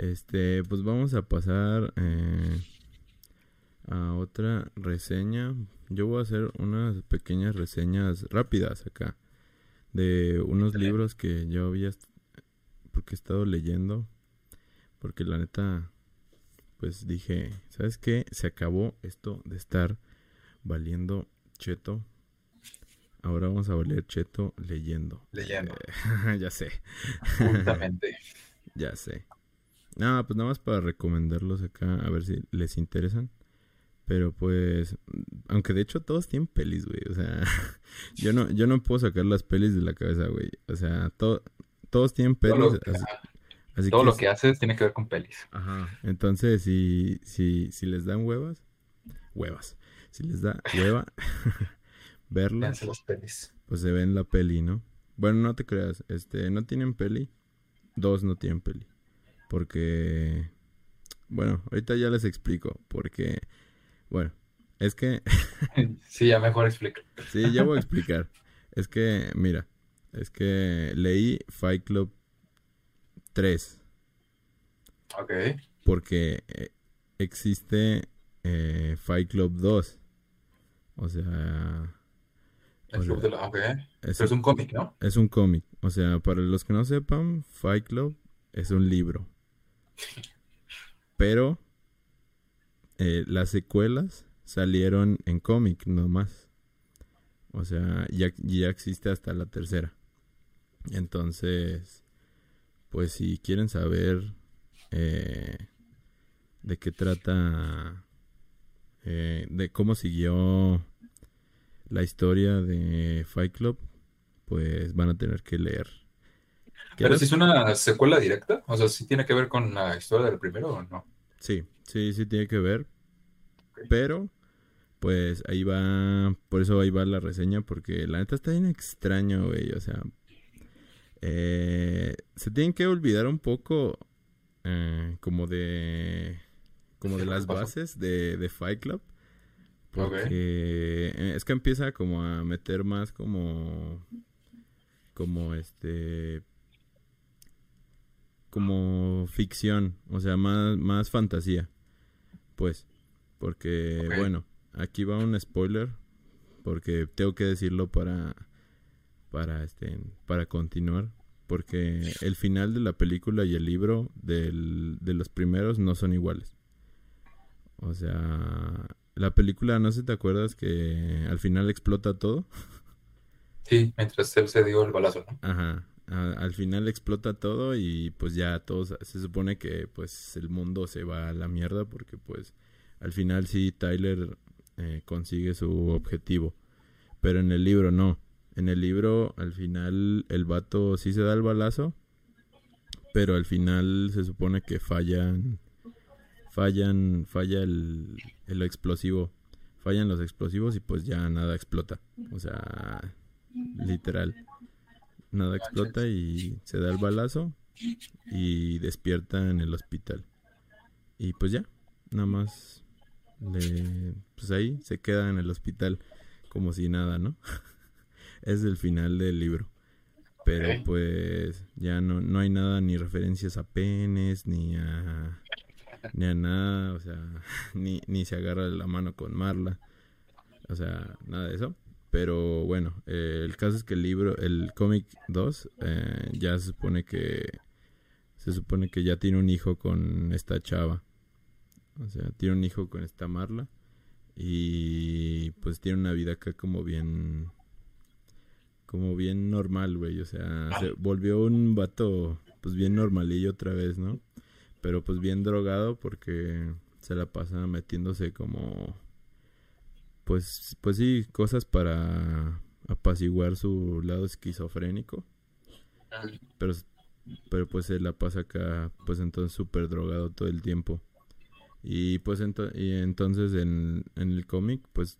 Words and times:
Este, 0.00 0.64
pues 0.64 0.82
vamos 0.82 1.12
a 1.12 1.20
pasar 1.20 1.92
eh, 1.96 2.58
a 3.86 4.14
otra 4.14 4.72
reseña. 4.74 5.54
Yo 5.90 6.06
voy 6.06 6.20
a 6.20 6.22
hacer 6.22 6.50
unas 6.58 7.02
pequeñas 7.02 7.54
reseñas 7.54 8.24
rápidas 8.30 8.86
acá 8.86 9.18
de 9.92 10.40
unos 10.40 10.74
libros 10.74 11.14
que 11.14 11.48
yo 11.48 11.66
había 11.66 11.90
porque 12.92 13.14
he 13.14 13.16
estado 13.16 13.44
leyendo 13.44 14.08
porque 15.00 15.24
la 15.24 15.36
neta 15.36 15.90
pues 16.78 17.06
dije, 17.06 17.50
¿sabes 17.68 17.98
qué? 17.98 18.24
Se 18.30 18.46
acabó 18.46 18.96
esto 19.02 19.42
de 19.44 19.58
estar 19.58 19.98
valiendo 20.62 21.28
cheto. 21.58 22.02
Ahora 23.22 23.48
vamos 23.48 23.68
a 23.68 23.74
valer 23.74 24.06
cheto 24.06 24.54
leyendo. 24.56 25.26
Leyendo. 25.32 25.74
ya 26.38 26.48
sé. 26.50 26.70
Justamente. 27.36 28.16
ya 28.74 28.96
sé. 28.96 29.26
Nada, 29.96 30.26
pues 30.26 30.36
nada 30.36 30.48
más 30.48 30.58
para 30.58 30.80
recomendarlos 30.80 31.62
acá, 31.62 31.94
a 31.94 32.10
ver 32.10 32.24
si 32.24 32.42
les 32.50 32.78
interesan. 32.78 33.30
Pero 34.10 34.32
pues, 34.32 34.96
aunque 35.48 35.72
de 35.72 35.82
hecho 35.82 36.00
todos 36.00 36.26
tienen 36.26 36.48
pelis, 36.48 36.84
güey. 36.84 37.00
O 37.08 37.14
sea, 37.14 37.42
yo 38.16 38.32
no, 38.32 38.50
yo 38.50 38.66
no 38.66 38.82
puedo 38.82 38.98
sacar 38.98 39.24
las 39.24 39.42
pelis 39.42 39.74
de 39.74 39.82
la 39.82 39.94
cabeza, 39.94 40.26
güey. 40.26 40.50
O 40.66 40.74
sea, 40.74 41.12
todos 41.16 42.14
tienen 42.14 42.34
pelis. 42.34 42.80
Todo 43.88 44.04
lo 44.04 44.16
que 44.16 44.28
haces 44.28 44.58
tiene 44.58 44.74
que 44.74 44.84
ver 44.84 44.92
con 44.92 45.08
pelis. 45.08 45.46
Ajá. 45.52 45.88
Entonces, 46.02 46.62
si, 46.62 47.20
si, 47.22 47.70
si 47.70 47.86
les 47.86 48.04
dan 48.04 48.24
huevas, 48.24 48.64
huevas. 49.34 49.76
Si 50.10 50.24
les 50.24 50.42
da 50.42 50.60
hueva 50.76 51.06
verlas, 52.28 52.82
las 52.82 53.00
pelis. 53.02 53.54
pues 53.66 53.80
se 53.80 53.92
ven 53.92 54.14
la 54.14 54.24
peli, 54.24 54.60
¿no? 54.60 54.82
Bueno, 55.16 55.40
no 55.40 55.54
te 55.54 55.64
creas, 55.64 56.02
este, 56.08 56.50
no 56.50 56.64
tienen 56.64 56.94
peli. 56.94 57.30
Dos 57.94 58.24
no 58.24 58.36
tienen 58.36 58.60
peli. 58.60 58.86
Porque, 59.50 60.48
bueno, 61.28 61.60
ahorita 61.72 61.96
ya 61.96 62.08
les 62.08 62.22
explico. 62.22 62.80
Porque, 62.86 63.40
bueno, 64.08 64.32
es 64.78 64.94
que... 64.94 65.22
sí, 66.08 66.28
ya 66.28 66.38
mejor 66.38 66.66
explico. 66.66 67.00
sí, 67.32 67.52
ya 67.52 67.64
voy 67.64 67.76
a 67.76 67.80
explicar. 67.80 68.30
Es 68.70 68.86
que, 68.86 69.32
mira, 69.34 69.66
es 70.12 70.30
que 70.30 70.92
leí 70.94 71.40
Fight 71.48 71.82
Club 71.82 72.14
3. 73.32 73.80
Ok. 75.18 75.32
Porque 75.84 76.44
eh, 76.46 76.70
existe 77.18 78.02
eh, 78.44 78.94
Fight 79.00 79.32
Club 79.32 79.56
2. 79.56 79.98
O 80.94 81.08
sea... 81.08 81.96
El 82.90 83.00
club 83.00 83.20
de 83.20 83.30
la... 83.30 83.88
Es, 84.02 84.20
es 84.20 84.30
un 84.30 84.42
cómic, 84.42 84.72
¿no? 84.72 84.96
Es 85.00 85.16
un 85.16 85.26
cómic. 85.26 85.64
O 85.80 85.90
sea, 85.90 86.20
para 86.20 86.40
los 86.40 86.64
que 86.64 86.72
no 86.72 86.84
sepan, 86.84 87.42
Fight 87.42 87.86
Club 87.86 88.16
es 88.52 88.70
un 88.70 88.88
libro. 88.88 89.29
Pero 91.16 91.58
eh, 92.98 93.24
las 93.26 93.50
secuelas 93.50 94.26
salieron 94.44 95.18
en 95.24 95.40
cómic 95.40 95.86
nomás. 95.86 96.48
O 97.52 97.64
sea, 97.64 98.06
ya, 98.10 98.32
ya 98.38 98.68
existe 98.68 99.10
hasta 99.10 99.32
la 99.32 99.46
tercera. 99.46 99.94
Entonces, 100.90 102.04
pues 102.90 103.12
si 103.12 103.38
quieren 103.38 103.68
saber 103.68 104.34
eh, 104.90 105.56
de 106.62 106.78
qué 106.78 106.90
trata, 106.92 108.04
eh, 109.04 109.46
de 109.50 109.70
cómo 109.70 109.94
siguió 109.94 110.84
la 111.88 112.02
historia 112.02 112.60
de 112.60 113.24
Fight 113.26 113.52
Club, 113.52 113.78
pues 114.46 114.94
van 114.94 115.10
a 115.10 115.18
tener 115.18 115.42
que 115.42 115.58
leer. 115.58 115.88
Pero 116.96 117.16
si 117.16 117.24
es 117.24 117.32
una 117.32 117.74
secuela 117.74 118.18
directa, 118.18 118.62
o 118.66 118.76
sea, 118.76 118.88
si 118.88 119.06
tiene 119.06 119.24
que 119.24 119.34
ver 119.34 119.48
con 119.48 119.74
la 119.74 119.96
historia 119.96 120.26
del 120.26 120.38
primero 120.38 120.68
o 120.68 120.82
no. 120.82 121.06
Sí, 121.38 121.64
sí, 121.84 122.12
sí 122.12 122.26
tiene 122.26 122.46
que 122.46 122.58
ver. 122.58 122.86
Pero, 123.88 124.28
pues 124.98 125.42
ahí 125.48 125.64
va, 125.64 126.34
por 126.48 126.60
eso 126.60 126.78
ahí 126.78 126.90
va 126.90 127.04
la 127.06 127.20
reseña, 127.20 127.62
porque 127.62 128.06
la 128.06 128.18
neta 128.18 128.34
está 128.34 128.50
bien 128.50 128.66
extraño, 128.66 129.46
güey. 129.46 129.72
O 129.72 129.80
sea, 129.80 130.02
eh, 131.22 132.16
se 132.36 132.50
tienen 132.50 132.72
que 132.74 132.86
olvidar 132.86 133.26
un 133.26 133.38
poco 133.38 133.98
eh, 134.64 135.16
como 135.20 135.46
de 135.46 136.40
como 136.98 137.16
de 137.16 137.24
las 137.24 137.46
bases 137.46 137.98
de, 137.98 138.36
de 138.36 138.48
Fight 138.50 138.80
Club 138.80 139.00
porque 139.90 140.28
eh, 141.14 141.32
es 141.34 141.44
que 141.44 141.52
empieza 141.52 141.92
como 141.92 142.22
a 142.22 142.44
meter 142.44 142.84
más 142.84 143.12
como 143.12 144.06
como 145.14 145.54
este 145.54 146.42
como 148.50 149.26
ficción 149.28 149.96
o 150.10 150.20
sea 150.20 150.36
más 150.36 150.76
más 150.76 151.10
fantasía 151.10 151.68
pues 152.56 152.86
porque 153.38 154.08
bueno 154.18 154.44
aquí 154.72 155.04
va 155.04 155.18
un 155.18 155.38
spoiler 155.38 155.90
porque 156.62 157.06
tengo 157.14 157.34
que 157.34 157.44
decirlo 157.44 157.90
para 157.90 158.34
para 159.30 159.62
este 159.62 159.98
para 160.26 160.46
continuar 160.46 161.10
porque 161.50 162.12
el 162.20 162.36
final 162.36 162.74
de 162.74 162.78
la 162.78 162.92
película 162.92 163.44
y 163.44 163.56
el 163.56 163.64
libro 163.64 164.08
del, 164.14 164.98
de 165.00 165.14
los 165.14 165.28
primeros 165.28 165.80
no 165.80 165.96
son 165.96 166.12
iguales. 166.12 166.54
O 167.78 167.92
sea, 167.92 168.86
la 169.16 169.34
película, 169.34 169.80
no 169.80 169.90
sé 169.90 170.02
si 170.02 170.06
te 170.06 170.12
acuerdas 170.12 170.54
que 170.54 171.26
al 171.28 171.40
final 171.40 171.68
explota 171.68 172.16
todo. 172.16 172.46
Sí, 173.64 173.92
mientras 173.96 174.36
él 174.36 174.46
se 174.46 174.62
dio 174.62 174.84
el 174.84 174.92
balazo, 174.92 175.24
Ajá. 175.42 175.88
Al 176.10 176.52
final 176.54 176.88
explota 176.88 177.34
todo 177.34 177.74
y 177.76 178.10
pues 178.10 178.34
ya 178.34 178.58
todos 178.60 178.94
se 179.00 179.20
supone 179.20 179.58
que 179.58 179.86
pues 179.86 180.36
el 180.36 180.48
mundo 180.48 180.86
se 180.86 181.04
va 181.04 181.28
a 181.28 181.32
la 181.32 181.48
mierda 181.48 181.84
porque 181.84 182.18
pues 182.18 182.52
al 182.98 183.12
final 183.12 183.46
sí 183.46 183.72
Tyler 183.72 184.36
eh, 184.76 185.02
consigue 185.04 185.54
su 185.54 185.88
objetivo. 185.88 186.54
Pero 187.20 187.40
en 187.40 187.52
el 187.52 187.64
libro 187.64 187.90
no 187.90 188.18
en 188.56 188.68
el 188.68 188.80
libro, 188.80 189.34
al 189.36 189.52
final, 189.52 190.26
el 190.28 190.44
vato 190.44 190.96
sí 190.96 191.12
se 191.12 191.22
da 191.22 191.32
el 191.32 191.42
balazo, 191.42 191.94
pero 193.14 193.36
al 193.36 193.44
final 193.44 194.10
se 194.12 194.24
supone 194.24 194.60
que 194.60 194.80
fallan, 194.80 195.58
fallan, 196.50 197.26
falla 197.28 197.62
el, 197.62 198.16
el 198.46 198.62
explosivo, 198.62 199.30
fallan 199.78 200.08
los 200.08 200.20
explosivos 200.20 200.76
y 200.76 200.80
pues 200.80 201.04
ya 201.04 201.28
nada 201.30 201.54
explota. 201.54 202.00
O 202.32 202.38
sea, 202.38 203.14
literal, 203.86 204.34
nada 205.32 205.56
explota 205.56 206.06
y 206.06 206.60
se 206.64 206.78
da 206.78 206.90
el 206.90 206.98
balazo 206.98 207.54
y 208.26 208.78
despierta 208.78 209.50
en 209.50 209.60
el 209.60 209.72
hospital. 209.74 210.24
Y 211.18 211.32
pues 211.34 211.52
ya, 211.52 211.64
nada 212.10 212.26
más, 212.26 212.82
pues 213.38 214.50
ahí 214.50 214.78
se 214.82 214.98
queda 214.98 215.28
en 215.30 215.38
el 215.38 215.50
hospital 215.50 215.98
como 216.48 216.72
si 216.72 216.88
nada, 216.88 217.18
¿no? 217.18 217.36
es 218.42 218.64
el 218.64 218.76
final 218.76 219.18
del 219.18 219.38
libro. 219.38 219.68
Pero 220.44 220.82
pues 220.84 221.64
ya 221.76 222.00
no, 222.00 222.20
no 222.20 222.38
hay 222.38 222.48
nada, 222.48 222.80
ni 222.80 222.96
referencias 222.96 223.56
a 223.56 223.62
penes, 223.62 224.46
ni 224.46 224.74
a, 224.76 225.42
ni 226.12 226.24
a 226.24 226.34
nada, 226.34 226.94
o 226.94 226.98
sea, 226.98 227.20
ni, 227.74 228.00
ni 228.06 228.24
se 228.24 228.36
agarra 228.36 228.66
la 228.68 228.86
mano 228.86 229.14
con 229.14 229.34
Marla, 229.36 229.78
o 230.68 230.74
sea, 230.74 231.16
nada 231.26 231.48
de 231.48 231.54
eso. 231.54 231.74
Pero 232.10 232.64
bueno, 232.64 233.02
eh, 233.06 233.42
el 233.44 233.56
caso 233.56 233.76
es 233.76 233.84
que 233.84 233.94
el 233.94 234.02
libro, 234.02 234.36
el 234.38 234.72
cómic 234.74 235.06
2, 235.28 235.70
eh, 235.80 236.30
ya 236.32 236.58
se 236.58 236.66
supone 236.66 237.04
que 237.04 237.60
se 238.36 238.52
supone 238.52 238.88
que 238.88 239.04
ya 239.04 239.16
tiene 239.16 239.38
un 239.38 239.50
hijo 239.50 239.76
con 239.76 240.32
esta 240.32 240.60
chava. 240.60 241.04
O 242.00 242.08
sea, 242.08 242.30
tiene 242.36 242.56
un 242.56 242.64
hijo 242.64 242.88
con 242.88 243.04
esta 243.04 243.28
Marla. 243.28 243.68
Y 244.34 245.50
pues 245.60 245.80
tiene 245.80 245.98
una 245.98 246.12
vida 246.12 246.32
acá 246.32 246.54
como 246.54 246.82
bien 246.82 247.48
como 248.86 249.14
bien 249.14 249.50
normal, 249.50 249.98
güey. 249.98 250.20
O 250.20 250.24
sea, 250.24 250.70
se 250.80 250.90
volvió 250.92 251.44
un 251.44 251.74
vato, 251.74 252.40
pues 252.60 252.74
bien 252.74 252.94
normalillo 252.96 253.50
otra 253.50 253.72
vez, 253.72 253.98
¿no? 253.98 254.18
Pero 254.80 255.04
pues 255.04 255.20
bien 255.20 255.42
drogado 255.44 255.96
porque 255.96 256.72
se 256.98 257.14
la 257.14 257.26
pasa 257.26 257.66
metiéndose 257.66 258.32
como, 258.32 258.96
pues, 260.30 260.76
pues 260.80 260.96
sí, 260.96 261.26
cosas 261.32 261.64
para 261.64 262.62
apaciguar 262.86 263.56
su 263.56 264.00
lado 264.00 264.24
esquizofrénico. 264.24 265.24
Pero, 266.56 266.72
pero 267.50 267.66
pues 267.66 267.86
se 267.86 267.98
la 267.98 268.12
pasa 268.12 268.42
acá, 268.42 268.92
pues 269.06 269.18
entonces 269.18 269.50
súper 269.50 269.88
drogado 269.88 270.30
todo 270.30 270.46
el 270.46 270.62
tiempo. 270.62 271.00
Y 271.82 272.20
pues 272.20 272.40
y 272.76 272.92
entonces 272.92 273.54
en, 273.54 274.04
en 274.14 274.30
el 274.30 274.46
cómic, 274.46 274.86
pues 274.92 275.18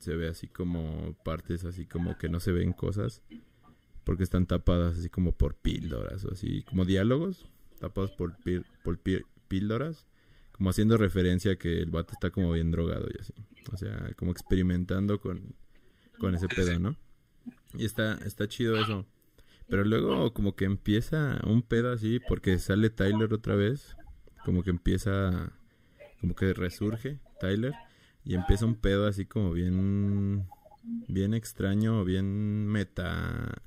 se 0.00 0.16
ve 0.16 0.28
así 0.28 0.48
como 0.48 1.16
partes 1.24 1.64
así 1.64 1.86
como 1.86 2.18
que 2.18 2.28
no 2.28 2.38
se 2.38 2.52
ven 2.52 2.74
cosas 2.74 3.22
porque 4.04 4.22
están 4.22 4.44
tapadas 4.44 4.98
así 4.98 5.08
como 5.08 5.32
por 5.32 5.54
píldoras 5.54 6.26
o 6.26 6.32
así 6.32 6.62
como 6.64 6.84
diálogos 6.84 7.46
tapados 7.78 8.10
por, 8.10 8.36
por 8.84 8.98
píldoras 9.48 10.06
como 10.56 10.70
haciendo 10.70 10.96
referencia 10.96 11.52
a 11.52 11.56
que 11.56 11.80
el 11.80 11.90
vato 11.90 12.12
está 12.12 12.30
como 12.30 12.52
bien 12.52 12.70
drogado 12.70 13.06
y 13.12 13.20
así. 13.20 13.32
O 13.72 13.76
sea 13.76 14.10
como 14.16 14.32
experimentando 14.32 15.20
con 15.20 15.54
con 16.18 16.34
ese 16.34 16.48
pedo 16.48 16.78
no 16.78 16.96
y 17.74 17.84
está 17.84 18.14
está 18.24 18.48
chido 18.48 18.76
eso. 18.80 19.06
Pero 19.68 19.84
luego 19.84 20.32
como 20.32 20.54
que 20.54 20.64
empieza 20.64 21.40
un 21.44 21.62
pedo 21.62 21.92
así, 21.92 22.20
porque 22.20 22.58
sale 22.58 22.88
Tyler 22.90 23.32
otra 23.32 23.56
vez, 23.56 23.96
como 24.44 24.62
que 24.62 24.70
empieza, 24.70 25.52
como 26.20 26.36
que 26.36 26.52
resurge 26.52 27.18
Tyler, 27.40 27.74
y 28.24 28.34
empieza 28.34 28.64
un 28.64 28.76
pedo 28.76 29.06
así 29.06 29.26
como 29.26 29.52
bien, 29.52 30.46
bien 31.08 31.34
extraño, 31.34 32.04
bien 32.04 32.66
meta, 32.68 33.60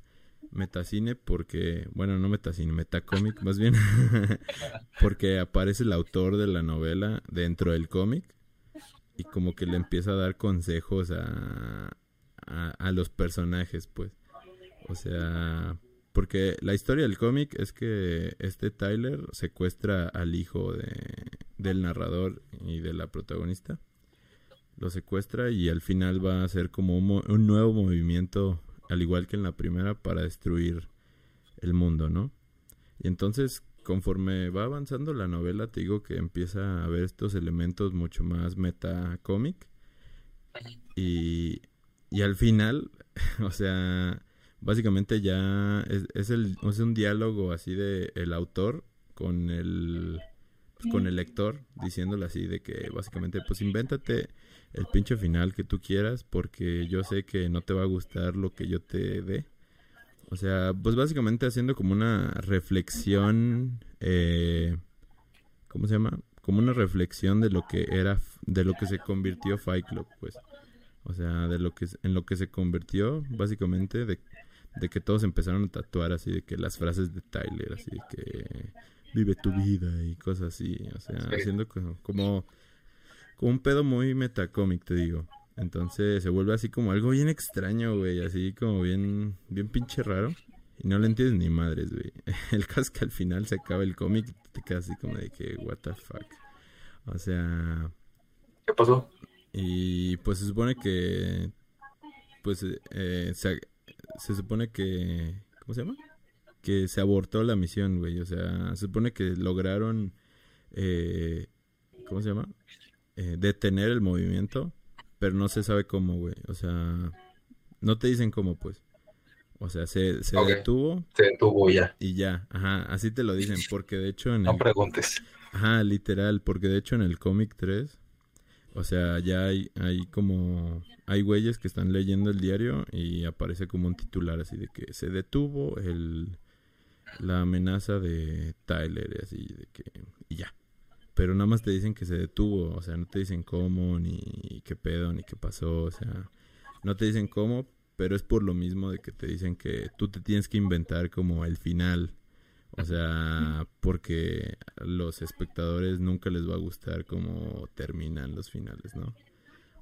metacine, 0.60 1.16
porque, 1.16 1.88
bueno, 1.94 2.20
no 2.20 2.30
metacine, 2.30 2.72
metacómic 2.72 3.42
más 3.42 3.58
bien, 3.58 3.74
porque 5.02 5.40
aparece 5.40 5.84
el 5.84 5.94
autor 5.94 6.38
de 6.38 6.48
la 6.48 6.62
novela 6.62 7.24
dentro 7.32 7.72
del 7.72 7.90
cómic, 7.90 8.36
y 9.18 9.24
como 9.24 9.56
que 9.56 9.66
le 9.66 9.76
empieza 9.76 10.12
a 10.12 10.16
dar 10.16 10.38
consejos 10.38 11.12
a, 11.12 11.90
a, 12.46 12.70
a 12.70 12.92
los 12.92 13.10
personajes, 13.10 13.88
pues. 13.88 14.12
O 14.88 14.96
sea, 14.96 15.78
porque 16.14 16.56
la 16.62 16.74
historia 16.74 17.04
del 17.04 17.18
cómic 17.18 17.56
es 17.60 17.74
que 17.74 18.36
este 18.40 18.72
Tyler 18.72 19.26
secuestra 19.32 20.08
al 20.08 20.36
hijo 20.36 20.74
de, 20.74 20.92
del 21.58 21.82
narrador 21.82 22.42
y 22.66 22.80
de 22.80 22.94
la 22.94 23.08
protagonista. 23.08 23.80
Lo 24.78 24.90
secuestra 24.90 25.52
y 25.52 25.70
al 25.70 25.82
final 25.82 26.26
va 26.26 26.44
a 26.44 26.48
ser 26.48 26.72
como 26.72 26.98
un, 26.98 27.24
un 27.28 27.48
nuevo 27.48 27.74
movimiento, 27.74 28.64
al 28.90 29.02
igual 29.02 29.28
que 29.28 29.36
en 29.36 29.44
la 29.44 29.54
primera, 29.54 29.96
para 29.96 30.24
destruir 30.24 30.88
el 31.62 31.74
mundo, 31.74 32.10
¿no? 32.10 32.32
Y 33.00 33.08
entonces, 33.08 33.64
conforme 33.84 34.50
va 34.50 34.66
avanzando 34.66 35.14
la 35.14 35.28
novela, 35.28 35.68
te 35.68 35.82
digo 35.82 36.04
que 36.04 36.18
empieza 36.18 36.84
a 36.84 36.88
ver 36.88 37.04
estos 37.04 37.36
elementos 37.36 37.94
mucho 37.94 38.24
más 38.24 38.58
meta 38.58 39.20
cómic. 39.22 39.68
Y, 40.96 41.62
y 42.10 42.22
al 42.24 42.36
final, 42.36 42.92
o 43.42 43.52
sea, 43.52 44.22
básicamente 44.60 45.22
ya 45.22 45.82
es, 45.90 46.08
es, 46.14 46.30
el, 46.32 46.58
es 46.62 46.80
un 46.80 46.94
diálogo 46.94 47.52
así 47.52 47.76
de 47.76 48.12
el 48.16 48.34
autor 48.34 48.84
con 49.14 49.50
el 49.50 50.20
pues, 50.80 50.92
con 50.92 51.08
el 51.08 51.16
lector 51.16 51.60
diciéndole 51.82 52.26
así 52.26 52.48
de 52.48 52.62
que 52.62 52.90
básicamente 52.94 53.40
pues 53.46 53.62
invéntate 53.62 54.30
el 54.74 54.86
pinche 54.94 55.18
final 55.18 55.54
que 55.54 55.64
tú 55.64 55.82
quieras 55.82 56.24
porque 56.24 56.88
yo 56.88 57.04
sé 57.04 57.24
que 57.24 57.50
no 57.50 57.62
te 57.62 57.74
va 57.74 57.82
a 57.82 57.86
gustar 57.86 58.36
lo 58.36 58.54
que 58.54 58.68
yo 58.68 58.82
te 58.82 59.22
dé. 59.22 59.46
O 60.30 60.36
sea 60.36 60.74
pues 60.74 60.96
básicamente 60.96 61.46
haciendo 61.46 61.76
como 61.76 61.92
una 61.92 62.32
reflexión 62.32 63.84
eh, 64.00 64.78
cómo 65.68 65.88
se 65.88 65.96
llama 65.96 66.18
como 66.42 66.60
una 66.60 66.74
reflexión 66.74 67.42
de 67.42 67.50
lo 67.50 67.68
que 67.68 67.88
era 67.92 68.20
de 68.46 68.64
lo 68.64 68.74
que 68.74 68.86
se 68.86 69.00
convirtió 69.00 69.58
Fight 69.58 69.86
Club 69.86 70.08
pues. 70.20 70.38
O 71.04 71.14
sea 71.14 71.48
de 71.48 71.60
lo 71.60 71.76
que 71.76 71.88
en 72.04 72.14
lo 72.14 72.26
que 72.26 72.36
se 72.38 72.50
convirtió 72.50 73.24
básicamente 73.30 74.06
de 74.06 74.20
de 74.80 74.90
que 74.90 75.02
todos 75.02 75.24
empezaron 75.24 75.66
a 75.66 75.68
tatuar 75.68 76.14
así 76.14 76.32
de 76.32 76.42
que 76.44 76.56
las 76.56 76.78
frases 76.78 77.14
de 77.14 77.22
Tyler, 77.22 77.74
así 77.74 77.92
de 77.92 78.00
que 78.10 78.72
vive 79.14 79.36
tu 79.36 79.52
vida 79.52 80.04
y 80.04 80.16
cosas 80.16 80.54
así, 80.54 80.78
o 80.96 81.00
sea, 81.00 81.18
haciendo 81.32 81.68
como, 81.68 81.98
como, 82.02 82.46
un 83.42 83.60
pedo 83.60 83.84
muy 83.84 84.14
metacómic, 84.16 84.84
te 84.84 84.96
digo. 84.96 85.28
Entonces 85.56 86.24
se 86.24 86.30
vuelve 86.30 86.54
así 86.54 86.70
como 86.70 86.92
algo 86.92 87.10
bien 87.10 87.28
extraño, 87.28 87.98
güey, 87.98 88.24
así 88.26 88.54
como 88.54 88.82
bien, 88.82 89.38
bien 89.50 89.68
pinche 89.68 90.04
raro. 90.04 90.34
Y 90.78 90.88
no 90.88 90.98
le 90.98 91.08
entiendes 91.08 91.38
ni 91.38 91.50
madres, 91.50 91.92
güey. 91.92 92.14
El 92.52 92.66
caso 92.66 92.82
es 92.82 92.92
que 92.92 93.04
al 93.04 93.12
final 93.12 93.46
se 93.46 93.56
acaba 93.56 93.84
el 93.84 93.98
cómic 93.98 94.30
y 94.30 94.50
te 94.54 94.62
quedas 94.62 94.86
así 94.86 94.96
como 94.96 95.18
de 95.18 95.30
que, 95.30 95.56
what 95.58 95.78
the 95.82 95.94
fuck. 95.94 96.26
O 97.06 97.18
sea... 97.18 97.92
¿Qué 98.66 98.74
pasó? 98.74 99.10
Y 99.52 100.16
pues 100.18 100.38
se 100.40 100.46
supone 100.46 100.76
que... 100.76 101.52
Pues 102.44 102.66
eh, 102.92 103.32
se, 103.36 103.60
se 104.18 104.36
supone 104.36 104.70
que... 104.70 105.44
¿Cómo 105.60 105.74
se 105.74 105.82
llama? 105.82 105.98
Que 106.62 106.88
se 106.88 107.02
abortó 107.02 107.44
la 107.44 107.56
misión, 107.56 108.00
güey. 108.00 108.20
O 108.20 108.26
sea, 108.26 108.70
se 108.72 108.86
supone 108.86 109.14
que 109.14 109.24
lograron... 109.36 110.14
Eh, 110.72 111.48
¿Cómo 112.08 112.22
se 112.22 112.30
llama? 112.30 112.48
Eh, 113.16 113.36
detener 113.38 113.90
el 113.90 114.02
movimiento, 114.02 114.74
pero 115.20 115.36
no 115.36 115.48
se 115.48 115.64
sabe 115.64 115.86
cómo, 115.86 116.16
güey. 116.18 116.36
O 116.48 116.54
sea, 116.54 117.12
no 117.82 117.98
te 117.98 118.08
dicen 118.08 118.32
cómo, 118.32 118.56
pues. 118.56 118.84
O 119.60 119.70
sea, 119.70 119.88
se, 119.88 120.24
se 120.24 120.40
detuvo. 120.46 121.06
Se 121.14 121.24
detuvo 121.24 121.70
ya. 121.70 121.96
Y 122.00 122.14
ya, 122.14 122.48
ajá, 122.50 122.84
así 122.84 123.12
te 123.12 123.24
lo 123.24 123.34
dicen, 123.36 123.58
porque 123.70 123.98
de 123.98 124.10
hecho 124.10 124.34
en 124.34 124.44
No 124.44 124.58
preguntes. 124.58 125.22
Ajá, 125.52 125.84
literal, 125.84 126.42
porque 126.42 126.68
de 126.68 126.78
hecho 126.78 126.96
en 126.96 127.02
el 127.02 127.20
cómic 127.20 127.56
3 127.58 128.00
o 128.74 128.84
sea, 128.84 129.20
ya 129.20 129.46
hay, 129.46 129.72
hay 129.76 130.06
como... 130.08 130.84
Hay 131.06 131.22
güeyes 131.22 131.58
que 131.58 131.68
están 131.68 131.92
leyendo 131.92 132.30
el 132.30 132.40
diario 132.40 132.86
y 132.92 133.26
aparece 133.26 133.68
como 133.68 133.88
un 133.88 133.96
titular 133.96 134.40
así 134.40 134.58
de 134.58 134.68
que 134.68 134.94
se 134.94 135.10
detuvo 135.10 135.78
el... 135.78 136.38
La 137.20 137.42
amenaza 137.42 138.00
de 138.00 138.56
Tyler 138.66 139.18
y 139.20 139.24
así 139.24 139.46
de 139.48 139.68
que... 139.74 139.84
Y 140.30 140.38
ya. 140.38 140.54
Pero 141.14 141.34
nada 141.34 141.48
más 141.48 141.62
te 141.62 141.72
dicen 141.72 141.94
que 141.94 142.06
se 142.06 142.18
detuvo. 142.18 142.76
O 142.76 142.82
sea, 142.82 142.96
no 142.98 143.06
te 143.06 143.20
dicen 143.20 143.44
cómo, 143.44 144.00
ni 144.00 144.62
qué 144.64 144.76
pedo, 144.76 145.12
ni 145.12 145.24
qué 145.24 145.36
pasó. 145.36 145.84
O 145.84 145.92
sea, 145.92 146.30
no 146.84 146.96
te 146.96 147.06
dicen 147.06 147.28
cómo, 147.28 147.68
pero 147.96 148.16
es 148.16 148.24
por 148.24 148.44
lo 148.44 148.54
mismo 148.54 148.92
de 148.92 149.00
que 149.00 149.12
te 149.12 149.28
dicen 149.28 149.56
que 149.56 149.90
tú 149.98 150.10
te 150.10 150.22
tienes 150.22 150.48
que 150.48 150.58
inventar 150.58 151.10
como 151.10 151.46
el 151.46 151.58
final 151.58 152.14
o 152.72 152.86
sea, 152.86 153.68
porque 153.80 154.58
a 154.80 154.84
los 154.84 155.22
espectadores 155.22 156.00
nunca 156.00 156.30
les 156.30 156.48
va 156.48 156.54
a 156.54 156.60
gustar 156.60 157.06
cómo 157.06 157.68
terminan 157.76 158.36
los 158.36 158.50
finales, 158.50 158.96
¿no? 158.96 159.14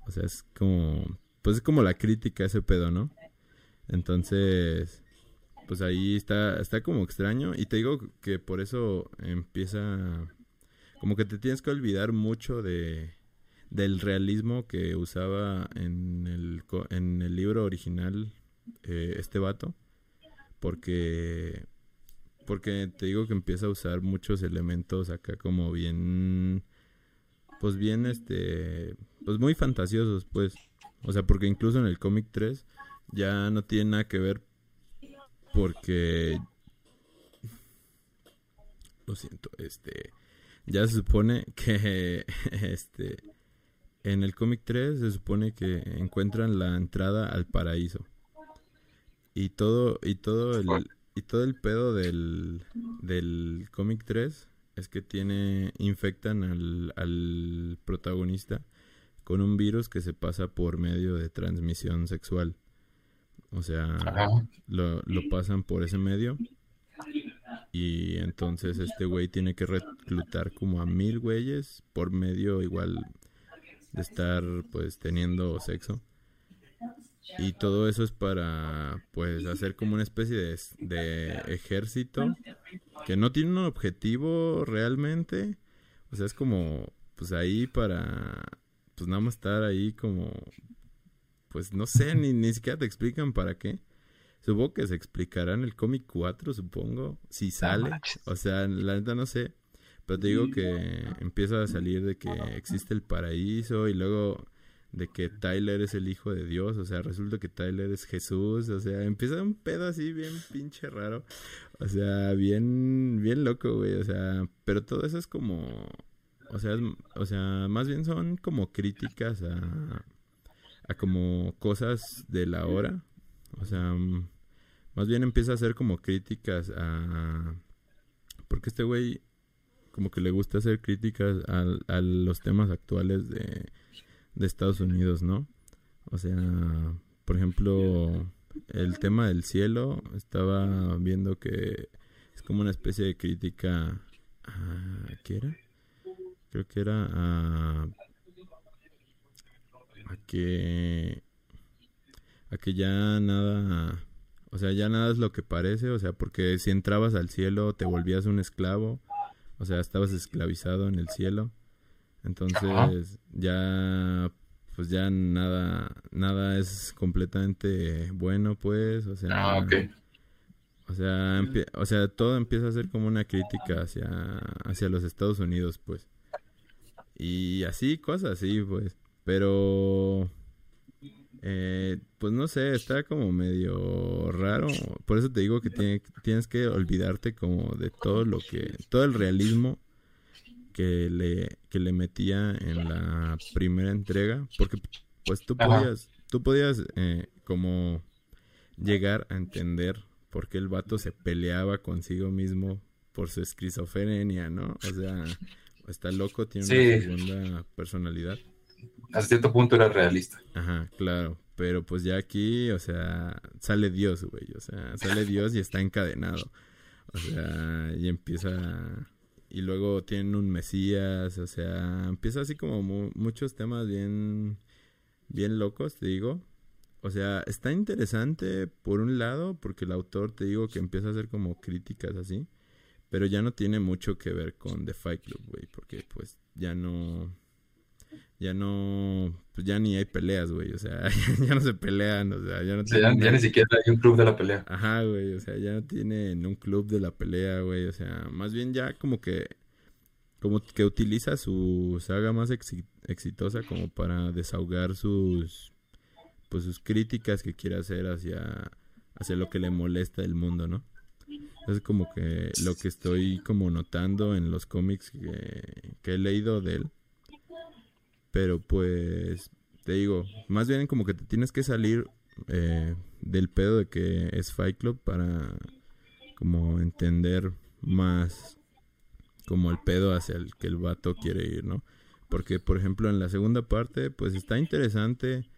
O 0.07 0.11
sea, 0.11 0.23
es 0.23 0.43
como, 0.57 1.19
pues 1.41 1.57
es 1.57 1.61
como 1.61 1.83
la 1.83 1.95
crítica 1.95 2.45
ese 2.45 2.61
pedo, 2.61 2.89
¿no? 2.91 3.11
Entonces, 3.87 5.03
pues 5.67 5.81
ahí 5.81 6.15
está, 6.15 6.59
está 6.59 6.81
como 6.81 7.03
extraño. 7.03 7.53
Y 7.55 7.65
te 7.65 7.77
digo 7.77 7.99
que 8.21 8.39
por 8.39 8.61
eso 8.61 9.11
empieza, 9.19 10.33
como 10.99 11.15
que 11.15 11.25
te 11.25 11.37
tienes 11.37 11.61
que 11.61 11.69
olvidar 11.69 12.13
mucho 12.13 12.61
de, 12.61 13.13
del 13.69 13.99
realismo 13.99 14.67
que 14.67 14.95
usaba 14.95 15.69
en 15.75 16.27
el, 16.27 16.63
en 16.89 17.21
el 17.21 17.35
libro 17.35 17.65
original 17.65 18.33
eh, 18.83 19.15
este 19.17 19.39
vato. 19.39 19.75
Porque 20.59 21.67
porque 22.47 22.89
te 22.97 23.05
digo 23.05 23.27
que 23.27 23.33
empieza 23.33 23.65
a 23.65 23.69
usar 23.69 24.01
muchos 24.01 24.41
elementos 24.41 25.09
acá 25.09 25.35
como 25.35 25.69
bien 25.71 26.63
pues 27.59 27.75
bien 27.75 28.05
este 28.05 28.95
pues 29.25 29.37
muy 29.37 29.53
fantasiosos 29.53 30.23
pues 30.23 30.55
o 31.03 31.11
sea 31.11 31.23
porque 31.23 31.45
incluso 31.45 31.77
en 31.77 31.85
el 31.85 31.99
cómic 31.99 32.27
3 32.31 32.65
ya 33.11 33.51
no 33.51 33.65
tiene 33.65 33.91
nada 33.91 34.07
que 34.07 34.17
ver 34.17 34.46
porque 35.57 36.39
lo 39.07 39.15
siento 39.15 39.49
este 39.57 40.13
ya 40.67 40.85
se 40.85 40.93
supone 40.93 41.45
que 41.55 42.25
este 42.51 43.17
en 44.03 44.23
el 44.23 44.35
cómic 44.35 44.61
3 44.65 44.99
se 44.99 45.11
supone 45.11 45.53
que 45.53 45.81
encuentran 45.97 46.59
la 46.59 46.77
entrada 46.77 47.27
al 47.27 47.47
paraíso 47.47 48.05
y 49.33 49.49
todo 49.49 49.99
y 50.03 50.15
todo 50.15 50.59
el, 50.59 50.87
y 51.15 51.23
todo 51.23 51.43
el 51.43 51.55
pedo 51.55 51.95
del, 51.95 52.63
del 53.01 53.67
cómic 53.71 54.03
3 54.05 54.47
es 54.75 54.89
que 54.89 55.01
tiene, 55.01 55.73
infectan 55.79 56.43
al, 56.43 56.93
al 56.95 57.79
protagonista 57.83 58.63
con 59.23 59.41
un 59.41 59.57
virus 59.57 59.89
que 59.89 60.01
se 60.01 60.13
pasa 60.13 60.47
por 60.49 60.77
medio 60.77 61.15
de 61.15 61.29
transmisión 61.29 62.07
sexual. 62.07 62.55
O 63.51 63.61
sea, 63.61 63.97
lo, 64.67 65.01
lo, 65.05 65.29
pasan 65.29 65.63
por 65.63 65.83
ese 65.83 65.97
medio. 65.97 66.37
Y 67.71 68.17
entonces 68.17 68.79
este 68.79 69.05
güey 69.05 69.27
tiene 69.27 69.55
que 69.55 69.65
reclutar 69.65 70.51
como 70.51 70.81
a 70.81 70.85
mil 70.85 71.19
güeyes 71.19 71.83
por 71.93 72.11
medio 72.11 72.61
igual 72.61 72.97
de 73.91 74.01
estar 74.01 74.43
pues 74.71 74.99
teniendo 74.99 75.59
sexo. 75.59 76.01
Y 77.37 77.53
todo 77.53 77.89
eso 77.89 78.03
es 78.03 78.11
para, 78.11 79.03
pues, 79.11 79.45
hacer 79.45 79.75
como 79.75 79.95
una 79.95 80.03
especie 80.03 80.37
de, 80.37 80.57
de 80.79 81.27
ejército 81.53 82.33
que 83.05 83.17
no 83.17 83.31
tiene 83.31 83.51
un 83.51 83.57
objetivo 83.59 84.63
realmente. 84.65 85.57
O 86.11 86.15
sea, 86.15 86.25
es 86.25 86.33
como, 86.33 86.93
pues 87.15 87.33
ahí 87.33 87.67
para, 87.67 88.43
pues 88.95 89.07
nada 89.07 89.19
más 89.19 89.35
estar 89.35 89.63
ahí 89.63 89.91
como, 89.91 90.31
pues 91.49 91.73
no 91.73 91.85
sé, 91.85 92.15
ni, 92.15 92.33
ni 92.33 92.53
siquiera 92.53 92.77
te 92.77 92.85
explican 92.85 93.33
para 93.33 93.57
qué. 93.57 93.79
Supongo 94.41 94.73
que 94.73 94.87
se 94.87 94.95
explicará 94.95 95.53
en 95.53 95.63
el 95.63 95.75
cómic 95.75 96.03
4, 96.07 96.53
supongo, 96.53 97.17
si 97.29 97.51
sale. 97.51 97.89
O 98.25 98.35
sea, 98.35 98.67
la 98.67 98.95
neta 98.95 99.15
no 99.15 99.25
sé. 99.25 99.53
Pero 100.05 100.19
te 100.19 100.27
digo 100.27 100.49
que 100.49 101.05
empieza 101.19 101.61
a 101.61 101.67
salir 101.67 102.05
de 102.05 102.17
que 102.17 102.29
existe 102.55 102.93
el 102.93 103.01
paraíso 103.01 103.89
y 103.89 103.93
luego 103.93 104.45
de 104.93 105.07
que 105.09 105.29
Tyler 105.29 105.81
es 105.81 105.93
el 105.95 106.07
hijo 106.07 106.33
de 106.33 106.45
Dios, 106.45 106.77
o 106.77 106.85
sea, 106.85 107.01
resulta 107.01 107.39
que 107.39 107.49
Tyler 107.49 107.91
es 107.91 108.05
Jesús, 108.05 108.69
o 108.69 108.79
sea, 108.79 109.03
empieza 109.03 109.41
un 109.41 109.53
pedo 109.53 109.85
así 109.85 110.13
bien 110.13 110.33
pinche 110.51 110.89
raro, 110.89 111.25
o 111.79 111.87
sea, 111.87 112.33
bien, 112.33 113.19
bien 113.21 113.43
loco, 113.43 113.75
güey, 113.75 113.95
o 113.95 114.03
sea, 114.03 114.47
pero 114.63 114.83
todo 114.83 115.05
eso 115.05 115.17
es 115.17 115.27
como, 115.27 115.89
o 116.51 116.59
sea, 116.59 116.77
o 117.15 117.25
sea, 117.25 117.67
más 117.67 117.87
bien 117.87 118.05
son 118.05 118.37
como 118.37 118.71
críticas 118.71 119.43
a, 119.43 120.05
a 120.87 120.95
como 120.95 121.55
cosas 121.59 122.25
de 122.27 122.45
la 122.45 122.65
hora, 122.65 123.03
o 123.59 123.65
sea, 123.65 123.95
más 124.95 125.07
bien 125.07 125.23
empieza 125.23 125.51
a 125.51 125.55
hacer 125.55 125.75
como 125.75 125.97
críticas 125.97 126.71
a... 126.75 127.55
Porque 128.47 128.69
este 128.69 128.83
güey 128.83 129.21
como 129.91 130.11
que 130.11 130.21
le 130.21 130.29
gusta 130.29 130.59
hacer 130.59 130.79
críticas 130.79 131.37
a, 131.47 131.65
a 131.87 132.01
los 132.01 132.39
temas 132.39 132.69
actuales 132.69 133.29
de, 133.29 133.65
de 134.35 134.45
Estados 134.45 134.79
Unidos, 134.79 135.23
¿no? 135.23 135.47
O 136.05 136.19
sea, 136.19 136.37
por 137.25 137.35
ejemplo, 137.35 138.31
el 138.69 138.99
tema 138.99 139.27
del 139.27 139.43
cielo, 139.43 140.03
estaba 140.15 140.97
viendo 140.97 141.39
que 141.39 141.89
es 142.33 142.41
como 142.43 142.61
una 142.61 142.69
especie 142.69 143.05
de 143.05 143.17
crítica 143.17 143.99
a... 144.43 145.07
¿Qué 145.23 145.37
era? 145.37 145.57
Creo 146.51 146.67
que 146.67 146.79
era 146.79 147.07
a... 147.11 147.87
A 150.09 150.17
que... 150.25 151.23
A 152.49 152.57
que 152.57 152.73
ya 152.73 153.19
nada... 153.19 154.03
O 154.49 154.57
sea, 154.57 154.71
ya 154.71 154.89
nada 154.89 155.11
es 155.11 155.17
lo 155.17 155.31
que 155.31 155.43
parece, 155.43 155.89
o 155.89 155.99
sea, 155.99 156.13
porque 156.13 156.57
si 156.57 156.71
entrabas 156.71 157.15
al 157.15 157.29
cielo 157.29 157.73
te 157.73 157.85
volvías 157.85 158.25
un 158.25 158.39
esclavo 158.39 159.01
o 159.59 159.65
sea, 159.65 159.79
estabas 159.79 160.11
esclavizado 160.11 160.87
en 160.87 160.95
el 160.95 161.09
cielo. 161.09 161.51
Entonces, 162.23 163.19
ya 163.31 164.31
pues 164.75 164.89
ya 164.89 165.09
nada 165.09 165.91
nada 166.11 166.59
es 166.59 166.93
completamente 166.93 168.11
bueno, 168.11 168.55
pues, 168.55 169.07
o 169.07 169.15
sea, 169.15 169.29
ah, 169.31 169.65
O 170.87 170.93
sea, 170.93 171.41
o 171.73 171.85
sea, 171.85 172.07
todo 172.07 172.37
empieza 172.37 172.67
a 172.67 172.71
ser 172.71 172.89
como 172.89 173.07
una 173.07 173.25
crítica 173.25 173.81
hacia 173.81 174.07
hacia 174.65 174.89
los 174.89 175.03
Estados 175.03 175.39
Unidos, 175.39 175.79
pues. 175.79 176.07
Y 177.17 177.63
así 177.63 177.97
cosas 177.97 178.33
así, 178.33 178.61
pues. 178.61 178.95
Pero 179.27 180.31
eh, 181.41 181.97
pues 182.17 182.31
no 182.31 182.47
sé, 182.47 182.73
está 182.73 183.03
como 183.03 183.33
medio 183.33 184.31
raro. 184.31 184.67
Por 185.05 185.17
eso 185.17 185.29
te 185.29 185.41
digo 185.41 185.59
que 185.59 185.99
tienes 186.23 186.47
que 186.47 186.65
olvidarte 186.67 187.35
como 187.35 187.75
de 187.75 187.89
todo 187.89 188.23
lo 188.23 188.39
que, 188.39 188.77
todo 188.87 189.03
el 189.03 189.13
realismo 189.13 189.79
que 190.71 191.09
le, 191.09 191.57
que 191.67 191.79
le 191.79 191.91
metía 191.91 192.51
en 192.51 192.87
la 192.87 193.37
primera 193.53 193.91
entrega. 193.91 194.47
Porque 194.57 194.77
pues 195.25 195.41
tú 195.45 195.57
podías, 195.57 196.09
tú 196.29 196.41
podías 196.41 196.85
eh, 196.95 197.27
como 197.43 198.01
llegar 198.77 199.27
a 199.29 199.35
entender 199.35 200.05
por 200.29 200.47
qué 200.47 200.57
el 200.57 200.69
vato 200.69 200.97
se 200.97 201.11
peleaba 201.11 201.79
consigo 201.79 202.31
mismo 202.31 202.81
por 203.11 203.29
su 203.29 203.41
esquizofrenia, 203.41 204.49
¿no? 204.49 204.77
O 204.87 204.93
sea, 204.93 205.25
está 205.89 206.13
loco, 206.13 206.47
tiene 206.47 206.65
una 206.65 207.01
segunda 207.01 207.65
personalidad 207.75 208.39
hasta 209.13 209.27
cierto 209.27 209.51
punto 209.51 209.75
era 209.75 209.89
realista. 209.89 210.39
Ajá, 210.53 210.89
claro. 210.97 211.37
Pero 211.55 211.85
pues 211.85 212.03
ya 212.03 212.17
aquí, 212.17 212.69
o 212.71 212.79
sea, 212.79 213.41
sale 213.59 213.89
Dios, 213.89 214.23
güey. 214.25 214.47
O 214.55 214.59
sea, 214.59 214.95
sale 214.97 215.25
Dios 215.25 215.55
y 215.55 215.59
está 215.59 215.81
encadenado. 215.81 216.51
O 217.13 217.17
sea, 217.17 217.93
y 217.97 218.07
empieza... 218.07 219.09
Y 219.49 219.61
luego 219.61 220.03
tienen 220.03 220.35
un 220.35 220.49
Mesías, 220.49 221.37
o 221.37 221.47
sea, 221.47 222.07
empieza 222.09 222.41
así 222.41 222.55
como 222.55 222.83
muchos 223.15 223.55
temas 223.55 223.87
bien, 223.87 224.57
bien 225.29 225.57
locos, 225.57 225.95
te 225.95 226.05
digo. 226.05 226.43
O 226.99 227.09
sea, 227.09 227.43
está 227.47 227.71
interesante 227.71 228.67
por 228.67 228.99
un 228.99 229.17
lado, 229.17 229.57
porque 229.57 229.85
el 229.85 229.93
autor, 229.93 230.33
te 230.33 230.43
digo, 230.43 230.67
que 230.67 230.79
empieza 230.79 231.07
a 231.07 231.11
hacer 231.11 231.29
como 231.29 231.61
críticas 231.61 232.17
así. 232.17 232.45
Pero 233.09 233.25
ya 233.25 233.41
no 233.41 233.53
tiene 233.53 233.79
mucho 233.79 234.17
que 234.17 234.33
ver 234.33 234.55
con 234.55 234.85
The 234.85 234.93
Fight 234.93 235.21
Club, 235.21 235.41
güey, 235.45 235.65
porque 235.71 236.05
pues 236.13 236.37
ya 236.53 236.75
no 236.75 237.33
ya 238.39 238.53
no, 238.53 239.33
pues 239.53 239.65
ya 239.65 239.79
ni 239.79 239.95
hay 239.95 240.05
peleas, 240.05 240.51
güey, 240.51 240.71
o 240.71 240.77
sea, 240.77 241.09
ya 241.47 241.55
no 241.55 241.61
se 241.61 241.73
pelean, 241.73 242.31
o 242.33 242.43
sea, 242.43 242.61
ya 242.63 242.75
no 242.75 242.83
ya, 242.83 243.31
ni 243.31 243.39
siquiera 243.39 243.67
hay 243.73 243.91
un 243.91 243.99
club 243.99 244.15
de 244.15 244.25
la 244.25 244.35
pelea. 244.35 244.63
Ajá, 244.67 245.03
güey, 245.03 245.33
o 245.33 245.39
sea, 245.39 245.57
ya 245.57 245.73
no 245.73 245.83
tienen 245.83 246.45
un 246.45 246.55
club 246.55 246.87
de 246.87 246.99
la 246.99 247.11
pelea, 247.11 247.61
güey, 247.61 247.85
o 247.87 247.91
sea, 247.91 248.27
más 248.31 248.53
bien 248.53 248.73
ya 248.73 248.93
como 248.93 249.19
que, 249.19 249.47
como 250.39 250.61
que 250.61 250.85
utiliza 250.85 251.35
su 251.35 251.97
saga 251.99 252.31
más 252.31 252.51
exitosa 252.51 253.63
como 253.63 253.89
para 253.89 254.31
desahogar 254.31 254.95
sus, 254.95 255.73
pues 256.49 256.63
sus 256.63 256.79
críticas 256.79 257.41
que 257.41 257.55
quiere 257.55 257.77
hacer 257.77 258.05
hacia, 258.05 258.71
hacia 259.15 259.35
lo 259.35 259.49
que 259.49 259.57
le 259.57 259.71
molesta 259.71 260.21
del 260.21 260.35
mundo, 260.35 260.67
¿no? 260.67 260.83
Es 261.67 261.81
como 261.81 262.07
que 262.13 262.51
lo 262.63 262.75
que 262.75 262.87
estoy 262.87 263.39
como 263.39 263.69
notando 263.71 264.35
en 264.35 264.51
los 264.51 264.65
cómics 264.65 265.11
que, 265.11 265.95
que 266.01 266.13
he 266.13 266.17
leído 266.17 266.61
de 266.61 266.75
él 266.75 266.91
pero 268.37 268.59
pues, 268.59 269.49
te 269.83 269.93
digo, 269.93 270.23
más 270.47 270.67
bien 270.67 270.85
como 270.85 271.05
que 271.05 271.15
te 271.15 271.25
tienes 271.25 271.51
que 271.51 271.63
salir 271.63 272.05
eh, 272.49 272.93
del 273.19 273.49
pedo 273.49 273.79
de 273.79 273.89
que 273.89 274.29
es 274.31 274.53
Fight 274.53 274.77
Club 274.77 275.01
para 275.03 275.57
como 276.35 276.79
entender 276.79 277.51
más 277.81 278.55
como 279.47 279.71
el 279.71 279.79
pedo 279.83 280.13
hacia 280.13 280.35
el 280.35 280.53
que 280.53 280.67
el 280.67 280.77
vato 280.77 281.15
quiere 281.15 281.47
ir, 281.47 281.65
¿no? 281.65 281.83
Porque, 282.29 282.59
por 282.59 282.77
ejemplo, 282.77 283.09
en 283.09 283.17
la 283.17 283.27
segunda 283.27 283.63
parte, 283.63 284.11
pues 284.11 284.35
está 284.35 284.59
interesante 284.59 285.49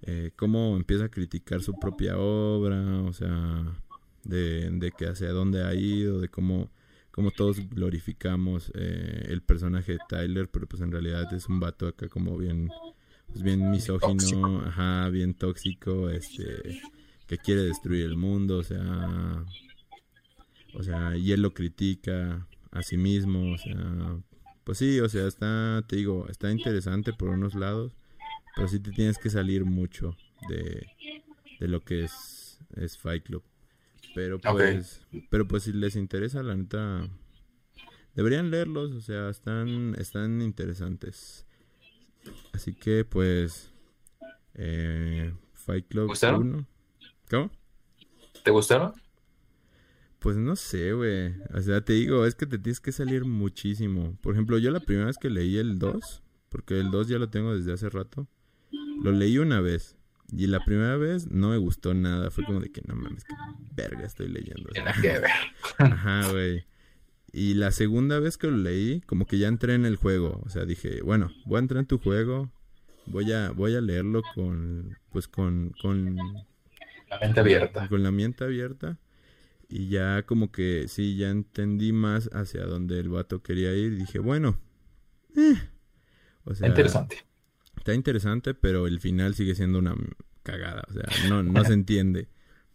eh, 0.00 0.30
cómo 0.34 0.78
empieza 0.78 1.04
a 1.04 1.10
criticar 1.10 1.60
su 1.60 1.78
propia 1.78 2.16
obra, 2.16 3.02
o 3.02 3.12
sea, 3.12 3.82
de, 4.22 4.70
de 4.70 4.92
que 4.92 5.08
hacia 5.08 5.30
dónde 5.30 5.62
ha 5.62 5.74
ido, 5.74 6.22
de 6.22 6.30
cómo 6.30 6.70
como 7.14 7.30
todos 7.30 7.60
glorificamos 7.70 8.72
eh, 8.74 9.26
el 9.28 9.40
personaje 9.40 9.92
de 9.92 9.98
Tyler, 10.08 10.50
pero 10.50 10.66
pues 10.66 10.82
en 10.82 10.90
realidad 10.90 11.32
es 11.32 11.48
un 11.48 11.60
vato 11.60 11.86
acá 11.86 12.08
como 12.08 12.36
bien, 12.36 12.70
pues 13.28 13.40
bien 13.44 13.70
misógino, 13.70 14.62
ajá, 14.62 15.08
bien 15.10 15.34
tóxico, 15.34 16.10
este, 16.10 16.80
que 17.28 17.38
quiere 17.38 17.62
destruir 17.62 18.06
el 18.06 18.16
mundo, 18.16 18.58
o 18.58 18.64
sea, 18.64 19.44
o 20.74 20.82
sea, 20.82 21.16
y 21.16 21.30
él 21.30 21.42
lo 21.42 21.54
critica 21.54 22.48
a 22.72 22.82
sí 22.82 22.96
mismo, 22.96 23.52
o 23.52 23.58
sea, 23.58 24.18
pues 24.64 24.78
sí, 24.78 24.98
o 24.98 25.08
sea, 25.08 25.28
está, 25.28 25.84
te 25.86 25.94
digo, 25.94 26.26
está 26.28 26.50
interesante 26.50 27.12
por 27.12 27.28
unos 27.28 27.54
lados, 27.54 27.92
pero 28.56 28.66
sí 28.66 28.80
te 28.80 28.90
tienes 28.90 29.18
que 29.18 29.30
salir 29.30 29.64
mucho 29.64 30.16
de, 30.48 30.84
de 31.60 31.68
lo 31.68 31.80
que 31.84 32.02
es, 32.02 32.58
es 32.74 32.98
Fight 32.98 33.22
Club. 33.22 33.44
Pero 34.14 34.40
pues, 34.40 35.02
pero 35.30 35.46
pues 35.48 35.64
si 35.64 35.72
les 35.72 35.96
interesa, 35.96 36.42
la 36.42 36.54
neta, 36.54 37.08
deberían 38.14 38.50
leerlos, 38.50 38.92
o 38.92 39.00
sea, 39.00 39.28
están, 39.28 39.94
están 39.98 40.40
interesantes. 40.40 41.46
Así 42.52 42.74
que 42.74 43.04
pues, 43.04 43.72
eh, 44.54 45.32
Fight 45.52 45.88
Club 45.88 46.08
¿Gustaron? 46.08 46.66
¿Cómo? 47.28 47.50
¿Te 48.42 48.50
gustaron? 48.50 48.92
Pues 50.20 50.36
no 50.36 50.56
sé, 50.56 50.92
güey. 50.92 51.34
O 51.52 51.60
sea, 51.60 51.82
te 51.82 51.92
digo, 51.94 52.24
es 52.24 52.34
que 52.34 52.46
te 52.46 52.58
tienes 52.58 52.80
que 52.80 52.92
salir 52.92 53.24
muchísimo. 53.24 54.16
Por 54.22 54.34
ejemplo, 54.34 54.58
yo 54.58 54.70
la 54.70 54.80
primera 54.80 55.06
vez 55.06 55.18
que 55.18 55.28
leí 55.28 55.58
el 55.58 55.78
2, 55.78 56.22
porque 56.48 56.78
el 56.78 56.90
2 56.90 57.08
ya 57.08 57.18
lo 57.18 57.28
tengo 57.28 57.54
desde 57.54 57.72
hace 57.72 57.90
rato, 57.90 58.26
lo 59.02 59.12
leí 59.12 59.38
una 59.38 59.60
vez. 59.60 59.96
Y 60.32 60.46
la 60.46 60.64
primera 60.64 60.96
vez 60.96 61.30
no 61.30 61.50
me 61.50 61.58
gustó 61.58 61.94
nada. 61.94 62.30
Fue 62.30 62.44
como 62.44 62.60
de 62.60 62.70
que 62.70 62.82
no 62.86 62.94
mames, 62.94 63.24
qué 63.24 63.34
verga 63.74 64.04
estoy 64.04 64.28
leyendo. 64.28 64.70
Ajá, 65.78 66.30
güey. 66.30 66.64
Y 67.32 67.54
la 67.54 67.72
segunda 67.72 68.20
vez 68.20 68.38
que 68.38 68.46
lo 68.46 68.56
leí, 68.56 69.00
como 69.02 69.26
que 69.26 69.38
ya 69.38 69.48
entré 69.48 69.74
en 69.74 69.84
el 69.84 69.96
juego. 69.96 70.40
O 70.44 70.48
sea, 70.48 70.64
dije, 70.64 71.02
bueno, 71.02 71.32
voy 71.46 71.56
a 71.56 71.60
entrar 71.60 71.80
en 71.80 71.86
tu 71.86 71.98
juego. 71.98 72.50
Voy 73.06 73.32
a, 73.32 73.50
voy 73.50 73.74
a 73.74 73.80
leerlo 73.80 74.22
con, 74.34 74.96
pues 75.10 75.28
con, 75.28 75.74
con... 75.82 76.16
La 77.08 77.18
mente 77.20 77.40
abierta. 77.40 77.88
Con 77.88 78.02
la 78.02 78.10
mente 78.10 78.44
abierta. 78.44 78.98
Y 79.68 79.88
ya 79.88 80.22
como 80.22 80.52
que, 80.52 80.86
sí, 80.88 81.16
ya 81.16 81.30
entendí 81.30 81.92
más 81.92 82.30
hacia 82.32 82.64
dónde 82.64 82.98
el 82.98 83.08
vato 83.08 83.42
quería 83.42 83.74
ir. 83.74 83.96
Dije, 83.96 84.20
bueno. 84.20 84.58
Eh. 85.36 85.56
O 86.44 86.54
sea, 86.54 86.68
Interesante 86.68 87.24
está 87.84 87.92
interesante, 87.92 88.54
pero 88.54 88.86
el 88.86 88.98
final 88.98 89.34
sigue 89.34 89.54
siendo 89.54 89.78
una 89.78 89.94
cagada. 90.42 90.84
O 90.88 90.92
sea, 90.94 91.04
no, 91.28 91.42
no 91.42 91.62
se 91.64 91.72
entiende. 91.74 92.28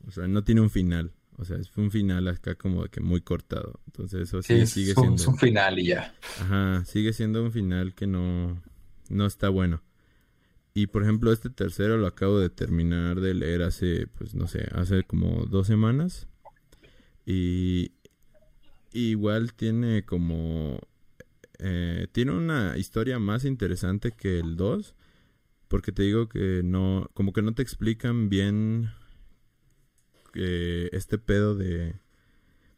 O 0.07 0.11
sea, 0.11 0.27
no 0.27 0.43
tiene 0.43 0.61
un 0.61 0.69
final. 0.69 1.13
O 1.37 1.45
sea, 1.45 1.57
es 1.57 1.75
un 1.77 1.89
final 1.89 2.27
acá 2.27 2.53
como 2.53 2.83
que 2.85 3.01
muy 3.01 3.21
cortado. 3.21 3.79
Entonces 3.87 4.21
eso 4.21 4.43
sí, 4.43 4.67
sigue 4.67 4.93
siendo... 4.93 5.15
Es 5.15 5.25
un 5.25 5.37
final 5.39 5.79
y 5.79 5.87
ya. 5.87 6.13
Ajá, 6.41 6.85
sigue 6.85 7.11
siendo 7.13 7.43
un 7.43 7.51
final 7.51 7.95
que 7.95 8.05
no, 8.05 8.61
no 9.09 9.25
está 9.25 9.49
bueno. 9.49 9.81
Y 10.75 10.85
por 10.87 11.01
ejemplo, 11.01 11.33
este 11.33 11.49
tercero 11.49 11.97
lo 11.97 12.05
acabo 12.05 12.39
de 12.39 12.51
terminar 12.51 13.19
de 13.19 13.33
leer 13.33 13.63
hace, 13.63 14.05
pues 14.05 14.35
no 14.35 14.47
sé, 14.47 14.67
hace 14.73 15.03
como 15.05 15.47
dos 15.47 15.65
semanas. 15.65 16.27
Y 17.25 17.93
igual 18.93 19.53
tiene 19.53 20.05
como... 20.05 20.79
Eh, 21.57 22.07
tiene 22.11 22.31
una 22.31 22.77
historia 22.77 23.17
más 23.17 23.43
interesante 23.43 24.11
que 24.11 24.37
el 24.37 24.55
2. 24.55 24.95
Porque 25.69 25.93
te 25.93 26.03
digo 26.03 26.27
que 26.27 26.61
no, 26.63 27.09
como 27.13 27.31
que 27.31 27.41
no 27.41 27.53
te 27.53 27.61
explican 27.61 28.27
bien 28.27 28.91
este 30.33 31.17
pedo 31.17 31.55
de 31.55 31.95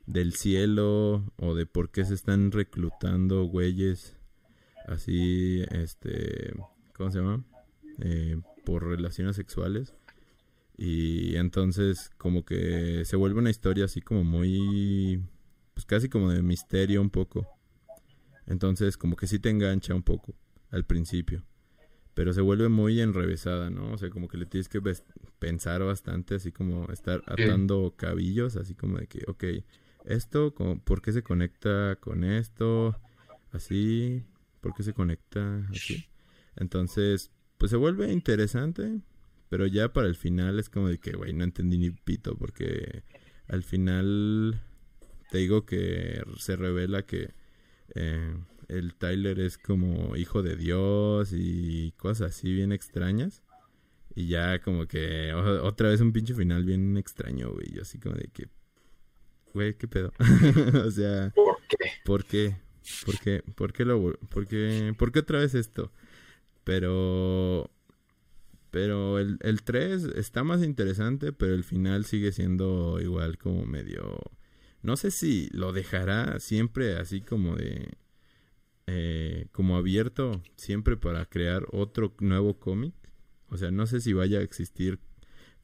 del 0.05 0.33
cielo 0.33 1.31
o 1.37 1.55
de 1.55 1.65
por 1.65 1.91
qué 1.91 2.05
se 2.05 2.13
están 2.13 2.51
reclutando 2.51 3.43
güeyes 3.43 4.17
así, 4.87 5.63
este, 5.71 6.53
¿cómo 6.93 7.11
se 7.11 7.19
llama? 7.19 7.43
Eh, 7.99 8.39
por 8.65 8.87
relaciones 8.87 9.35
sexuales. 9.35 9.93
Y 10.77 11.35
entonces 11.35 12.09
como 12.17 12.43
que 12.43 13.03
se 13.05 13.15
vuelve 13.15 13.39
una 13.39 13.51
historia 13.51 13.85
así 13.85 14.01
como 14.01 14.23
muy, 14.23 15.23
pues 15.73 15.85
casi 15.85 16.09
como 16.09 16.31
de 16.31 16.41
misterio 16.41 17.01
un 17.01 17.09
poco. 17.09 17.47
Entonces 18.47 18.97
como 18.97 19.15
que 19.15 19.27
sí 19.27 19.39
te 19.39 19.49
engancha 19.49 19.93
un 19.93 20.03
poco 20.03 20.35
al 20.71 20.85
principio. 20.85 21.43
Pero 22.13 22.33
se 22.33 22.41
vuelve 22.41 22.67
muy 22.69 22.99
enrevesada, 22.99 23.69
¿no? 23.69 23.93
O 23.93 23.97
sea, 23.97 24.09
como 24.09 24.27
que 24.27 24.37
le 24.37 24.45
tienes 24.45 24.67
que 24.67 24.81
pensar 25.39 25.83
bastante, 25.83 26.35
así 26.35 26.51
como 26.51 26.91
estar 26.91 27.23
atando 27.25 27.93
cabillos, 27.95 28.57
así 28.57 28.75
como 28.75 28.97
de 28.97 29.07
que, 29.07 29.23
ok, 29.27 29.43
esto, 30.05 30.53
¿por 30.83 31.01
qué 31.01 31.13
se 31.13 31.23
conecta 31.23 31.95
con 32.01 32.23
esto? 32.23 32.99
Así, 33.51 34.25
¿por 34.59 34.73
qué 34.73 34.83
se 34.83 34.93
conecta 34.93 35.65
así? 35.69 36.05
Entonces, 36.55 37.31
pues 37.57 37.69
se 37.69 37.77
vuelve 37.77 38.11
interesante, 38.11 39.01
pero 39.49 39.67
ya 39.67 39.93
para 39.93 40.07
el 40.07 40.15
final 40.15 40.59
es 40.59 40.69
como 40.69 40.89
de 40.89 40.99
que, 40.99 41.11
güey, 41.11 41.33
no 41.33 41.43
entendí 41.43 41.77
ni 41.77 41.91
pito, 41.91 42.37
porque 42.37 43.03
al 43.47 43.63
final 43.63 44.61
te 45.29 45.37
digo 45.39 45.65
que 45.65 46.21
se 46.37 46.55
revela 46.55 47.03
que 47.05 47.33
eh, 47.95 48.35
el 48.71 48.95
Tyler 48.95 49.39
es 49.39 49.57
como 49.57 50.15
hijo 50.15 50.41
de 50.41 50.55
Dios 50.55 51.31
y 51.33 51.93
cosas 51.97 52.31
así 52.31 52.53
bien 52.53 52.71
extrañas. 52.71 53.43
Y 54.15 54.27
ya 54.27 54.59
como 54.59 54.87
que 54.87 55.33
otra 55.33 55.89
vez 55.89 56.01
un 56.01 56.11
pinche 56.11 56.33
final 56.33 56.63
bien 56.65 56.97
extraño, 56.97 57.51
güey. 57.51 57.71
Yo 57.73 57.83
así 57.83 57.99
como 57.99 58.15
de 58.15 58.29
que, 58.33 58.49
güey, 59.53 59.77
¿qué 59.77 59.87
pedo? 59.87 60.13
o 60.85 60.91
sea, 60.91 61.31
¿por 61.35 61.57
qué? 61.67 61.77
¿Por 62.03 62.25
qué? 62.25 62.55
¿Por 63.05 63.19
qué? 63.19 63.43
¿Por 63.55 63.73
qué 63.73 63.85
lo 63.85 64.13
por 64.29 64.47
qué, 64.47 64.93
por 64.97 65.11
qué 65.11 65.19
otra 65.19 65.39
vez 65.39 65.55
esto? 65.55 65.91
Pero 66.63 67.69
pero 68.69 69.19
el, 69.19 69.37
el 69.41 69.63
3 69.63 70.03
está 70.15 70.43
más 70.43 70.63
interesante, 70.63 71.33
pero 71.33 71.53
el 71.53 71.63
final 71.63 72.05
sigue 72.05 72.31
siendo 72.31 72.99
igual 73.01 73.37
como 73.37 73.65
medio 73.65 74.19
no 74.83 74.97
sé 74.97 75.11
si 75.11 75.49
lo 75.51 75.73
dejará 75.73 76.39
siempre 76.39 76.97
así 76.97 77.21
como 77.21 77.55
de 77.55 77.93
eh, 78.87 79.47
como 79.51 79.77
abierto 79.77 80.41
siempre 80.55 80.97
para 80.97 81.25
crear 81.25 81.65
otro 81.71 82.13
nuevo 82.19 82.59
cómic. 82.59 82.93
O 83.47 83.57
sea, 83.57 83.71
no 83.71 83.85
sé 83.85 84.01
si 84.01 84.13
vaya 84.13 84.39
a 84.39 84.43
existir 84.43 84.99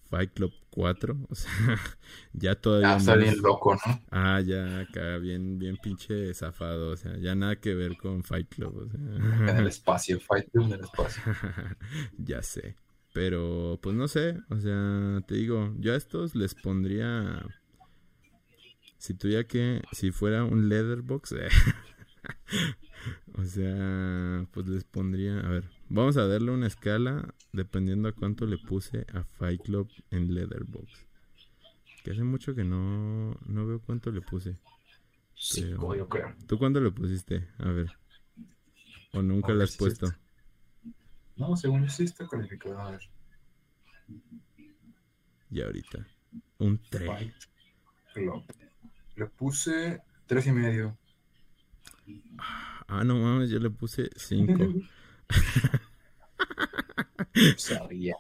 Fight 0.10 0.34
Club 0.34 0.54
4. 0.72 1.18
O 1.30 1.36
sea, 1.36 1.50
ya 2.34 2.56
todavía. 2.56 2.94
Ah, 2.94 2.98
está 2.98 3.16
bien 3.16 3.42
loco, 3.42 3.76
¿no? 3.76 4.02
Ah, 4.12 4.42
ya 4.42 4.80
acá, 4.80 5.18
bien, 5.18 5.60
bien 5.60 5.78
pinche 5.78 6.34
zafado. 6.34 6.92
O 6.92 6.98
sea, 6.98 7.18
ya 7.18 7.36
nada 7.36 7.58
que 7.58 7.74
ver 7.76 7.98
con 7.98 8.24
Fight 8.24 8.50
Club. 8.50 8.90
En 8.94 9.50
el 9.50 9.68
espacio, 9.68 10.20
Fight 10.20 10.50
Club 10.52 10.66
en 10.66 10.74
el 10.74 10.82
espacio. 10.82 11.22
ya 12.18 12.42
sé. 12.42 12.76
Pero, 13.14 13.80
pues 13.82 13.96
no 13.96 14.08
sé. 14.08 14.38
O 14.50 14.60
sea, 14.60 15.22
te 15.28 15.36
digo, 15.36 15.74
yo 15.80 15.94
a 15.94 15.98
estos 15.98 16.36
les 16.36 16.56
pondría. 16.56 17.46
Si 18.98 19.14
tuviera 19.14 19.46
que. 19.46 19.82
Si 19.92 20.12
fuera 20.12 20.44
un 20.44 20.70
Leatherbox. 20.70 21.36
O 23.38 23.46
sea, 23.46 24.48
pues 24.52 24.68
les 24.68 24.84
pondría, 24.84 25.40
a 25.40 25.50
ver, 25.50 25.70
vamos 25.90 26.18
a 26.18 26.26
darle 26.26 26.52
una 26.52 26.66
escala 26.66 27.34
dependiendo 27.54 28.10
a 28.10 28.12
cuánto 28.12 28.48
le 28.48 28.58
puse 28.58 29.06
a 29.14 29.24
Fight 29.24 29.62
Club 29.62 29.88
en 30.10 30.34
Leatherbox. 30.34 31.06
Que 32.04 32.12
hace 32.12 32.24
mucho 32.24 32.56
que 32.56 32.64
no, 32.64 33.38
no 33.46 33.68
veo 33.68 33.80
cuánto 33.80 34.12
le 34.12 34.22
puse. 34.22 34.56
Cinco, 35.36 35.96
yo 35.96 36.10
creo. 36.10 36.34
¿Tú 36.48 36.58
cuándo 36.58 36.82
le 36.82 36.90
pusiste? 36.90 37.48
A 37.60 37.70
ver. 37.70 37.92
¿O 39.14 39.22
nunca 39.22 39.54
le 39.54 39.66
has 39.66 39.78
puesto? 39.78 40.08
No, 41.36 41.56
según 41.56 41.84
yo 41.84 41.90
sí 41.90 42.06
está 42.06 42.28
calificado. 42.28 42.80
A 42.80 42.92
ver. 42.92 43.02
Y 45.52 45.62
ahorita. 45.62 46.08
Un 46.58 46.82
3. 46.90 47.34
Le 49.16 49.26
puse 49.28 50.02
tres 50.26 50.48
y 50.48 50.52
medio. 50.52 50.98
Ah, 52.40 52.77
no 52.88 53.16
mames, 53.16 53.50
yo 53.50 53.60
le 53.60 53.70
puse 53.70 54.10
5. 54.16 54.54
Sabía. 57.58 58.16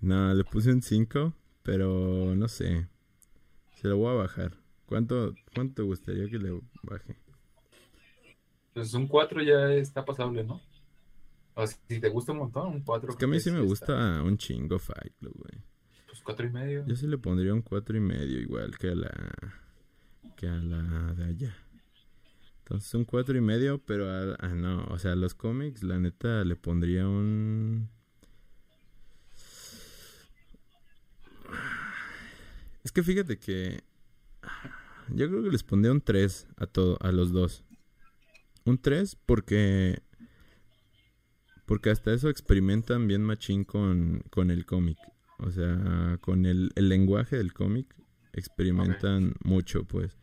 no, 0.00 0.34
le 0.34 0.44
puse 0.44 0.72
un 0.72 0.82
5, 0.82 1.34
pero 1.62 2.34
no 2.36 2.48
sé. 2.48 2.88
Se 3.74 3.88
lo 3.88 3.96
voy 3.96 4.10
a 4.10 4.22
bajar. 4.22 4.56
¿Cuánto, 4.86 5.34
cuánto 5.54 5.74
te 5.74 5.82
gustaría 5.82 6.28
que 6.28 6.38
le 6.38 6.60
baje? 6.82 7.16
Pues 8.72 8.94
un 8.94 9.06
4 9.06 9.42
ya 9.42 9.72
está 9.72 10.04
pasable, 10.04 10.44
¿no? 10.44 10.60
O 11.54 11.66
si 11.66 12.00
te 12.00 12.08
gusta 12.08 12.32
un 12.32 12.38
montón, 12.38 12.68
un 12.68 12.82
4. 12.82 13.10
Es 13.10 13.16
que 13.16 13.24
a 13.24 13.28
mí 13.28 13.40
sí 13.40 13.50
me 13.50 13.60
gusta 13.60 14.22
un 14.22 14.38
chingo 14.38 14.78
Fight 14.78 15.14
Club, 15.18 15.34
güey. 15.36 15.62
Pues 16.06 16.22
4 16.22 16.46
y 16.46 16.50
medio. 16.50 16.86
Yo 16.86 16.96
sí 16.96 17.06
le 17.06 17.18
pondría 17.18 17.52
un 17.52 17.62
4 17.62 17.96
y 17.96 18.00
medio, 18.00 18.40
igual 18.40 18.76
que 18.78 18.88
a 18.88 18.94
la 18.94 19.12
que 20.36 20.46
a 20.46 20.54
la 20.54 21.14
de 21.14 21.24
allá. 21.24 21.56
Entonces 22.68 22.92
un 22.92 23.06
cuatro 23.06 23.34
y 23.34 23.40
medio, 23.40 23.78
pero 23.78 24.36
ah, 24.38 24.48
no, 24.48 24.84
o 24.88 24.98
sea, 24.98 25.14
los 25.14 25.34
cómics, 25.34 25.82
la 25.82 25.98
neta, 25.98 26.44
le 26.44 26.54
pondría 26.54 27.08
un... 27.08 27.88
Es 32.84 32.92
que 32.92 33.02
fíjate 33.02 33.38
que 33.38 33.82
yo 35.08 35.28
creo 35.30 35.42
que 35.44 35.50
les 35.50 35.62
pondría 35.62 35.92
un 35.92 36.02
3 36.02 36.46
a 36.58 36.66
todo, 36.66 36.98
a 37.00 37.10
los 37.10 37.32
dos. 37.32 37.64
Un 38.66 38.76
3 38.76 39.16
porque 39.24 40.02
porque 41.64 41.88
hasta 41.88 42.12
eso 42.12 42.28
experimentan 42.28 43.06
bien 43.06 43.22
machín 43.22 43.64
con, 43.64 44.22
con 44.28 44.50
el 44.50 44.66
cómic. 44.66 44.98
O 45.38 45.50
sea, 45.50 46.18
con 46.20 46.44
el, 46.44 46.70
el 46.74 46.90
lenguaje 46.90 47.38
del 47.38 47.54
cómic 47.54 47.96
experimentan 48.34 49.36
mucho, 49.42 49.84
pues. 49.84 50.18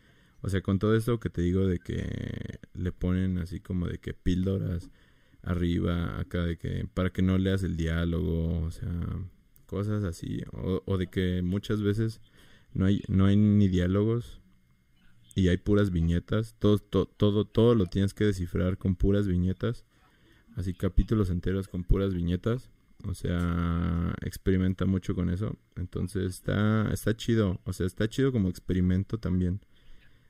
O 0.46 0.50
sea, 0.50 0.62
con 0.62 0.78
todo 0.78 0.96
esto 0.96 1.20
que 1.20 1.32
te 1.32 1.42
digo 1.42 1.66
de 1.66 1.80
que 1.80 2.60
le 2.76 2.92
ponen 2.92 3.40
así 3.40 3.60
como 3.60 3.88
de 3.88 3.98
que 3.98 4.14
píldoras 4.14 4.92
arriba, 5.42 6.20
acá 6.20 6.44
de 6.44 6.56
que 6.56 6.88
para 6.94 7.10
que 7.10 7.24
no 7.24 7.40
leas 7.40 7.64
el 7.64 7.76
diálogo, 7.78 8.62
o 8.62 8.70
sea, 8.70 8.92
cosas 9.66 10.04
así, 10.04 10.44
o, 10.52 10.98
de 11.00 11.08
que 11.08 11.42
muchas 11.42 11.82
veces 11.82 12.22
no 12.74 12.86
hay 12.86 13.02
no 13.08 13.26
hay 13.26 13.38
ni 13.38 13.68
diálogos 13.70 14.40
y 15.34 15.48
hay 15.48 15.58
puras 15.58 15.90
viñetas, 15.90 16.54
todo 16.60 16.78
todo 16.78 17.46
todo 17.46 17.74
lo 17.74 17.88
tienes 17.88 18.14
que 18.14 18.26
descifrar 18.26 18.78
con 18.78 18.96
puras 18.96 19.28
viñetas, 19.28 19.84
así 20.56 20.76
capítulos 20.76 21.32
enteros 21.32 21.68
con 21.68 21.84
puras 21.84 22.14
viñetas. 22.14 22.70
O 23.04 23.14
sea, 23.14 24.16
experimenta 24.22 24.86
mucho 24.86 25.14
con 25.16 25.30
eso. 25.30 25.58
Entonces 25.76 26.26
está, 26.26 26.90
está 26.92 27.16
chido. 27.16 27.60
O 27.64 27.74
sea, 27.74 27.86
está 27.86 28.08
chido 28.08 28.32
como 28.32 28.50
experimento 28.50 29.20
también 29.20 29.60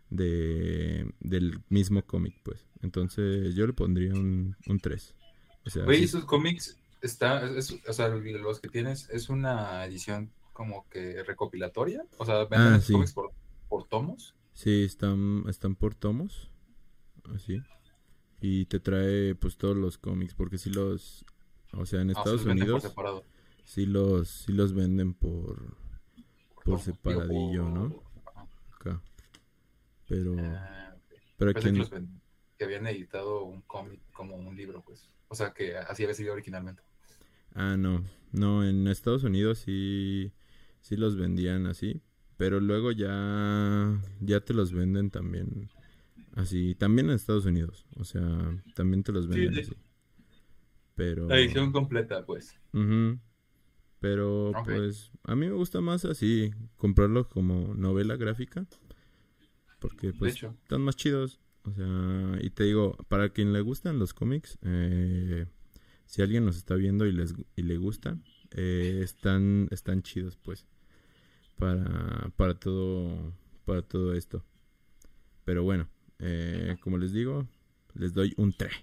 de, 0.09 1.11
del 1.19 1.59
mismo 1.69 2.05
cómic, 2.05 2.35
pues. 2.43 2.65
Entonces 2.81 3.55
yo 3.55 3.65
le 3.65 3.73
pondría 3.73 4.13
un, 4.13 4.55
un 4.67 4.79
3. 4.79 5.15
O 5.65 5.69
sea, 5.69 5.85
Oye, 5.85 6.03
esos 6.03 6.25
cómics, 6.25 6.77
está, 7.01 7.49
o 7.87 7.93
sea, 7.93 8.09
los 8.09 8.59
que 8.59 8.69
tienes, 8.69 9.09
¿es 9.09 9.29
una 9.29 9.85
edición 9.85 10.31
como 10.53 10.87
que 10.89 11.23
recopilatoria? 11.23 12.05
O 12.17 12.25
sea, 12.25 12.45
¿venden 12.45 12.73
ah, 12.73 12.81
cómics 12.91 13.13
por, 13.13 13.31
por, 13.67 13.87
tomos? 13.87 14.35
Sí, 14.53 14.83
están, 14.83 15.43
están 15.49 15.75
por 15.75 15.95
tomos, 15.95 16.51
así. 17.33 17.61
Y 18.41 18.65
te 18.65 18.79
trae 18.79 19.33
pues 19.35 19.57
todos 19.57 19.75
los 19.75 19.97
cómics, 19.97 20.35
porque 20.35 20.57
si 20.57 20.69
los, 20.69 21.25
o 21.73 21.85
sea, 21.85 22.01
en 22.01 22.09
ah, 22.09 22.13
Estados 22.13 22.45
Unidos, 22.45 22.83
sí 23.63 23.85
los, 23.85 24.29
sí 24.29 24.51
los 24.53 24.73
venden 24.73 25.13
por, 25.13 25.75
por, 26.63 26.79
separadillo, 26.79 27.69
¿no? 27.69 28.03
Acá. 28.75 29.01
Pero. 30.07 30.35
Ah, 30.39 30.95
pero 31.37 31.53
que, 31.53 32.63
habían 32.63 32.87
editado 32.87 33.43
un 33.43 33.61
cómic 33.63 34.01
como 34.13 34.35
un 34.35 34.55
libro, 34.55 34.83
pues. 34.83 35.09
O 35.27 35.35
sea, 35.35 35.53
que 35.53 35.77
así 35.77 36.03
había 36.03 36.15
sido 36.15 36.33
originalmente. 36.33 36.81
Ah, 37.53 37.75
no. 37.77 38.03
No, 38.31 38.67
en 38.67 38.87
Estados 38.87 39.23
Unidos 39.23 39.59
sí, 39.59 40.31
sí 40.81 40.95
los 40.95 41.15
vendían 41.15 41.65
así. 41.67 42.01
Pero 42.37 42.59
luego 42.59 42.91
ya, 42.91 44.01
ya 44.19 44.41
te 44.41 44.53
los 44.53 44.73
venden 44.73 45.09
también 45.09 45.69
así. 46.33 46.75
También 46.75 47.09
en 47.09 47.15
Estados 47.15 47.45
Unidos. 47.45 47.85
O 47.95 48.03
sea, 48.03 48.23
también 48.75 49.03
te 49.03 49.11
los 49.11 49.27
venden 49.27 49.59
así. 49.59 49.73
Pero... 50.95 51.27
La 51.27 51.37
edición 51.39 51.71
completa, 51.71 52.25
pues. 52.25 52.57
Pero 53.99 54.51
pues 54.65 55.11
a 55.23 55.35
mí 55.35 55.47
me 55.47 55.53
gusta 55.53 55.81
más 55.81 56.05
así, 56.05 56.51
comprarlo 56.77 57.27
como 57.27 57.73
novela 57.73 58.17
gráfica. 58.17 58.65
Porque 59.79 60.13
pues 60.13 60.41
están 60.41 60.81
más 60.81 60.95
chidos. 60.95 61.39
O 61.63 61.71
sea, 61.71 62.37
y 62.41 62.49
te 62.51 62.63
digo, 62.63 62.95
para 63.07 63.29
quien 63.29 63.51
le 63.53 63.61
gustan 63.61 63.97
los 63.97 64.13
cómics, 64.13 64.57
eh, 64.61 65.47
si 66.05 66.21
alguien 66.21 66.45
nos 66.45 66.57
está 66.57 66.75
viendo 66.75 67.05
y, 67.05 67.11
les, 67.11 67.33
y 67.55 67.63
le 67.63 67.77
gusta, 67.77 68.17
eh, 68.51 69.01
están, 69.03 69.67
están 69.71 70.03
chidos 70.03 70.37
pues. 70.37 70.67
Para, 71.57 72.31
para 72.35 72.55
todo, 72.55 73.33
para 73.63 73.81
todo 73.81 74.13
esto. 74.13 74.43
Pero 75.45 75.63
bueno, 75.63 75.87
eh, 76.19 76.75
como 76.81 76.97
les 76.97 77.13
digo, 77.13 77.47
les 77.93 78.13
doy 78.13 78.33
un 78.37 78.53
3. 78.53 78.73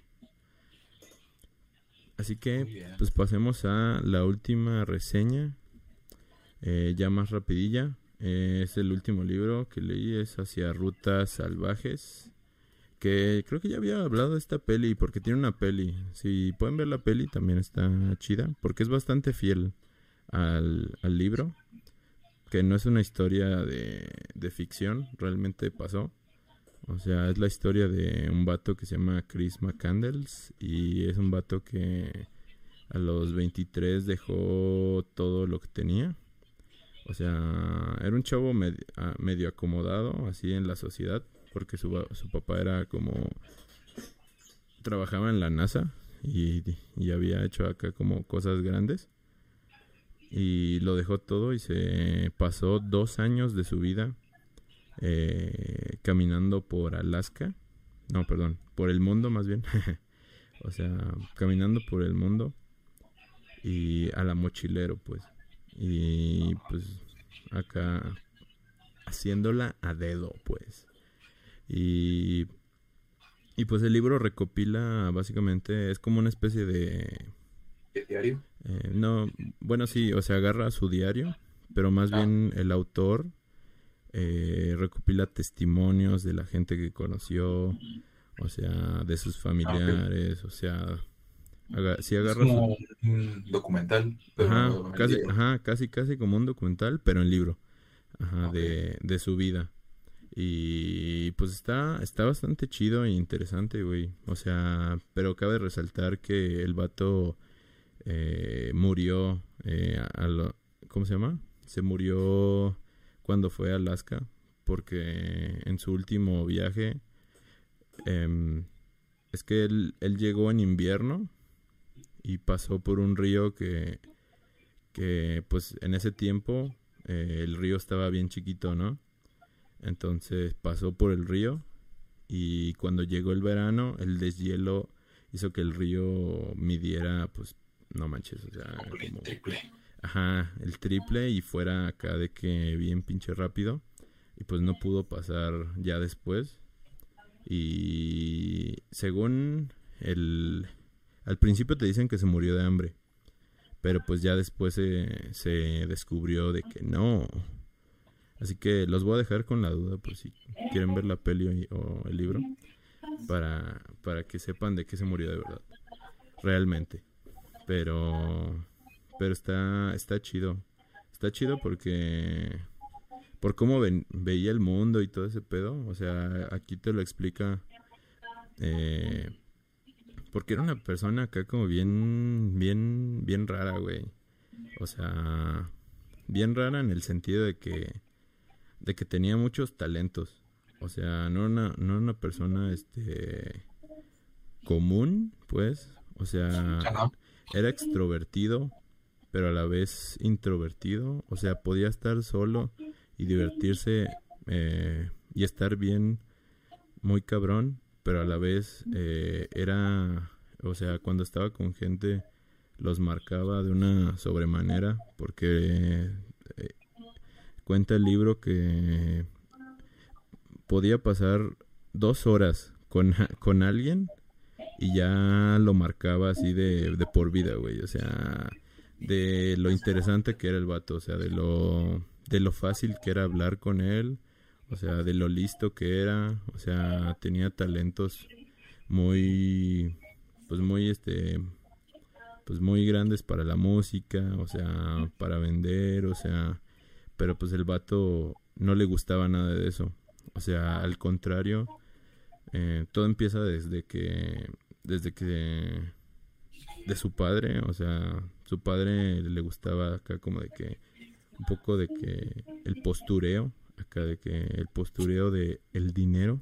Así 2.17 2.35
que, 2.35 2.87
pues 2.97 3.11
pasemos 3.11 3.65
a 3.65 3.99
la 4.03 4.23
última 4.23 4.85
reseña, 4.85 5.55
eh, 6.61 6.93
ya 6.95 7.09
más 7.09 7.31
rapidilla. 7.31 7.97
Es 8.23 8.77
el 8.77 8.93
último 8.93 9.25
libro 9.25 9.67
que 9.67 9.81
leí, 9.81 10.15
es 10.15 10.39
Hacia 10.39 10.71
Rutas 10.71 11.29
Salvajes. 11.29 12.31
Que 12.97 13.43
creo 13.45 13.59
que 13.59 13.67
ya 13.67 13.75
había 13.75 14.01
hablado 14.01 14.31
de 14.31 14.37
esta 14.37 14.59
peli, 14.59 14.95
porque 14.95 15.19
tiene 15.19 15.39
una 15.39 15.57
peli. 15.57 15.93
Si 16.13 16.53
pueden 16.57 16.77
ver 16.77 16.87
la 16.87 16.99
peli, 16.99 17.27
también 17.27 17.59
está 17.59 17.91
chida, 18.19 18.49
porque 18.61 18.83
es 18.83 18.87
bastante 18.87 19.33
fiel 19.33 19.73
al, 20.31 20.97
al 21.01 21.17
libro. 21.17 21.53
Que 22.49 22.63
no 22.63 22.77
es 22.77 22.85
una 22.85 23.01
historia 23.01 23.57
de, 23.57 24.09
de 24.35 24.51
ficción, 24.51 25.09
realmente 25.17 25.69
pasó. 25.69 26.09
O 26.87 26.99
sea, 26.99 27.29
es 27.29 27.37
la 27.37 27.47
historia 27.47 27.89
de 27.89 28.29
un 28.31 28.45
vato 28.45 28.77
que 28.77 28.85
se 28.85 28.95
llama 28.95 29.25
Chris 29.27 29.61
McCandles 29.61 30.53
y 30.59 31.09
es 31.09 31.17
un 31.17 31.29
vato 31.29 31.61
que 31.61 32.29
a 32.87 32.99
los 32.99 33.33
23 33.33 34.05
dejó 34.05 35.05
todo 35.13 35.45
lo 35.45 35.59
que 35.59 35.67
tenía 35.67 36.15
o 37.05 37.13
sea, 37.13 37.97
era 38.01 38.15
un 38.15 38.23
chavo 38.23 38.53
ah, 38.97 39.13
medio, 39.19 39.49
acomodado 39.49 40.27
así 40.27 40.53
en 40.53 40.67
la 40.67 40.75
sociedad, 40.75 41.23
porque 41.51 41.77
su, 41.77 42.05
su 42.11 42.29
papá 42.29 42.59
era 42.59 42.85
como... 42.85 43.11
Trabajaba 44.81 45.29
en 45.29 45.39
la 45.39 45.49
NASA 45.49 45.93
y, 46.23 46.63
había 47.11 47.43
hecho 47.43 47.67
acá 47.67 47.91
como 47.91 48.23
cosas 48.23 48.61
grandes. 48.61 49.09
Y 50.31 50.79
lo 50.79 50.95
dejó 50.95 51.19
todo 51.19 51.53
y 51.53 51.59
se 51.59 52.31
pasó 52.37 52.79
dos 52.79 53.19
años 53.19 53.53
de 53.53 53.63
su 53.63 53.79
vida 53.79 54.15
eh, 54.99 55.97
caminando 56.01 56.61
por 56.61 56.95
Alaska. 56.95 57.53
No, 58.11 58.25
perdón, 58.25 58.57
por 58.75 58.89
el 58.89 58.99
mundo 58.99 59.29
más 59.29 59.47
bien. 59.47 59.63
o 60.63 60.71
sea, 60.71 60.97
caminando 61.35 61.81
por 61.89 62.03
el 62.03 62.13
mundo 62.13 62.53
y 63.63 64.09
a 64.15 64.23
la 64.23 64.33
mochilero, 64.33 64.97
pues. 64.97 65.23
Y 65.75 66.55
pues 66.69 66.83
acá 67.51 68.15
haciéndola 69.05 69.75
a 69.81 69.93
dedo, 69.93 70.33
pues. 70.43 70.87
Y, 71.67 72.47
y 73.55 73.65
pues 73.65 73.83
el 73.83 73.93
libro 73.93 74.19
recopila 74.19 75.11
básicamente, 75.13 75.91
es 75.91 75.99
como 75.99 76.19
una 76.19 76.29
especie 76.29 76.65
de... 76.65 77.25
diario? 78.07 78.43
Eh, 78.65 78.91
no, 78.93 79.27
bueno, 79.59 79.87
sí, 79.87 80.13
o 80.13 80.21
sea, 80.21 80.37
agarra 80.37 80.71
su 80.71 80.89
diario, 80.89 81.35
pero 81.73 81.91
más 81.91 82.11
ah. 82.13 82.17
bien 82.17 82.53
el 82.55 82.71
autor 82.71 83.27
eh, 84.13 84.75
recopila 84.77 85.25
testimonios 85.25 86.23
de 86.23 86.33
la 86.33 86.45
gente 86.45 86.77
que 86.77 86.91
conoció, 86.91 87.75
o 88.39 88.47
sea, 88.47 89.03
de 89.05 89.17
sus 89.17 89.37
familiares, 89.37 90.43
o 90.43 90.49
sea, 90.49 90.97
si 91.99 92.15
agarras 92.15 92.47
como 92.47 92.77
un 93.03 93.45
documental. 93.49 94.17
Pero 94.35 94.91
casi, 94.95 95.17
ajá, 95.27 95.59
casi, 95.59 95.87
casi 95.87 96.17
como 96.17 96.37
un 96.37 96.45
documental, 96.45 96.99
pero 96.99 97.21
en 97.21 97.29
libro. 97.29 97.57
Ajá, 98.19 98.51
de, 98.51 98.97
de 99.01 99.19
su 99.19 99.35
vida. 99.35 99.71
Y 100.35 101.31
pues 101.31 101.51
está, 101.51 101.99
está 102.01 102.25
bastante 102.25 102.67
chido 102.67 103.05
e 103.05 103.11
interesante, 103.11 103.83
güey. 103.83 104.11
O 104.25 104.35
sea, 104.35 104.97
pero 105.13 105.35
cabe 105.35 105.59
resaltar 105.59 106.19
que 106.19 106.63
el 106.63 106.73
vato 106.73 107.37
eh, 108.05 108.71
murió 108.73 109.41
eh, 109.63 110.01
a 110.13 110.27
lo, 110.27 110.55
¿cómo 110.87 111.05
se 111.05 111.13
llama? 111.13 111.39
Se 111.65 111.81
murió 111.81 112.77
cuando 113.21 113.49
fue 113.49 113.71
a 113.71 113.75
Alaska 113.75 114.27
porque 114.63 115.61
en 115.65 115.77
su 115.77 115.91
último 115.91 116.45
viaje 116.45 116.99
em, 118.05 118.65
es 119.31 119.43
que 119.43 119.65
él, 119.65 119.95
él 119.99 120.17
llegó 120.17 120.51
en 120.51 120.59
invierno 120.59 121.29
y 122.23 122.37
pasó 122.37 122.79
por 122.79 122.99
un 122.99 123.17
río 123.17 123.53
que, 123.53 123.99
que 124.93 125.43
pues 125.47 125.75
en 125.81 125.93
ese 125.93 126.11
tiempo 126.11 126.73
eh, 127.05 127.41
el 127.43 127.57
río 127.57 127.75
estaba 127.75 128.09
bien 128.09 128.29
chiquito, 128.29 128.75
¿no? 128.75 128.97
Entonces 129.81 130.53
pasó 130.53 130.93
por 130.93 131.11
el 131.11 131.25
río 131.27 131.61
y 132.29 132.73
cuando 132.75 133.03
llegó 133.03 133.33
el 133.33 133.41
verano 133.41 133.97
el 133.99 134.17
deshielo 134.17 134.89
hizo 135.33 135.51
que 135.51 135.59
el 135.59 135.75
río 135.75 136.53
midiera 136.55 137.27
pues 137.27 137.55
no 137.93 138.07
manches, 138.07 138.43
o 138.45 138.49
sea, 138.51 138.77
como, 138.89 139.21
triple. 139.21 139.71
Ajá, 140.01 140.53
el 140.61 140.79
triple 140.79 141.29
y 141.29 141.41
fuera 141.41 141.87
acá 141.87 142.17
de 142.17 142.31
que 142.31 142.75
bien 142.77 143.03
pinche 143.03 143.33
rápido 143.33 143.81
y 144.37 144.45
pues 144.45 144.61
no 144.61 144.79
pudo 144.79 145.07
pasar 145.07 145.53
ya 145.77 145.99
después 145.99 146.59
y 147.45 148.77
según 148.91 149.73
el 149.99 150.67
al 151.25 151.37
principio 151.37 151.77
te 151.77 151.85
dicen 151.85 152.07
que 152.07 152.17
se 152.17 152.25
murió 152.25 152.55
de 152.55 152.63
hambre, 152.63 152.95
pero 153.81 153.99
pues 154.05 154.21
ya 154.21 154.35
después 154.35 154.73
se, 154.73 155.33
se 155.33 155.49
descubrió 155.87 156.51
de 156.51 156.63
que 156.63 156.81
no. 156.81 157.27
Así 158.39 158.55
que 158.55 158.85
los 158.87 159.03
voy 159.03 159.15
a 159.15 159.17
dejar 159.17 159.45
con 159.45 159.61
la 159.61 159.69
duda 159.69 159.97
por 159.97 160.15
si 160.15 160.33
quieren 160.71 160.93
ver 160.93 161.05
la 161.05 161.15
peli 161.15 161.67
o 161.71 162.01
el 162.09 162.17
libro 162.17 162.41
para, 163.27 163.81
para 164.01 164.23
que 164.23 164.39
sepan 164.39 164.75
de 164.75 164.85
qué 164.85 164.97
se 164.97 165.05
murió 165.05 165.29
de 165.29 165.37
verdad. 165.37 165.61
Realmente. 166.41 167.03
Pero 167.67 168.65
pero 169.17 169.31
está 169.31 169.93
está 169.93 170.19
chido. 170.21 170.57
Está 171.13 171.31
chido 171.31 171.57
porque 171.59 172.59
por 173.39 173.55
cómo 173.55 173.81
veía 174.09 174.51
el 174.51 174.59
mundo 174.59 175.01
y 175.01 175.07
todo 175.07 175.25
ese 175.25 175.41
pedo, 175.41 175.85
o 175.85 175.93
sea, 175.93 176.47
aquí 176.51 176.77
te 176.77 176.93
lo 176.93 177.01
explica 177.01 177.61
eh, 178.57 179.29
porque 180.33 180.55
era 180.55 180.63
una 180.63 180.75
persona 180.75 181.23
acá 181.23 181.45
como 181.45 181.67
bien, 181.67 182.57
bien, 182.57 183.21
bien 183.23 183.47
rara, 183.47 183.77
güey. 183.77 184.11
O 184.79 184.87
sea, 184.87 185.69
bien 186.27 186.55
rara 186.55 186.79
en 186.79 186.89
el 186.89 187.03
sentido 187.03 187.45
de 187.45 187.55
que, 187.57 188.01
de 188.79 188.95
que 188.95 189.05
tenía 189.05 189.37
muchos 189.37 189.77
talentos. 189.77 190.41
O 190.79 190.89
sea, 190.89 191.29
no 191.29 191.45
una, 191.45 191.75
no 191.77 191.97
una 191.97 192.19
persona, 192.19 192.73
este, 192.73 193.63
común, 194.65 195.35
pues. 195.45 195.93
O 196.15 196.25
sea, 196.25 196.79
era 197.53 197.69
extrovertido, 197.69 198.71
pero 199.29 199.49
a 199.49 199.51
la 199.51 199.65
vez 199.65 200.17
introvertido. 200.19 201.23
O 201.29 201.35
sea, 201.35 201.61
podía 201.61 201.87
estar 201.87 202.23
solo 202.23 202.71
y 203.17 203.27
divertirse 203.27 204.07
eh, 204.47 205.11
y 205.35 205.43
estar 205.43 205.75
bien, 205.75 206.17
muy 207.03 207.21
cabrón 207.21 207.82
pero 208.03 208.21
a 208.21 208.25
la 208.25 208.37
vez 208.37 208.85
eh, 208.93 209.47
era, 209.51 210.31
o 210.61 210.75
sea, 210.75 210.99
cuando 210.99 211.23
estaba 211.23 211.51
con 211.51 211.73
gente 211.73 212.23
los 212.77 212.99
marcaba 212.99 213.63
de 213.63 213.71
una 213.71 214.17
sobremanera 214.17 214.97
porque 215.15 216.09
eh, 216.57 216.69
cuenta 217.63 217.95
el 217.95 218.03
libro 218.03 218.39
que 218.39 219.25
podía 220.67 220.97
pasar 220.97 221.57
dos 221.93 222.27
horas 222.27 222.73
con, 222.89 223.13
con 223.39 223.63
alguien 223.63 224.09
y 224.79 224.95
ya 224.95 225.57
lo 225.59 225.73
marcaba 225.73 226.31
así 226.31 226.53
de, 226.53 226.95
de 226.95 227.05
por 227.05 227.31
vida, 227.31 227.55
güey, 227.55 227.79
o 227.79 227.87
sea, 227.87 228.49
de 228.99 229.55
lo 229.57 229.71
interesante 229.71 230.35
que 230.35 230.49
era 230.49 230.57
el 230.57 230.65
vato, 230.65 230.95
o 230.95 230.99
sea, 230.99 231.15
de 231.15 231.29
lo, 231.29 232.05
de 232.29 232.39
lo 232.39 232.51
fácil 232.51 232.95
que 233.01 233.11
era 233.11 233.23
hablar 233.23 233.59
con 233.59 233.81
él, 233.81 234.19
o 234.69 234.75
sea, 234.75 235.03
de 235.03 235.13
lo 235.13 235.27
listo 235.27 235.73
que 235.73 236.01
era, 236.01 236.41
o 236.53 236.57
sea, 236.57 237.17
tenía 237.19 237.49
talentos 237.49 238.27
muy, 238.87 239.97
pues 240.47 240.61
muy, 240.61 240.89
este, 240.89 241.39
pues 242.45 242.59
muy 242.59 242.85
grandes 242.85 243.23
para 243.23 243.43
la 243.43 243.55
música, 243.55 244.19
o 244.37 244.47
sea, 244.47 245.09
para 245.17 245.37
vender, 245.37 246.05
o 246.05 246.15
sea, 246.15 246.61
pero 247.17 247.37
pues 247.37 247.53
el 247.53 247.63
vato 247.63 248.35
no 248.55 248.75
le 248.75 248.85
gustaba 248.85 249.27
nada 249.27 249.53
de 249.53 249.67
eso, 249.67 249.91
o 250.33 250.39
sea, 250.39 250.81
al 250.81 250.97
contrario, 250.97 251.67
eh, 252.51 252.85
todo 252.91 253.05
empieza 253.05 253.39
desde 253.41 253.83
que, 253.83 254.49
desde 254.83 255.13
que, 255.13 255.81
de 256.85 256.95
su 256.95 257.11
padre, 257.11 257.59
o 257.59 257.73
sea, 257.73 258.23
su 258.45 258.59
padre 258.59 259.21
le 259.21 259.41
gustaba 259.41 259.95
acá 259.95 260.17
como 260.17 260.41
de 260.41 260.49
que, 260.49 260.77
un 261.39 261.45
poco 261.45 261.77
de 261.77 261.87
que 261.87 262.43
el 262.65 262.81
postureo, 262.81 263.51
acá 263.83 264.01
de 264.01 264.17
que 264.17 264.37
el 264.37 264.67
postureo 264.67 265.31
de 265.31 265.61
el 265.71 265.93
dinero 265.93 266.41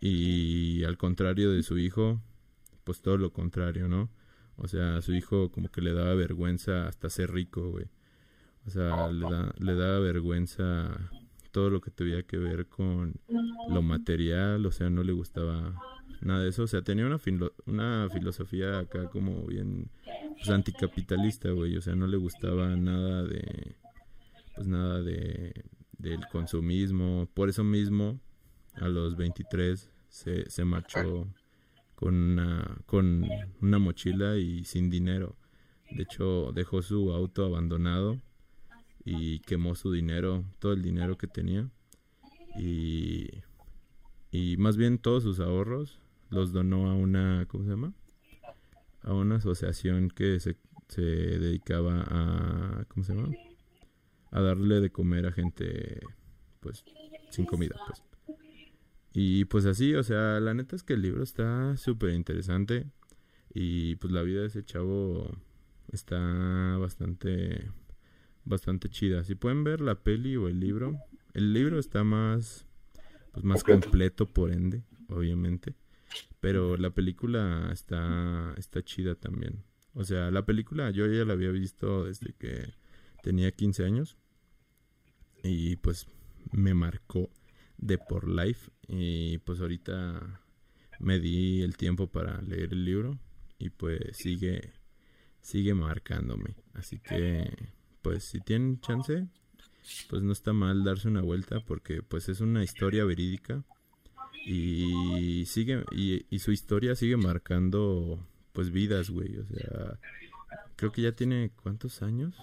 y 0.00 0.82
al 0.84 0.96
contrario 0.98 1.52
de 1.52 1.62
su 1.62 1.78
hijo, 1.78 2.20
pues 2.82 3.00
todo 3.02 3.18
lo 3.18 3.32
contrario, 3.32 3.86
¿no? 3.86 4.10
O 4.56 4.66
sea, 4.66 4.96
a 4.96 5.02
su 5.02 5.14
hijo 5.14 5.50
como 5.50 5.68
que 5.68 5.80
le 5.80 5.92
daba 5.92 6.14
vergüenza 6.14 6.88
hasta 6.88 7.08
ser 7.08 7.30
rico, 7.32 7.70
güey. 7.70 7.86
O 8.66 8.70
sea, 8.70 9.08
le, 9.10 9.28
da, 9.28 9.54
le 9.58 9.74
daba 9.74 10.00
vergüenza 10.00 11.10
todo 11.52 11.70
lo 11.70 11.80
que 11.80 11.90
tuviera 11.90 12.22
que 12.22 12.38
ver 12.38 12.66
con 12.66 13.14
lo 13.68 13.82
material, 13.82 14.64
o 14.66 14.72
sea, 14.72 14.90
no 14.90 15.02
le 15.02 15.12
gustaba 15.12 15.74
nada 16.20 16.42
de 16.42 16.48
eso. 16.48 16.64
O 16.64 16.66
sea, 16.66 16.82
tenía 16.82 17.06
una, 17.06 17.18
una 17.66 18.08
filosofía 18.10 18.80
acá 18.80 19.08
como 19.10 19.46
bien 19.46 19.90
pues, 20.36 20.48
anticapitalista, 20.50 21.50
güey. 21.50 21.76
O 21.76 21.80
sea, 21.82 21.94
no 21.94 22.06
le 22.06 22.16
gustaba 22.16 22.74
nada 22.76 23.24
de, 23.24 23.76
pues 24.54 24.66
nada 24.66 25.02
de 25.02 25.52
del 26.02 26.26
consumismo. 26.26 27.28
Por 27.32 27.48
eso 27.48 27.64
mismo, 27.64 28.20
a 28.74 28.88
los 28.88 29.16
23 29.16 29.90
se, 30.08 30.50
se 30.50 30.64
marchó 30.64 31.28
con 31.94 32.14
una, 32.14 32.78
con 32.86 33.24
una 33.60 33.78
mochila 33.78 34.36
y 34.36 34.64
sin 34.64 34.90
dinero. 34.90 35.36
De 35.90 36.02
hecho, 36.02 36.52
dejó 36.52 36.82
su 36.82 37.12
auto 37.12 37.44
abandonado 37.44 38.20
y 39.04 39.40
quemó 39.40 39.74
su 39.74 39.92
dinero, 39.92 40.44
todo 40.58 40.72
el 40.72 40.82
dinero 40.82 41.16
que 41.16 41.26
tenía. 41.26 41.70
Y, 42.58 43.28
y 44.30 44.56
más 44.56 44.76
bien 44.76 44.98
todos 44.98 45.22
sus 45.22 45.40
ahorros 45.40 46.00
los 46.30 46.52
donó 46.52 46.90
a 46.90 46.94
una, 46.94 47.46
¿cómo 47.46 47.64
se 47.64 47.70
llama? 47.70 47.94
A 49.02 49.12
una 49.12 49.36
asociación 49.36 50.08
que 50.08 50.40
se, 50.40 50.56
se 50.88 51.02
dedicaba 51.02 52.04
a, 52.06 52.84
¿cómo 52.88 53.04
se 53.04 53.14
llama? 53.14 53.28
A 54.32 54.40
darle 54.40 54.80
de 54.80 54.90
comer 54.90 55.26
a 55.26 55.32
gente, 55.32 56.00
pues, 56.60 56.84
sin 57.30 57.46
comida, 57.46 57.76
pues. 57.86 58.02
Y 59.14 59.44
pues 59.44 59.66
así, 59.66 59.94
o 59.94 60.02
sea, 60.02 60.40
la 60.40 60.54
neta 60.54 60.74
es 60.74 60.82
que 60.82 60.94
el 60.94 61.02
libro 61.02 61.22
está 61.22 61.76
súper 61.76 62.10
interesante 62.14 62.86
y 63.52 63.96
pues 63.96 64.12
la 64.12 64.22
vida 64.22 64.40
de 64.40 64.46
ese 64.46 64.64
chavo 64.64 65.30
está 65.92 66.18
bastante 66.78 67.70
bastante 68.44 68.88
chida. 68.88 69.22
Si 69.24 69.34
pueden 69.34 69.64
ver 69.64 69.80
la 69.80 70.02
peli 70.02 70.36
o 70.36 70.48
el 70.48 70.60
libro, 70.60 70.98
el 71.34 71.52
libro 71.52 71.78
está 71.78 72.04
más 72.04 72.66
pues 73.32 73.44
más 73.44 73.64
completo, 73.64 74.26
por 74.26 74.50
ende, 74.50 74.82
obviamente, 75.08 75.74
pero 76.40 76.76
la 76.76 76.90
película 76.90 77.70
está 77.70 78.54
está 78.56 78.82
chida 78.82 79.14
también. 79.14 79.62
O 79.94 80.04
sea, 80.04 80.30
la 80.30 80.46
película 80.46 80.90
yo 80.90 81.06
ya 81.06 81.26
la 81.26 81.34
había 81.34 81.50
visto 81.50 82.04
desde 82.06 82.32
que 82.32 82.74
tenía 83.22 83.50
15 83.52 83.84
años 83.84 84.18
y 85.42 85.76
pues 85.76 86.06
me 86.50 86.74
marcó 86.74 87.30
de 87.78 87.98
por 87.98 88.28
life 88.28 88.70
y 88.86 89.38
pues 89.38 89.60
ahorita 89.60 90.40
me 91.00 91.18
di 91.18 91.62
el 91.62 91.76
tiempo 91.76 92.08
para 92.08 92.40
leer 92.42 92.72
el 92.72 92.84
libro 92.84 93.18
y 93.58 93.70
pues 93.70 94.16
sigue 94.16 94.72
sigue 95.40 95.74
marcándome. 95.74 96.54
Así 96.74 96.98
que 96.98 97.50
pues 98.02 98.24
si 98.24 98.40
tienen 98.40 98.80
chance 98.80 99.26
pues 100.08 100.22
no 100.22 100.32
está 100.32 100.52
mal 100.52 100.84
darse 100.84 101.08
una 101.08 101.22
vuelta 101.22 101.60
porque 101.60 102.02
pues 102.02 102.28
es 102.28 102.40
una 102.40 102.62
historia 102.62 103.04
verídica 103.04 103.64
y 104.46 105.44
sigue 105.46 105.84
y, 105.92 106.26
y 106.28 106.38
su 106.40 106.52
historia 106.52 106.94
sigue 106.94 107.16
marcando 107.16 108.24
pues 108.52 108.70
vidas 108.70 109.10
güey. 109.10 109.38
O 109.38 109.46
sea 109.46 109.98
creo 110.76 110.92
que 110.92 111.02
ya 111.02 111.12
tiene 111.12 111.50
cuántos 111.62 112.02
años 112.02 112.34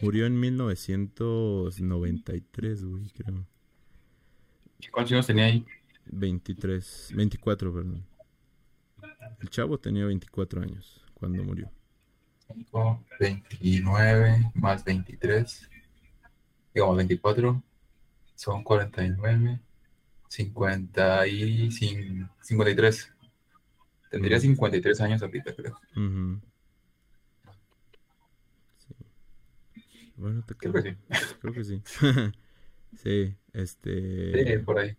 murió 0.00 0.26
en 0.26 0.38
1993 0.38 2.84
güey 2.84 3.10
creo 3.10 3.46
¿Cuántos 4.92 5.12
años 5.12 5.26
tenía 5.26 5.46
ahí? 5.46 5.64
23, 6.06 7.12
24, 7.14 7.72
perdón. 7.72 8.04
El 9.40 9.50
chavo 9.50 9.78
tenía 9.78 10.04
24 10.06 10.62
años 10.62 11.00
cuando 11.14 11.44
murió. 11.44 11.70
29 13.20 14.50
más 14.54 14.84
23, 14.84 15.70
digamos 16.74 16.96
24, 16.96 17.62
son 18.34 18.64
49, 18.64 19.60
50 20.28 21.26
y 21.28 21.70
53. 21.70 23.12
Tendría 24.10 24.40
53 24.40 25.00
años 25.00 25.22
ahorita, 25.22 25.54
creo. 25.54 25.78
Bueno, 30.20 30.44
te 30.44 30.54
creo, 30.54 30.74
que 30.74 30.82
sí. 30.82 30.96
Creo 31.40 31.54
que 31.54 31.64
sí. 31.64 31.82
Sí, 32.96 33.34
este... 33.52 34.58
Sí, 34.58 34.58
por 34.64 34.78
ahí. 34.78 34.96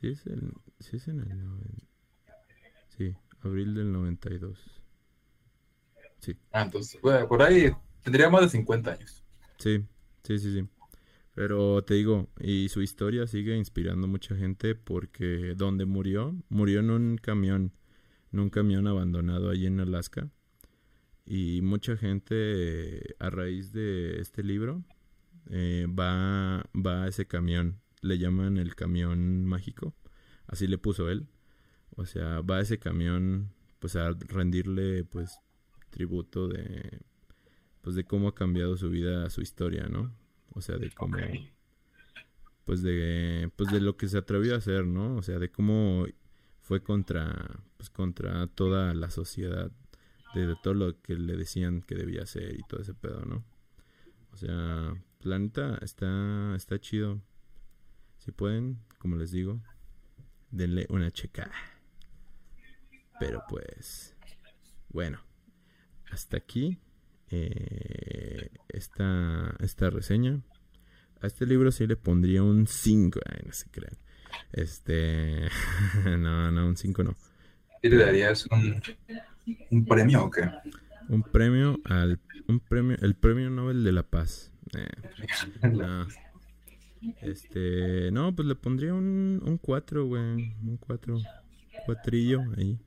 Sí, 0.00 0.08
es, 0.08 0.26
el, 0.26 0.52
sí 0.78 0.96
es 0.96 1.08
en 1.08 1.20
el... 1.20 1.48
Sí, 2.96 3.16
abril 3.42 3.74
del 3.74 3.90
92. 3.90 4.58
Sí. 6.18 6.36
Ah, 6.52 6.62
entonces, 6.62 7.00
bueno, 7.00 7.26
por 7.26 7.42
ahí 7.42 7.72
tendría 8.04 8.28
más 8.28 8.42
de 8.42 8.48
50 8.50 8.92
años. 8.92 9.24
Sí, 9.58 9.84
sí, 10.22 10.38
sí, 10.38 10.52
sí. 10.52 10.68
Pero 11.34 11.82
te 11.82 11.94
digo, 11.94 12.28
y 12.38 12.68
su 12.68 12.82
historia 12.82 13.26
sigue 13.26 13.56
inspirando 13.56 14.06
mucha 14.06 14.36
gente 14.36 14.74
porque 14.74 15.54
donde 15.56 15.86
murió, 15.86 16.36
murió 16.50 16.80
en 16.80 16.90
un 16.90 17.16
camión, 17.16 17.72
en 18.32 18.40
un 18.40 18.50
camión 18.50 18.86
abandonado 18.86 19.50
allí 19.50 19.66
en 19.66 19.80
Alaska. 19.80 20.28
Y 21.32 21.62
mucha 21.62 21.96
gente 21.96 23.14
a 23.20 23.30
raíz 23.30 23.72
de 23.72 24.20
este 24.20 24.42
libro 24.42 24.82
eh, 25.48 25.86
va, 25.88 26.68
va 26.74 27.04
a 27.04 27.06
ese 27.06 27.28
camión. 27.28 27.80
Le 28.00 28.18
llaman 28.18 28.56
el 28.56 28.74
camión 28.74 29.44
mágico. 29.46 29.94
Así 30.48 30.66
le 30.66 30.76
puso 30.76 31.08
él. 31.08 31.28
O 31.94 32.04
sea, 32.04 32.40
va 32.40 32.56
a 32.56 32.62
ese 32.62 32.80
camión 32.80 33.52
pues 33.78 33.94
a 33.94 34.10
rendirle 34.10 35.04
pues 35.04 35.38
tributo 35.90 36.48
de 36.48 36.98
pues 37.80 37.94
de 37.94 38.02
cómo 38.02 38.26
ha 38.26 38.34
cambiado 38.34 38.76
su 38.76 38.90
vida, 38.90 39.30
su 39.30 39.40
historia, 39.40 39.86
¿no? 39.86 40.12
O 40.54 40.60
sea, 40.60 40.78
de 40.78 40.90
cómo 40.90 41.16
pues 42.64 42.82
de 42.82 43.52
pues 43.54 43.70
de 43.70 43.80
lo 43.80 43.96
que 43.96 44.08
se 44.08 44.18
atrevió 44.18 44.56
a 44.56 44.58
hacer, 44.58 44.84
¿no? 44.84 45.14
O 45.14 45.22
sea, 45.22 45.38
de 45.38 45.48
cómo 45.48 46.06
fue 46.58 46.82
contra 46.82 47.60
pues 47.76 47.88
contra 47.88 48.48
toda 48.48 48.94
la 48.94 49.10
sociedad 49.10 49.70
de 50.34 50.56
todo 50.62 50.74
lo 50.74 51.00
que 51.02 51.14
le 51.14 51.36
decían 51.36 51.82
que 51.82 51.94
debía 51.94 52.22
hacer 52.22 52.54
y 52.54 52.62
todo 52.68 52.80
ese 52.80 52.94
pedo, 52.94 53.24
¿no? 53.24 53.44
O 54.32 54.36
sea, 54.36 54.94
la 55.20 55.38
neta 55.38 55.78
está, 55.82 56.54
está 56.56 56.78
chido. 56.78 57.20
Si 58.18 58.32
pueden, 58.32 58.78
como 58.98 59.16
les 59.16 59.30
digo, 59.32 59.60
denle 60.50 60.86
una 60.88 61.10
checa. 61.10 61.50
Pero 63.18 63.42
pues, 63.48 64.16
bueno, 64.88 65.20
hasta 66.10 66.36
aquí 66.36 66.78
eh, 67.30 68.50
esta, 68.68 69.56
esta 69.60 69.90
reseña. 69.90 70.40
A 71.20 71.26
este 71.26 71.44
libro 71.44 71.70
sí 71.70 71.86
le 71.86 71.96
pondría 71.96 72.42
un 72.42 72.66
5. 72.66 73.20
no 73.44 73.52
se 73.52 73.70
crean. 73.70 73.98
Este, 74.52 75.48
no, 76.04 76.50
no, 76.50 76.66
un 76.66 76.76
5 76.76 77.04
no. 77.04 77.16
¿Y 77.82 77.88
le 77.88 77.96
darías 77.96 78.46
un, 78.46 78.82
un 79.70 79.84
premio 79.84 80.24
o 80.24 80.30
qué? 80.30 80.50
Un 81.08 81.22
premio 81.22 81.80
al, 81.84 82.20
un 82.46 82.60
premio, 82.60 82.96
el 83.00 83.14
premio 83.14 83.50
Nobel 83.50 83.84
de 83.84 83.92
la 83.92 84.02
Paz. 84.02 84.52
Eh, 84.72 85.68
no. 85.68 86.06
Este, 87.22 88.10
no, 88.12 88.36
pues 88.36 88.46
le 88.46 88.54
pondría 88.54 88.94
un, 88.94 89.42
un 89.44 89.58
4, 89.58 90.06
güey. 90.06 90.22
Un 90.22 90.76
4. 90.78 91.18
Cuatrillo 91.86 92.42
ahí. 92.56 92.78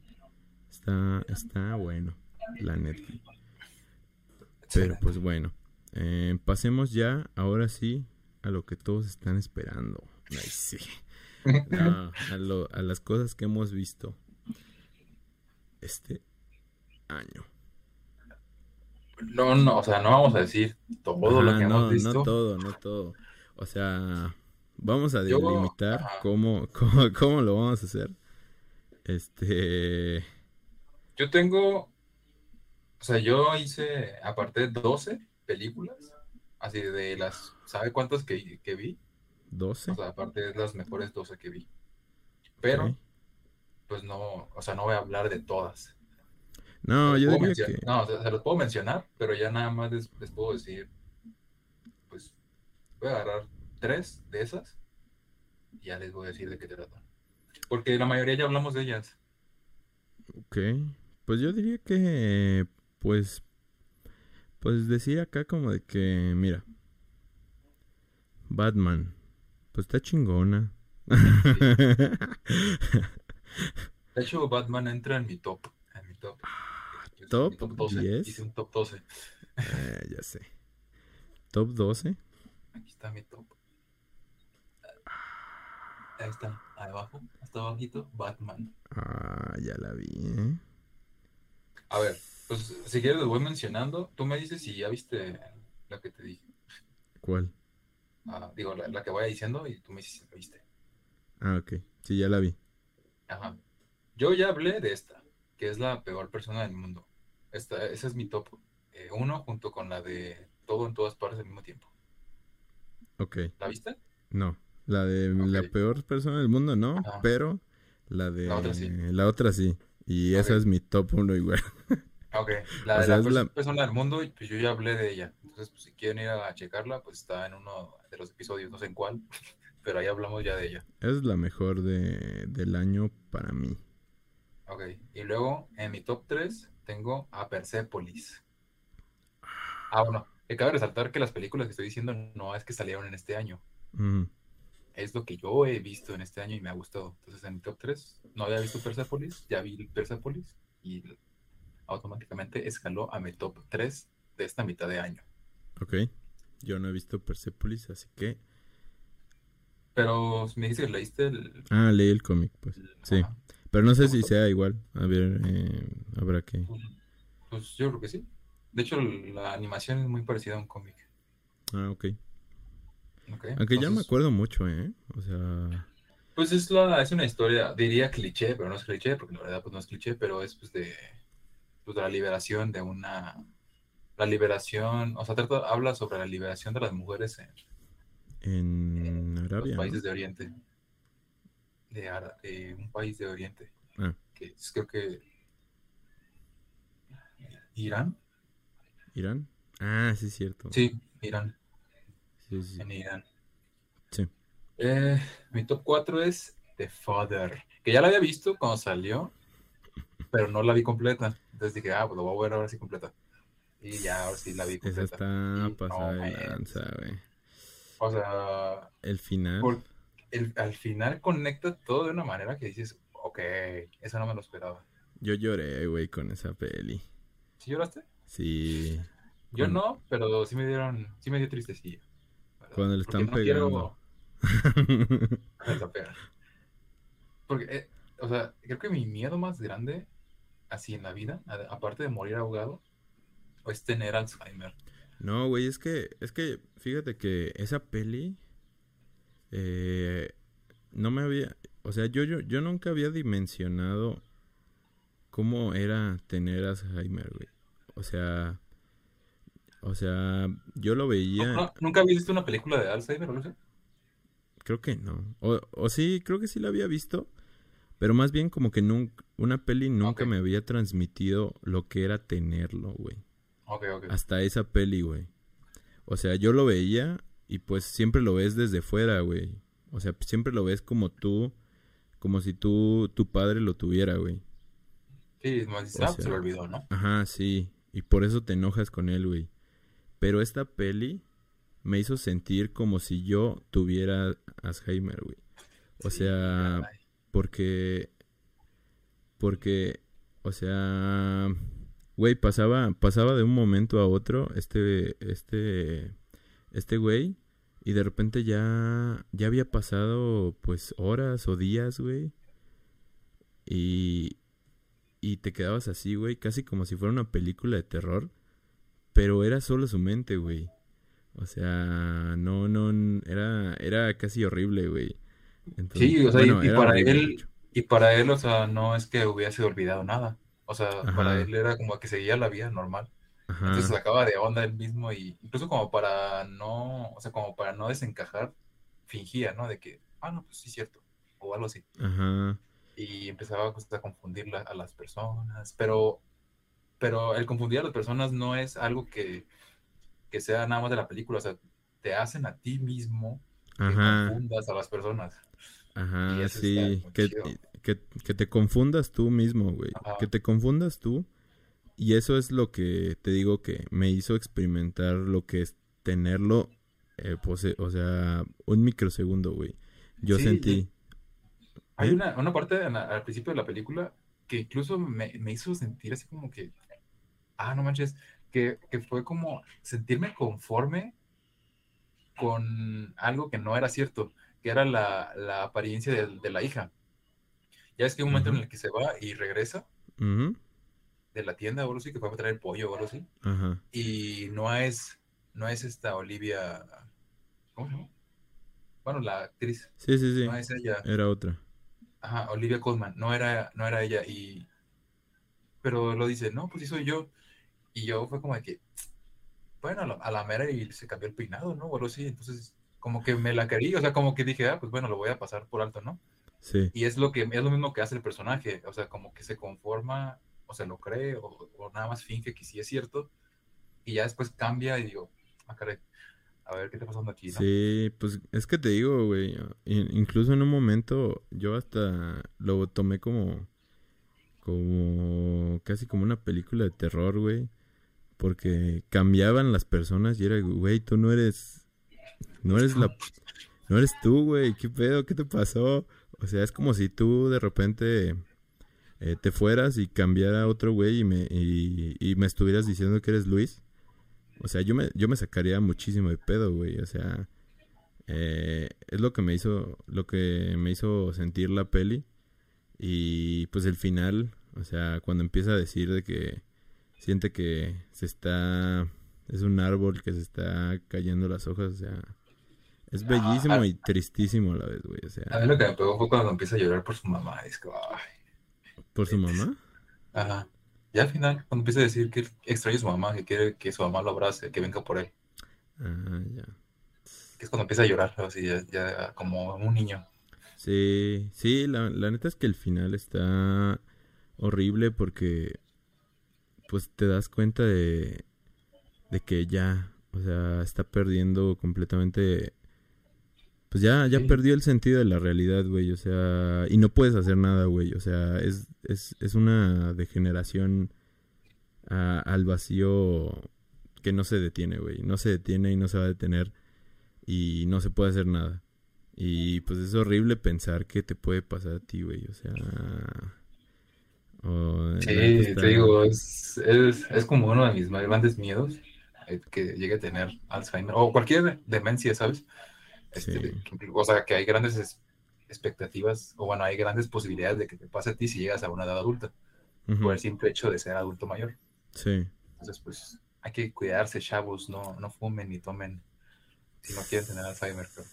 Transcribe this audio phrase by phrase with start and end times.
[0.70, 2.16] Está, está bueno,
[2.62, 3.02] la neta.
[4.74, 5.52] Pero pues bueno.
[5.94, 8.06] Eh, pasemos ya, ahora sí,
[8.42, 10.04] a lo que todos están esperando.
[10.32, 10.78] Ay, sí.
[11.72, 14.16] a, lo, a las cosas que hemos visto
[15.82, 16.22] este
[17.14, 17.46] año.
[19.22, 22.14] No, no, o sea, no vamos a decir todo lo que hemos visto.
[22.14, 23.14] No todo, no todo.
[23.56, 24.36] O sea,
[24.78, 28.10] vamos a delimitar cómo, cómo, cómo, lo vamos a hacer.
[29.04, 30.26] Este.
[31.18, 31.90] Yo tengo.
[33.00, 35.98] O sea, yo hice, aparte de 12 películas,
[36.60, 37.54] así de las.
[37.66, 38.98] ¿Sabe cuántas que, que vi?
[39.52, 39.92] 12.
[39.92, 41.68] O sea, aparte de las mejores 12 que vi.
[42.62, 42.96] Pero,
[43.88, 45.96] pues no, o sea, no voy a hablar de todas.
[46.84, 47.80] No, yo diría que...
[47.86, 50.90] No, o sea, se los puedo mencionar, pero ya nada más les, puedo decir,
[52.10, 52.34] pues
[53.00, 53.48] voy a agarrar
[53.80, 54.78] tres de esas
[55.72, 57.02] y ya les voy a decir de qué tratan.
[57.70, 59.18] Porque la mayoría ya hablamos de ellas.
[60.36, 60.58] Ok,
[61.26, 62.68] pues yo diría que,
[63.00, 63.44] pues,
[64.60, 66.66] pues decir acá como de que, mira,
[68.50, 69.16] Batman,
[69.72, 70.72] pues está chingona.
[74.16, 75.68] De hecho, Batman entra en mi top.
[75.96, 76.38] En mi top.
[77.30, 78.22] Top, 12.
[78.26, 78.98] Hice un top 12.
[79.58, 80.42] Eh, ya sé.
[81.52, 82.16] ¿Top 12?
[82.74, 83.46] Aquí está mi top.
[86.20, 87.22] Ahí está, ahí abajo.
[87.42, 88.74] hasta abajito, Batman.
[88.92, 90.58] Ah, ya la vi, ¿eh?
[91.90, 94.12] A ver, pues si quieres lo voy mencionando.
[94.16, 95.40] Tú me dices si ya viste
[95.90, 96.46] la que te dije.
[97.22, 97.52] ¿Cuál?
[98.26, 100.62] Ah, digo, la, la que vaya diciendo y tú me dices si la viste.
[101.42, 101.74] Ah, ok.
[102.04, 102.56] Sí, ya la vi.
[103.28, 103.58] Ajá.
[104.16, 105.24] Yo ya hablé de esta,
[105.58, 107.08] que es la peor persona del mundo.
[107.54, 108.50] Esta, ese es mi top
[108.92, 111.88] eh, uno junto con la de todo en todas partes al mismo tiempo.
[113.18, 113.38] Ok.
[113.60, 113.98] ¿La viste?
[114.32, 114.58] No.
[114.86, 117.02] La de la peor persona del mundo, no.
[117.22, 117.60] Pero
[118.10, 118.90] la de La otra sí.
[118.90, 119.78] la otra sí.
[120.06, 120.60] Y esa Ok.
[120.60, 121.62] es mi top uno igual.
[122.34, 122.50] Ok.
[122.86, 125.12] La O de sea, la peor la- persona del mundo, pues yo ya hablé de
[125.12, 125.34] ella.
[125.44, 128.78] Entonces, pues, si quieren ir a checarla, pues está en uno de los episodios, no
[128.80, 129.22] sé en cuál,
[129.84, 130.86] pero ahí hablamos ya de ella.
[131.00, 133.78] Es la mejor de, del año para mí.
[134.68, 134.82] Ok.
[135.14, 138.44] Y luego, en mi top 3, tengo a Persepolis.
[139.92, 143.14] Ah, bueno, cabe resaltar que las películas que estoy diciendo no es que salieron en
[143.14, 143.62] este año.
[143.94, 144.24] Mm,
[144.96, 147.16] Es lo que yo he visto en este año y me ha gustado.
[147.20, 151.04] Entonces, en mi top 3, no había visto Persepolis, ya vi Persepolis y
[151.88, 155.24] automáticamente escaló a mi top 3 de esta mitad de año.
[155.82, 155.96] ok.
[156.62, 158.38] Yo no he visto Persepolis, así que...
[159.94, 161.64] Pero me dice que leíste el...
[161.70, 162.80] Ah, leí el cómic, pues.
[163.04, 163.22] Sí.
[163.22, 163.36] Ajá.
[163.74, 164.76] Pero no ¿Te sé si sea igual.
[164.94, 165.90] A ver, eh,
[166.22, 166.64] habrá que...
[167.50, 168.24] Pues, yo creo que sí.
[168.72, 170.96] De hecho, la animación es muy parecida a un cómic.
[171.74, 172.06] Ah, ok.
[173.34, 173.46] ¿ok?
[173.58, 174.92] Aunque ya me Entonces, acuerdo mucho, ¿eh?
[175.18, 175.88] O sea...
[176.36, 179.64] Pues es, la, es una historia, diría cliché, pero no es cliché, porque la verdad
[179.64, 180.94] pues no es cliché, pero es pues de,
[181.84, 183.44] pues, de la liberación de una...
[184.18, 187.40] La liberación, o sea, trata, habla sobre la liberación de las mujeres
[188.42, 189.82] en En los Arabia, ¿no?
[189.82, 190.54] países de Oriente.
[191.94, 192.10] De,
[192.42, 193.70] de un país de Oriente.
[193.98, 194.14] Ah.
[194.34, 195.22] Que es, creo que...
[197.76, 198.16] ¿Irán?
[199.14, 199.48] ¿Irán?
[199.80, 200.70] Ah, sí, es cierto.
[200.72, 201.56] Sí, Irán.
[202.50, 202.82] Sí, sí.
[202.82, 203.24] En Irán.
[204.12, 204.28] Sí.
[204.78, 205.20] Eh,
[205.52, 209.32] mi top 4 es The Father, que ya la había visto cuando salió,
[210.32, 211.38] pero no la vi completa.
[211.52, 213.14] Entonces dije, ah, pues lo voy a ver ahora sí completa.
[213.82, 215.04] Y ya, ahora sí la vi Esa completa.
[215.16, 216.50] está Y pasada no de manches.
[216.50, 217.20] lanza, güey.
[218.00, 219.62] O sea, El final.
[219.62, 219.84] por-
[220.34, 223.40] el- al final conecta todo de una manera que dices, ok,
[224.02, 224.84] eso no me lo esperaba.
[225.20, 227.02] Yo lloré, güey, con esa peli.
[227.58, 228.04] ¿Sí lloraste?
[228.26, 229.00] Sí.
[229.52, 232.00] Yo Con- no, pero sí me dieron, sí me dio tristecilla.
[232.60, 232.76] ¿verdad?
[232.76, 233.98] Cuando le Porque están no quiero- pegando.
[235.68, 236.20] Me está pegando.
[237.48, 240.06] Porque, eh, o sea, creo que mi miedo más grande,
[240.70, 242.82] así en la vida, aparte de morir ahogado,
[243.68, 244.74] es tener Alzheimer.
[245.20, 248.36] No, güey, es que, es que, fíjate que esa peli,
[249.56, 250.32] eh,
[250.92, 254.24] no me había, o sea, yo, yo, yo nunca había dimensionado
[255.30, 257.48] cómo era tener Alzheimer, güey.
[257.96, 258.60] O sea,
[259.82, 263.34] o sea, yo lo veía, ¿No- no- ¿Nunca habías visto una película de Alzheimer o
[263.34, 263.56] algo así?
[264.64, 267.28] creo que no, o, o sí, creo que sí la había visto,
[268.00, 272.20] pero más bien como que nunca, una peli nunca me había transmitido lo que era
[272.28, 273.18] tenerlo, güey.
[273.66, 274.06] Ok, ok.
[274.10, 275.28] hasta esa peli, güey.
[276.06, 279.52] O sea, yo lo veía y pues siempre lo ves desde fuera, güey.
[279.92, 281.54] O sea, siempre lo ves como tú,
[282.20, 284.42] como si tú, tu padre lo tuviera, güey.
[285.42, 286.86] Sí, o se lo olvidó, ¿no?
[286.90, 287.70] Ajá, sí.
[287.92, 289.50] Y por eso te enojas con él, güey.
[290.20, 291.22] Pero esta peli
[291.84, 295.38] me hizo sentir como si yo tuviera Alzheimer, güey.
[296.04, 297.00] O Sí, sea, caray.
[297.32, 298.10] porque,
[299.38, 300.00] porque,
[300.44, 301.48] o sea,
[302.16, 306.14] güey, pasaba, pasaba de un momento a otro este, este,
[306.74, 307.38] este güey,
[307.84, 312.34] y de repente ya, ya había pasado, pues, horas o días, güey,
[313.66, 314.38] y,
[315.22, 318.32] y te quedabas así, güey, casi como si fuera una película de terror,
[319.14, 320.70] pero era solo su mente, güey.
[321.36, 322.92] O sea, no, no,
[323.26, 325.18] era, era casi horrible, güey.
[325.78, 327.48] Entonces, Sí, o sea, y- para horrible, él-.
[327.74, 330.38] Y para él, o sea, no es que hubiese olvidado nada.
[330.66, 333.10] O sea, para él era como que seguía la vida normal.
[333.48, 333.66] Ajá.
[333.68, 337.56] Entonces se sacaba de onda él mismo y incluso como para no, o sea, como
[337.56, 338.54] para no desencajar,
[339.06, 339.68] fingía, ¿no?
[339.68, 341.02] De que, ah, no, pues sí es cierto,
[341.40, 341.84] o algo así.
[342.00, 342.58] Ajá.
[342.96, 346.22] Y empezaba pues, a confundir la- a las personas, pero,
[347.00, 349.46] pero el confundir a las personas no es algo que,
[350.30, 351.58] que sea nada más de la película, o sea,
[352.02, 353.42] te hacen a ti mismo
[353.78, 354.28] que Ajá.
[354.30, 355.36] confundas a las personas.
[355.96, 357.04] Ajá, sí.
[357.14, 357.30] Que,
[357.82, 359.92] que, que te confundas tú mismo, güey.
[359.96, 360.18] Ajá.
[360.20, 361.26] Que te confundas tú.
[361.96, 366.70] Y eso es lo que te digo que me hizo experimentar lo que es tenerlo,
[367.18, 369.76] eh, pose- o sea, un microsegundo, güey.
[370.22, 370.90] Yo Sí, sentí.
[371.96, 372.14] Hay ¿Eh?
[372.14, 374.14] una, una parte la- al principio de la película
[374.48, 376.72] que incluso me, me hizo sentir así como que,
[377.58, 378.16] ah, no manches,
[378.52, 381.16] que, que fue como sentirme conforme
[382.38, 386.92] con algo que no era cierto, que era la, la apariencia de, de la hija.
[387.98, 388.58] Ya es que hay un momento Ajá.
[388.58, 389.88] en el que se va y regresa
[390.20, 390.56] Ujú.
[391.34, 393.26] De la tienda o algo así, que fue a traer pollo o algo así.
[393.42, 393.82] Ajá.
[393.92, 395.20] Y no es,
[395.54, 396.86] no es esta Olivia,
[397.74, 398.10] ¿cómo se llama?
[399.04, 400.46] Bueno, la actriz, Sí, sí, sí.
[400.46, 400.98] no es ella.
[401.06, 401.60] Era otra.
[402.22, 404.26] Ajá, Olivia Colman, no era, no era ella.
[404.26, 404.68] Y,
[405.82, 407.30] pero lo dice, no, pues sí soy yo.
[407.94, 408.80] Y yo fue como de que,
[409.82, 411.86] bueno, a la, a la mera y se cambió el peinado, ¿no?
[411.86, 412.28] O algo así.
[412.28, 415.18] Entonces, como que me la quería, o sea, como que dije, ah, pues bueno, lo
[415.18, 416.18] voy a pasar por alto, ¿no?
[416.62, 416.90] Sí.
[416.94, 419.44] Y es lo que es lo mismo que hace el personaje, o sea, como que
[419.44, 420.40] se conforma
[420.74, 423.30] o se lo cree o, nada más finge que sí es cierto
[424.06, 425.32] y ya después cambia y digo,
[425.68, 425.76] ah,
[426.66, 427.52] a ver qué está pasando aquí.
[427.52, 429.56] Sí, pues es que te digo, güey,
[429.86, 433.68] in- incluso en un momento yo hasta lo tomé como,
[434.62, 437.70] como, casi como una película de terror, güey,
[438.38, 441.86] porque cambiaban las personas y era, güey, tú no eres,
[442.64, 443.16] no eres la,
[443.90, 445.26] no eres tú, güey, ¿qué pedo?
[445.26, 446.08] ¿Qué te pasó?
[446.40, 448.36] O sea, es como si tú de repente
[449.24, 453.32] eh, te fueras y cambiara otro güey y me, y, y me estuvieras diciendo que
[453.32, 453.82] eres Luis.
[454.60, 457.00] O sea, yo me, yo me sacaría muchísimo de pedo, güey.
[457.00, 457.50] O sea,
[458.28, 462.26] eh, es lo que me hizo, lo que me hizo sentir la peli.
[462.98, 466.64] Y pues el final, o sea, cuando empieza a decir de que
[467.18, 469.08] siente que se está,
[469.50, 472.22] es un árbol que se está cayendo las hojas, o sea,
[473.12, 475.20] es bellísimo Ah, y tristísimo a la vez, güey.
[475.24, 477.28] O A sea, mí lo que me pegó fue cuando empieza a llorar por su
[477.28, 478.33] mamá, es que, ay,
[479.14, 479.78] por su mamá.
[480.34, 480.68] ajá.
[481.14, 483.92] Ya al final, cuando empieza a decir que extraña a su mamá, que quiere que
[483.92, 485.32] su mamá lo abrace, que venga por él,
[486.00, 486.66] Ah, ya.
[487.58, 490.28] que es cuando empieza a llorar, así, ya, ya como un niño.
[490.76, 494.00] Sí, sí, la, la neta es que el final está
[494.58, 495.80] horrible porque
[496.88, 498.46] pues te das cuenta de,
[499.32, 502.74] de que ya, o sea, está perdiendo completamente,
[503.94, 504.46] pues ya, ya Sí.
[504.46, 508.12] perdió el sentido de la realidad, güey, o sea, y no puedes hacer nada, güey,
[508.16, 511.14] o sea, es, es, es una degeneración
[512.10, 513.70] a- al vacío
[514.24, 516.72] que no se detiene, güey, no se detiene y no se va a detener
[517.46, 518.82] y no se puede hacer nada.
[519.36, 522.46] Y pues es horrible pensar que te puede pasar a ti, güey.
[522.50, 522.74] O sea.
[525.20, 525.30] Sí,
[525.60, 528.96] está- te digo, es, es, es como uno de mis más grandes miedos,
[529.48, 532.66] eh, que llegue a tener Alzheimer o cualquier demencia, ¿sabes?
[533.34, 533.82] Este, Sí.
[534.14, 535.20] o sea, que hay grandes es-
[535.70, 538.90] expectativas, o bueno, hay grandes posibilidades de que te pase a ti si llegas a
[538.90, 539.52] una edad adulta,
[540.22, 541.76] por el simple hecho de ser adulto mayor.
[542.12, 542.46] Sí.
[542.74, 546.22] Entonces, pues, hay que cuidarse, chavos, no, no fumen ni tomen
[547.02, 548.08] si no quieren tener Alzheimer.
[548.14, 548.28] pero-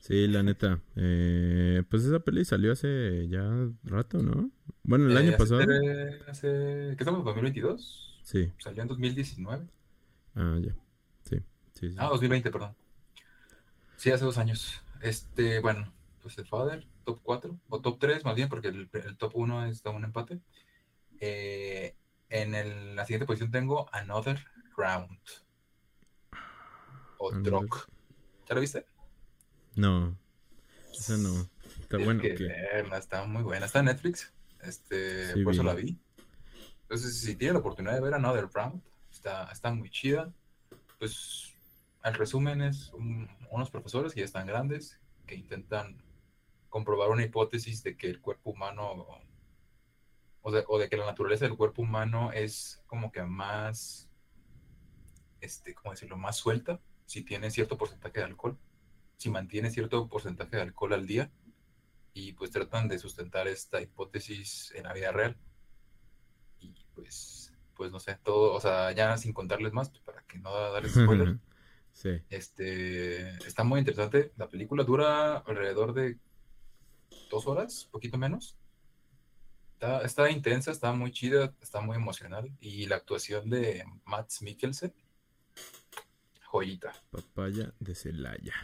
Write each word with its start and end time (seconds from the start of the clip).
Sí, 0.00 0.26
la 0.28 0.42
neta. 0.42 0.80
Eh, 0.96 1.82
pues 1.90 2.04
esa 2.04 2.20
peli 2.20 2.44
salió 2.44 2.72
hace 2.72 3.28
ya 3.28 3.42
rato, 3.84 4.22
¿no? 4.22 4.50
Bueno, 4.82 5.06
el 5.06 5.12
Eh, 5.16 5.18
año 5.20 5.28
hace 5.30 5.38
pasado. 5.38 5.60
tre- 5.60 6.24
hace- 6.28 6.94
¿Qué 6.96 6.96
estamos? 6.98 7.24
¿2022? 7.24 8.20
Sí. 8.22 8.50
Salió 8.58 8.82
en 8.82 8.88
2019. 8.88 9.66
Ah, 10.34 10.58
ya. 10.62 10.72
Sí. 11.24 11.36
Sí, 11.74 11.90
sí. 11.90 11.96
Ah, 11.98 12.06
2020, 12.08 12.50
perdón. 12.50 12.74
Sí, 13.98 14.10
hace 14.10 14.24
dos 14.24 14.38
años. 14.38 14.80
Este, 15.02 15.60
bueno, 15.60 15.92
pues 16.22 16.34
The 16.36 16.44
Father, 16.44 16.86
top 17.04 17.20
4, 17.22 17.58
o 17.68 17.80
top 17.80 17.98
3 17.98 18.24
más 18.24 18.34
bien, 18.34 18.48
porque 18.48 18.68
el, 18.68 18.88
el 18.92 19.16
top 19.18 19.32
1 19.34 19.66
está 19.66 19.90
un 19.90 20.04
empate. 20.04 20.40
Eh, 21.20 21.94
en 22.30 22.54
el- 22.54 22.96
la 22.96 23.04
siguiente 23.04 23.26
posición 23.26 23.50
tengo 23.50 23.88
Another 23.92 24.42
Round. 24.76 25.18
O 27.18 27.32
Drock. 27.32 27.88
¿Ya 28.48 28.54
lo 28.54 28.60
viste? 28.60 28.86
No. 29.74 30.16
Esa 30.92 31.16
no. 31.16 31.40
Está 31.80 31.96
Tienes 31.96 32.04
bueno 32.06 32.22
que 32.22 32.96
está 32.96 33.24
muy 33.24 33.42
buena. 33.42 33.66
Está 33.66 33.80
en 33.80 33.86
Netflix. 33.86 34.32
Este, 34.62 35.34
Sí, 35.34 35.42
por 35.44 35.52
eso 35.52 35.62
la 35.62 35.74
vi. 35.74 35.98
Entonces, 36.82 37.20
si 37.20 37.36
tiene 37.36 37.54
la 37.54 37.58
oportunidad 37.60 37.94
de 37.94 38.00
ver 38.00 38.14
Another 38.14 38.48
Round, 38.52 38.82
está, 39.10 39.50
está 39.52 39.72
muy 39.72 39.90
chida. 39.90 40.32
Pues, 40.98 41.52
el 42.04 42.14
resumen 42.14 42.62
es 42.62 42.92
un- 42.92 43.28
unos 43.50 43.70
profesores 43.70 44.12
que 44.14 44.20
ya 44.20 44.26
están 44.26 44.46
grandes, 44.46 44.98
que 45.26 45.34
intentan 45.34 46.02
comprobar 46.68 47.10
una 47.10 47.24
hipótesis 47.24 47.82
de 47.82 47.96
que 47.96 48.08
el 48.08 48.20
cuerpo 48.20 48.50
humano, 48.50 49.06
o 50.42 50.50
de, 50.52 50.64
o 50.68 50.78
de 50.78 50.88
que 50.88 50.96
la 50.96 51.06
naturaleza 51.06 51.44
del 51.46 51.56
cuerpo 51.56 51.82
humano 51.82 52.30
es 52.32 52.82
como 52.86 53.10
que 53.10 53.22
más, 53.22 54.08
este, 55.40 55.74
¿cómo 55.74 55.92
decirlo? 55.92 56.16
Más 56.16 56.36
suelta, 56.36 56.80
si 57.06 57.22
tiene 57.22 57.50
cierto 57.50 57.76
porcentaje 57.78 58.18
de 58.20 58.24
alcohol, 58.26 58.58
si 59.16 59.30
mantiene 59.30 59.70
cierto 59.70 60.08
porcentaje 60.08 60.56
de 60.56 60.62
alcohol 60.62 60.92
al 60.92 61.06
día, 61.06 61.30
y 62.14 62.32
pues 62.32 62.50
tratan 62.50 62.88
de 62.88 62.98
sustentar 62.98 63.46
esta 63.48 63.80
hipótesis 63.80 64.72
en 64.74 64.84
la 64.84 64.92
vida 64.92 65.12
real. 65.12 65.36
Y 66.60 66.74
pues, 66.94 67.52
pues 67.74 67.92
no 67.92 68.00
sé, 68.00 68.16
todo, 68.22 68.54
o 68.54 68.60
sea, 68.60 68.90
ya 68.92 69.16
sin 69.16 69.32
contarles 69.32 69.72
más, 69.72 69.90
pues, 69.90 70.02
para 70.02 70.22
que 70.22 70.38
no 70.38 70.50
darles 70.72 70.92
spoiler. 71.04 71.38
Sí. 71.98 72.22
Este, 72.30 73.30
está 73.46 73.64
muy 73.64 73.80
interesante. 73.80 74.32
La 74.36 74.48
película 74.48 74.84
dura 74.84 75.38
alrededor 75.38 75.92
de 75.92 76.18
dos 77.30 77.46
horas, 77.46 77.88
poquito 77.90 78.16
menos. 78.18 78.56
Está, 79.74 80.02
está 80.02 80.30
intensa, 80.30 80.70
está 80.70 80.92
muy 80.92 81.10
chida, 81.10 81.54
está 81.60 81.80
muy 81.80 81.96
emocional. 81.96 82.50
Y 82.60 82.86
la 82.86 82.96
actuación 82.96 83.50
de 83.50 83.84
Matt 84.04 84.30
Mikkelsen, 84.40 84.94
joyita. 86.46 86.92
Papaya 87.10 87.74
de 87.80 87.94
Celaya. 87.94 88.54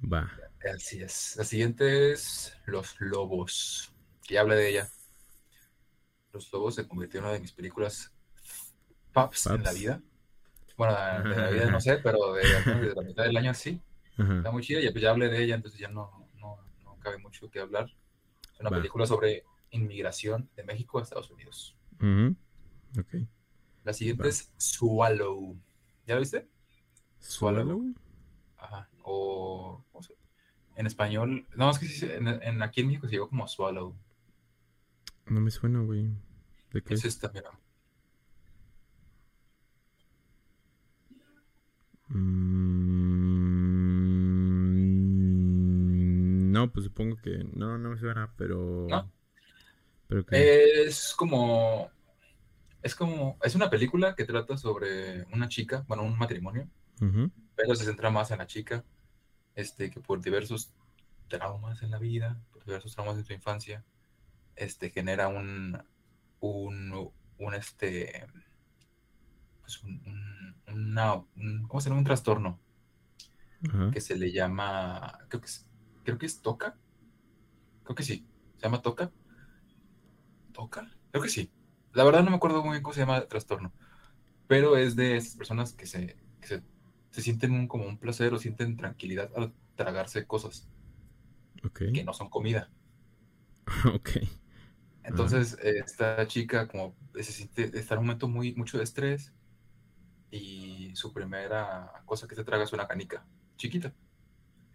Va. 0.00 0.30
Así 0.74 1.02
es. 1.02 1.36
La 1.36 1.44
siguiente 1.44 2.12
es 2.12 2.54
Los 2.66 3.00
Lobos. 3.00 3.92
Que 4.22 4.34
ya 4.34 4.40
hablé 4.42 4.56
de 4.56 4.68
ella. 4.68 4.88
Los 6.32 6.52
Lobos 6.52 6.74
se 6.74 6.86
convirtió 6.86 7.20
en 7.20 7.24
una 7.26 7.34
de 7.34 7.40
mis 7.40 7.52
películas 7.52 8.12
Paps 9.12 9.46
en 9.46 9.62
la 9.62 9.72
vida. 9.72 10.02
Bueno, 10.76 10.94
de 11.28 11.36
la 11.36 11.50
vida 11.50 11.70
no 11.70 11.80
sé, 11.80 11.98
pero 11.98 12.32
de, 12.34 12.42
de 12.42 12.94
la 12.94 13.02
mitad 13.02 13.24
del 13.24 13.36
año 13.36 13.54
sí. 13.54 13.80
Ajá. 14.18 14.36
Está 14.38 14.50
muy 14.50 14.62
chida, 14.62 14.80
ya, 14.80 14.90
pues 14.92 15.02
ya 15.02 15.10
hablé 15.10 15.28
de 15.28 15.42
ella, 15.42 15.54
entonces 15.56 15.80
ya 15.80 15.88
no, 15.88 16.28
no, 16.36 16.56
no 16.84 16.96
cabe 17.00 17.18
mucho 17.18 17.50
que 17.50 17.60
hablar. 17.60 17.86
Es 18.52 18.60
una 18.60 18.70
Va. 18.70 18.76
película 18.76 19.06
sobre 19.06 19.44
inmigración 19.70 20.48
de 20.56 20.62
México 20.64 20.98
a 20.98 21.02
Estados 21.02 21.30
Unidos. 21.30 21.76
Ujú. 21.98 22.36
Ok. 23.00 23.26
La 23.84 23.92
siguiente 23.92 24.22
Va. 24.22 24.28
es 24.28 24.52
Swallow. 24.56 25.56
¿Ya 26.06 26.14
la 26.14 26.20
viste? 26.20 26.48
Swallow. 27.18 27.94
Ajá. 28.56 28.88
O. 29.02 29.84
¿cómo 29.90 30.02
se- 30.02 30.16
En 30.76 30.86
español. 30.86 31.46
No, 31.56 31.70
es 31.70 31.78
que 31.78 32.16
en, 32.16 32.28
en- 32.28 32.62
aquí 32.62 32.80
en 32.82 32.86
México 32.88 33.06
se 33.06 33.12
llegó 33.14 33.28
como 33.28 33.46
Swallow. 33.48 33.94
No 35.26 35.40
me 35.40 35.50
suena, 35.50 35.80
güey. 35.80 36.10
¿De 36.72 36.82
qué? 36.82 36.94
Es 36.94 37.04
esta, 37.04 37.30
mira. 37.32 37.50
Mm, 42.08 42.92
No, 46.52 46.70
pues 46.70 46.84
supongo 46.84 47.16
que 47.16 47.44
no, 47.52 47.78
no 47.78 47.90
me 47.90 47.98
suena, 47.98 48.32
pero... 48.36 48.86
¿No? 48.88 49.10
Pero 50.06 50.24
que... 50.24 50.82
Es 50.84 51.14
como. 51.16 51.90
Es 52.82 52.94
como. 52.94 53.38
Es 53.42 53.54
una 53.54 53.70
película 53.70 54.14
que 54.14 54.24
trata 54.24 54.56
sobre 54.56 55.24
una 55.32 55.48
chica, 55.48 55.84
bueno, 55.88 56.04
un 56.04 56.16
matrimonio, 56.16 56.68
pero 57.56 57.74
se 57.74 57.84
centra 57.84 58.10
más 58.10 58.30
en 58.30 58.38
la 58.38 58.46
chica, 58.46 58.84
este, 59.54 59.90
que 59.90 60.00
por 60.00 60.20
diversos 60.20 60.72
traumas 61.28 61.82
en 61.82 61.90
la 61.90 61.98
vida, 61.98 62.38
por 62.52 62.64
diversos 62.64 62.94
traumas 62.94 63.16
en 63.16 63.24
su 63.24 63.32
infancia, 63.32 63.82
este, 64.54 64.90
genera 64.90 65.28
un, 65.28 65.82
un, 66.40 67.10
un 67.38 67.54
este, 67.54 68.26
pues 69.64 69.82
un, 69.84 70.02
un- 70.06 70.74
una, 70.74 71.14
un- 71.36 71.66
¿cómo 71.68 71.80
se 71.80 71.88
llama? 71.90 72.00
Un 72.00 72.06
trastorno 72.06 72.60
que 73.90 74.00
se 74.00 74.16
le 74.16 74.32
llama, 74.32 75.18
creo 75.28 75.40
que 75.40 75.46
es, 75.46 75.66
creo 76.04 76.18
que 76.18 76.26
es 76.26 76.42
TOCA, 76.42 76.78
creo 77.82 77.94
que 77.96 78.02
sí, 78.02 78.26
se 78.56 78.62
llama 78.62 78.82
TOCA, 78.82 79.12
¿TOCA? 80.52 80.90
Creo 81.10 81.22
que 81.22 81.28
sí, 81.30 81.52
la 81.92 82.04
verdad 82.04 82.22
no 82.24 82.30
me 82.30 82.36
acuerdo 82.36 82.62
muy 82.62 82.72
bien 82.72 82.82
cómo 82.82 82.94
se 82.94 83.00
llama 83.00 83.18
el 83.18 83.28
trastorno, 83.28 83.72
pero 84.48 84.76
es 84.78 84.96
de 84.96 85.16
esas 85.18 85.36
personas 85.36 85.74
que 85.74 85.86
se, 85.86 86.18
que 86.40 86.48
se, 86.48 86.64
se 87.10 87.22
sienten 87.22 87.52
un, 87.52 87.68
como 87.68 87.86
un 87.86 87.98
placer 87.98 88.34
o 88.34 88.38
sienten 88.40 88.76
tranquilidad 88.78 89.30
al 89.36 89.54
tragarse 89.76 90.26
cosas 90.26 90.68
Ok. 91.64 91.80
que 91.92 92.04
no 92.04 92.12
son 92.12 92.28
comida. 92.28 92.70
ok. 93.94 94.10
Entonces, 95.02 95.56
esta 95.62 96.26
chica 96.26 96.66
como 96.68 96.96
se 97.14 97.22
siente, 97.24 97.64
está 97.78 97.94
en 97.94 98.00
un 98.00 98.06
momento 98.06 98.28
muy, 98.28 98.54
mucho 98.54 98.78
de 98.78 98.84
estrés 98.84 99.32
y 100.36 100.96
su 100.96 101.12
primera 101.12 102.02
cosa 102.06 102.26
que 102.26 102.34
se 102.34 102.42
traga 102.42 102.64
es 102.64 102.72
una 102.72 102.88
canica 102.88 103.24
chiquita 103.56 103.92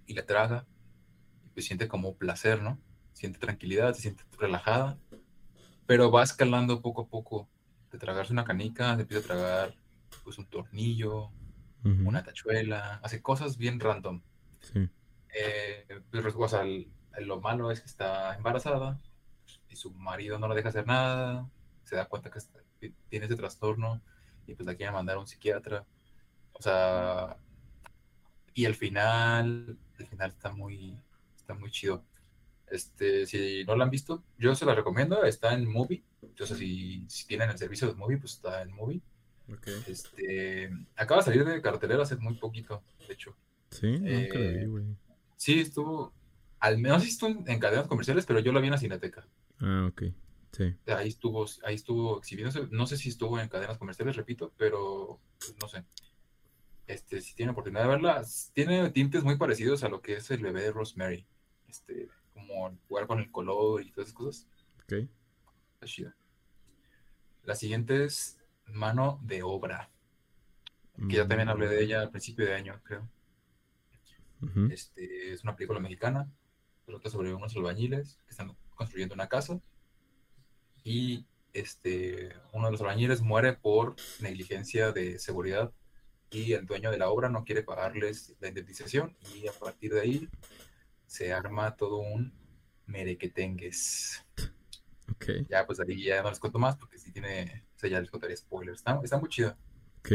y 0.08 0.14
la 0.14 0.26
traga 0.26 0.66
y 1.46 1.50
pues 1.50 1.66
siente 1.66 1.88
como 1.90 2.16
placer, 2.16 2.62
¿no? 2.62 2.80
Siente 3.12 3.40
tranquilidad, 3.40 3.94
se 3.94 4.02
siente 4.04 4.24
relajada, 4.38 4.98
pero 5.86 6.12
va 6.12 6.24
escalando 6.24 6.82
poco 6.82 7.02
a 7.02 7.08
poco 7.08 7.50
de 7.92 7.98
tragarse 7.98 8.32
una 8.32 8.46
canica, 8.46 8.96
se 8.96 9.02
empieza 9.02 9.24
a 9.24 9.28
tragar 9.28 9.76
pues 10.24 10.38
un 10.38 10.46
tornillo, 10.46 11.32
Ujú, 11.84 12.08
una 12.08 12.24
tachuela, 12.24 13.00
hace 13.04 13.22
cosas 13.22 13.58
bien 13.58 13.80
random. 13.80 14.22
Sí. 14.62 14.90
Eh, 15.34 16.02
pues, 16.12 16.24
o 16.36 16.48
sea, 16.48 16.62
el- 16.62 16.90
lo 17.22 17.42
malo 17.42 17.70
es 17.72 17.82
que 17.82 17.88
está 17.88 18.36
embarazada 18.36 18.98
y 19.68 19.76
su 19.76 19.92
marido 19.94 20.40
no 20.40 20.48
la 20.48 20.56
deja 20.56 20.70
hacer 20.70 20.88
nada, 20.88 21.50
se 21.84 21.96
da 21.98 22.06
cuenta 22.06 22.30
que 22.30 22.38
está- 22.40 22.60
que 22.80 22.94
tiene 23.10 23.26
ese 23.26 23.36
trastorno 23.36 24.02
y 24.48 24.56
pues 24.56 24.66
la 24.66 24.76
quiere 24.76 24.92
mandar 24.92 25.18
a 25.18 25.20
un 25.20 25.28
psiquiatra. 25.28 25.86
O 26.54 26.62
sea, 26.62 27.38
y 28.54 28.66
el 28.66 28.76
final, 28.76 29.78
el 29.98 30.08
final 30.08 30.30
está 30.30 30.52
muy, 30.52 30.98
está 31.38 31.54
muy 31.54 31.72
chido. 31.72 32.04
Este, 32.70 33.26
si 33.26 33.64
no 33.66 33.76
la 33.76 33.86
han 33.86 33.90
visto, 33.90 34.24
yo 34.38 34.54
se 34.54 34.66
la 34.66 34.76
recomiendo, 34.76 35.24
está 35.24 35.54
en 35.54 35.68
Movie. 35.68 36.04
Entonces, 36.22 36.58
si, 36.58 37.04
si 37.08 37.26
tienen 37.26 37.50
el 37.50 37.58
servicio 37.58 37.88
de 37.88 37.96
Movie, 37.96 38.18
pues 38.18 38.34
está 38.34 38.62
en 38.62 38.72
Movie. 38.72 39.02
Ok. 39.52 39.68
Este, 39.88 40.70
acaba 40.96 41.22
de 41.22 41.26
salir 41.26 41.46
de 41.46 41.62
cartelera 41.62 42.04
hace 42.04 42.16
muy 42.18 42.36
poquito, 42.36 42.84
de 43.08 43.14
hecho. 43.14 43.36
Sí, 43.72 43.88
nunca 44.00 44.38
lo 44.38 44.40
vi, 44.40 44.58
Eh, 44.58 44.68
güey. 44.68 44.86
Sí, 45.38 45.60
estuvo, 45.62 46.14
al 46.60 46.78
menos 46.78 47.06
estuvo 47.06 47.44
en 47.48 47.60
cadenas 47.60 47.88
comerciales, 47.88 48.26
pero 48.26 48.40
yo 48.40 48.52
la 48.52 48.60
vi 48.60 48.68
en 48.68 48.74
la 48.74 48.78
Cineteca. 48.78 49.26
Ah, 49.60 49.88
ok. 49.90 50.04
Sí. 50.52 50.76
Ahí 50.88 51.10
estuvo, 51.10 51.46
ahí 51.64 51.76
estuvo 51.76 52.18
exhibiéndose. 52.18 52.68
No 52.72 52.88
sé 52.88 52.98
si 52.98 53.10
estuvo 53.10 53.40
en 53.40 53.50
cadenas 53.50 53.78
comerciales, 53.78 54.16
repito, 54.16 54.52
pero 54.58 55.20
no 55.62 55.68
sé. 55.68 55.84
Este, 56.88 57.22
si 57.22 57.36
tienen 57.36 57.52
oportunidad 57.52 57.84
de 57.84 57.90
verla, 57.90 58.26
tiene 58.54 58.90
tintes 58.90 59.24
muy 59.24 59.38
parecidos 59.38 59.84
a 59.84 59.90
lo 59.90 60.02
que 60.02 60.16
es 60.16 60.32
el 60.32 60.42
bebé 60.42 60.64
de 60.64 60.72
Rosemary. 60.72 61.26
Este, 61.68 62.10
como 62.34 62.76
jugar 62.88 63.06
con 63.06 63.20
el 63.20 63.30
color 63.32 63.84
y 63.84 63.92
todas 63.92 64.08
esas 64.10 64.18
cosas. 64.18 64.48
Ok. 64.84 64.94
Está 65.74 65.86
chida. 65.86 66.16
La 67.44 67.56
siguiente 67.56 68.04
es 68.06 68.40
Mano 68.66 69.20
de 69.24 69.44
Obra, 69.44 69.90
que 71.08 71.16
ya 71.16 71.28
también 71.28 71.50
hablé 71.50 71.68
de 71.68 71.84
ella 71.84 72.02
al 72.02 72.10
principio 72.10 72.46
de 72.46 72.54
año, 72.56 72.80
creo. 72.84 73.08
Ujú, 74.42 74.68
Este, 74.72 75.32
es 75.34 75.44
una 75.44 75.56
película 75.56 75.80
mexicana, 75.80 76.30
trata 76.86 77.10
sobre 77.10 77.34
unos 77.34 77.56
albañiles 77.56 78.20
que 78.26 78.32
están 78.32 78.56
construyendo 78.76 79.14
una 79.16 79.28
casa 79.28 79.62
y 80.84 81.26
este, 81.54 82.30
uno 82.54 82.68
de 82.68 82.72
los 82.72 82.82
albañiles 82.82 83.22
muere 83.22 83.54
por 83.54 83.96
negligencia 84.20 84.92
de 84.92 85.20
seguridad 85.20 85.72
y 86.32 86.54
el 86.54 86.66
dueño 86.66 86.92
de 86.92 86.98
la 86.98 87.10
obra 87.10 87.30
no 87.30 87.44
quiere 87.44 87.64
pagarles 87.64 88.36
la 88.40 88.50
indemnización 88.50 89.18
y 89.36 89.48
a 89.48 89.52
partir 89.54 89.94
de 89.94 90.02
ahí 90.02 90.30
se 91.08 91.34
arma 91.34 91.76
todo 91.76 91.98
un 91.98 92.34
merequetengues. 92.86 94.24
Ok. 95.12 95.26
Ya 95.50 95.66
pues 95.66 95.80
ahí 95.80 96.04
ya 96.04 96.22
no 96.22 96.30
les 96.30 96.40
cuento 96.40 96.60
más 96.60 96.78
porque 96.78 97.00
si 97.00 97.12
tiene, 97.12 97.66
o 97.76 97.80
sea, 97.80 97.90
ya 97.90 98.00
les 98.00 98.12
contaría 98.12 98.38
spoilers. 98.38 98.78
Está, 98.78 99.00
está 99.04 99.18
muy 99.18 99.30
chida. 99.30 99.58
Ok. 100.00 100.12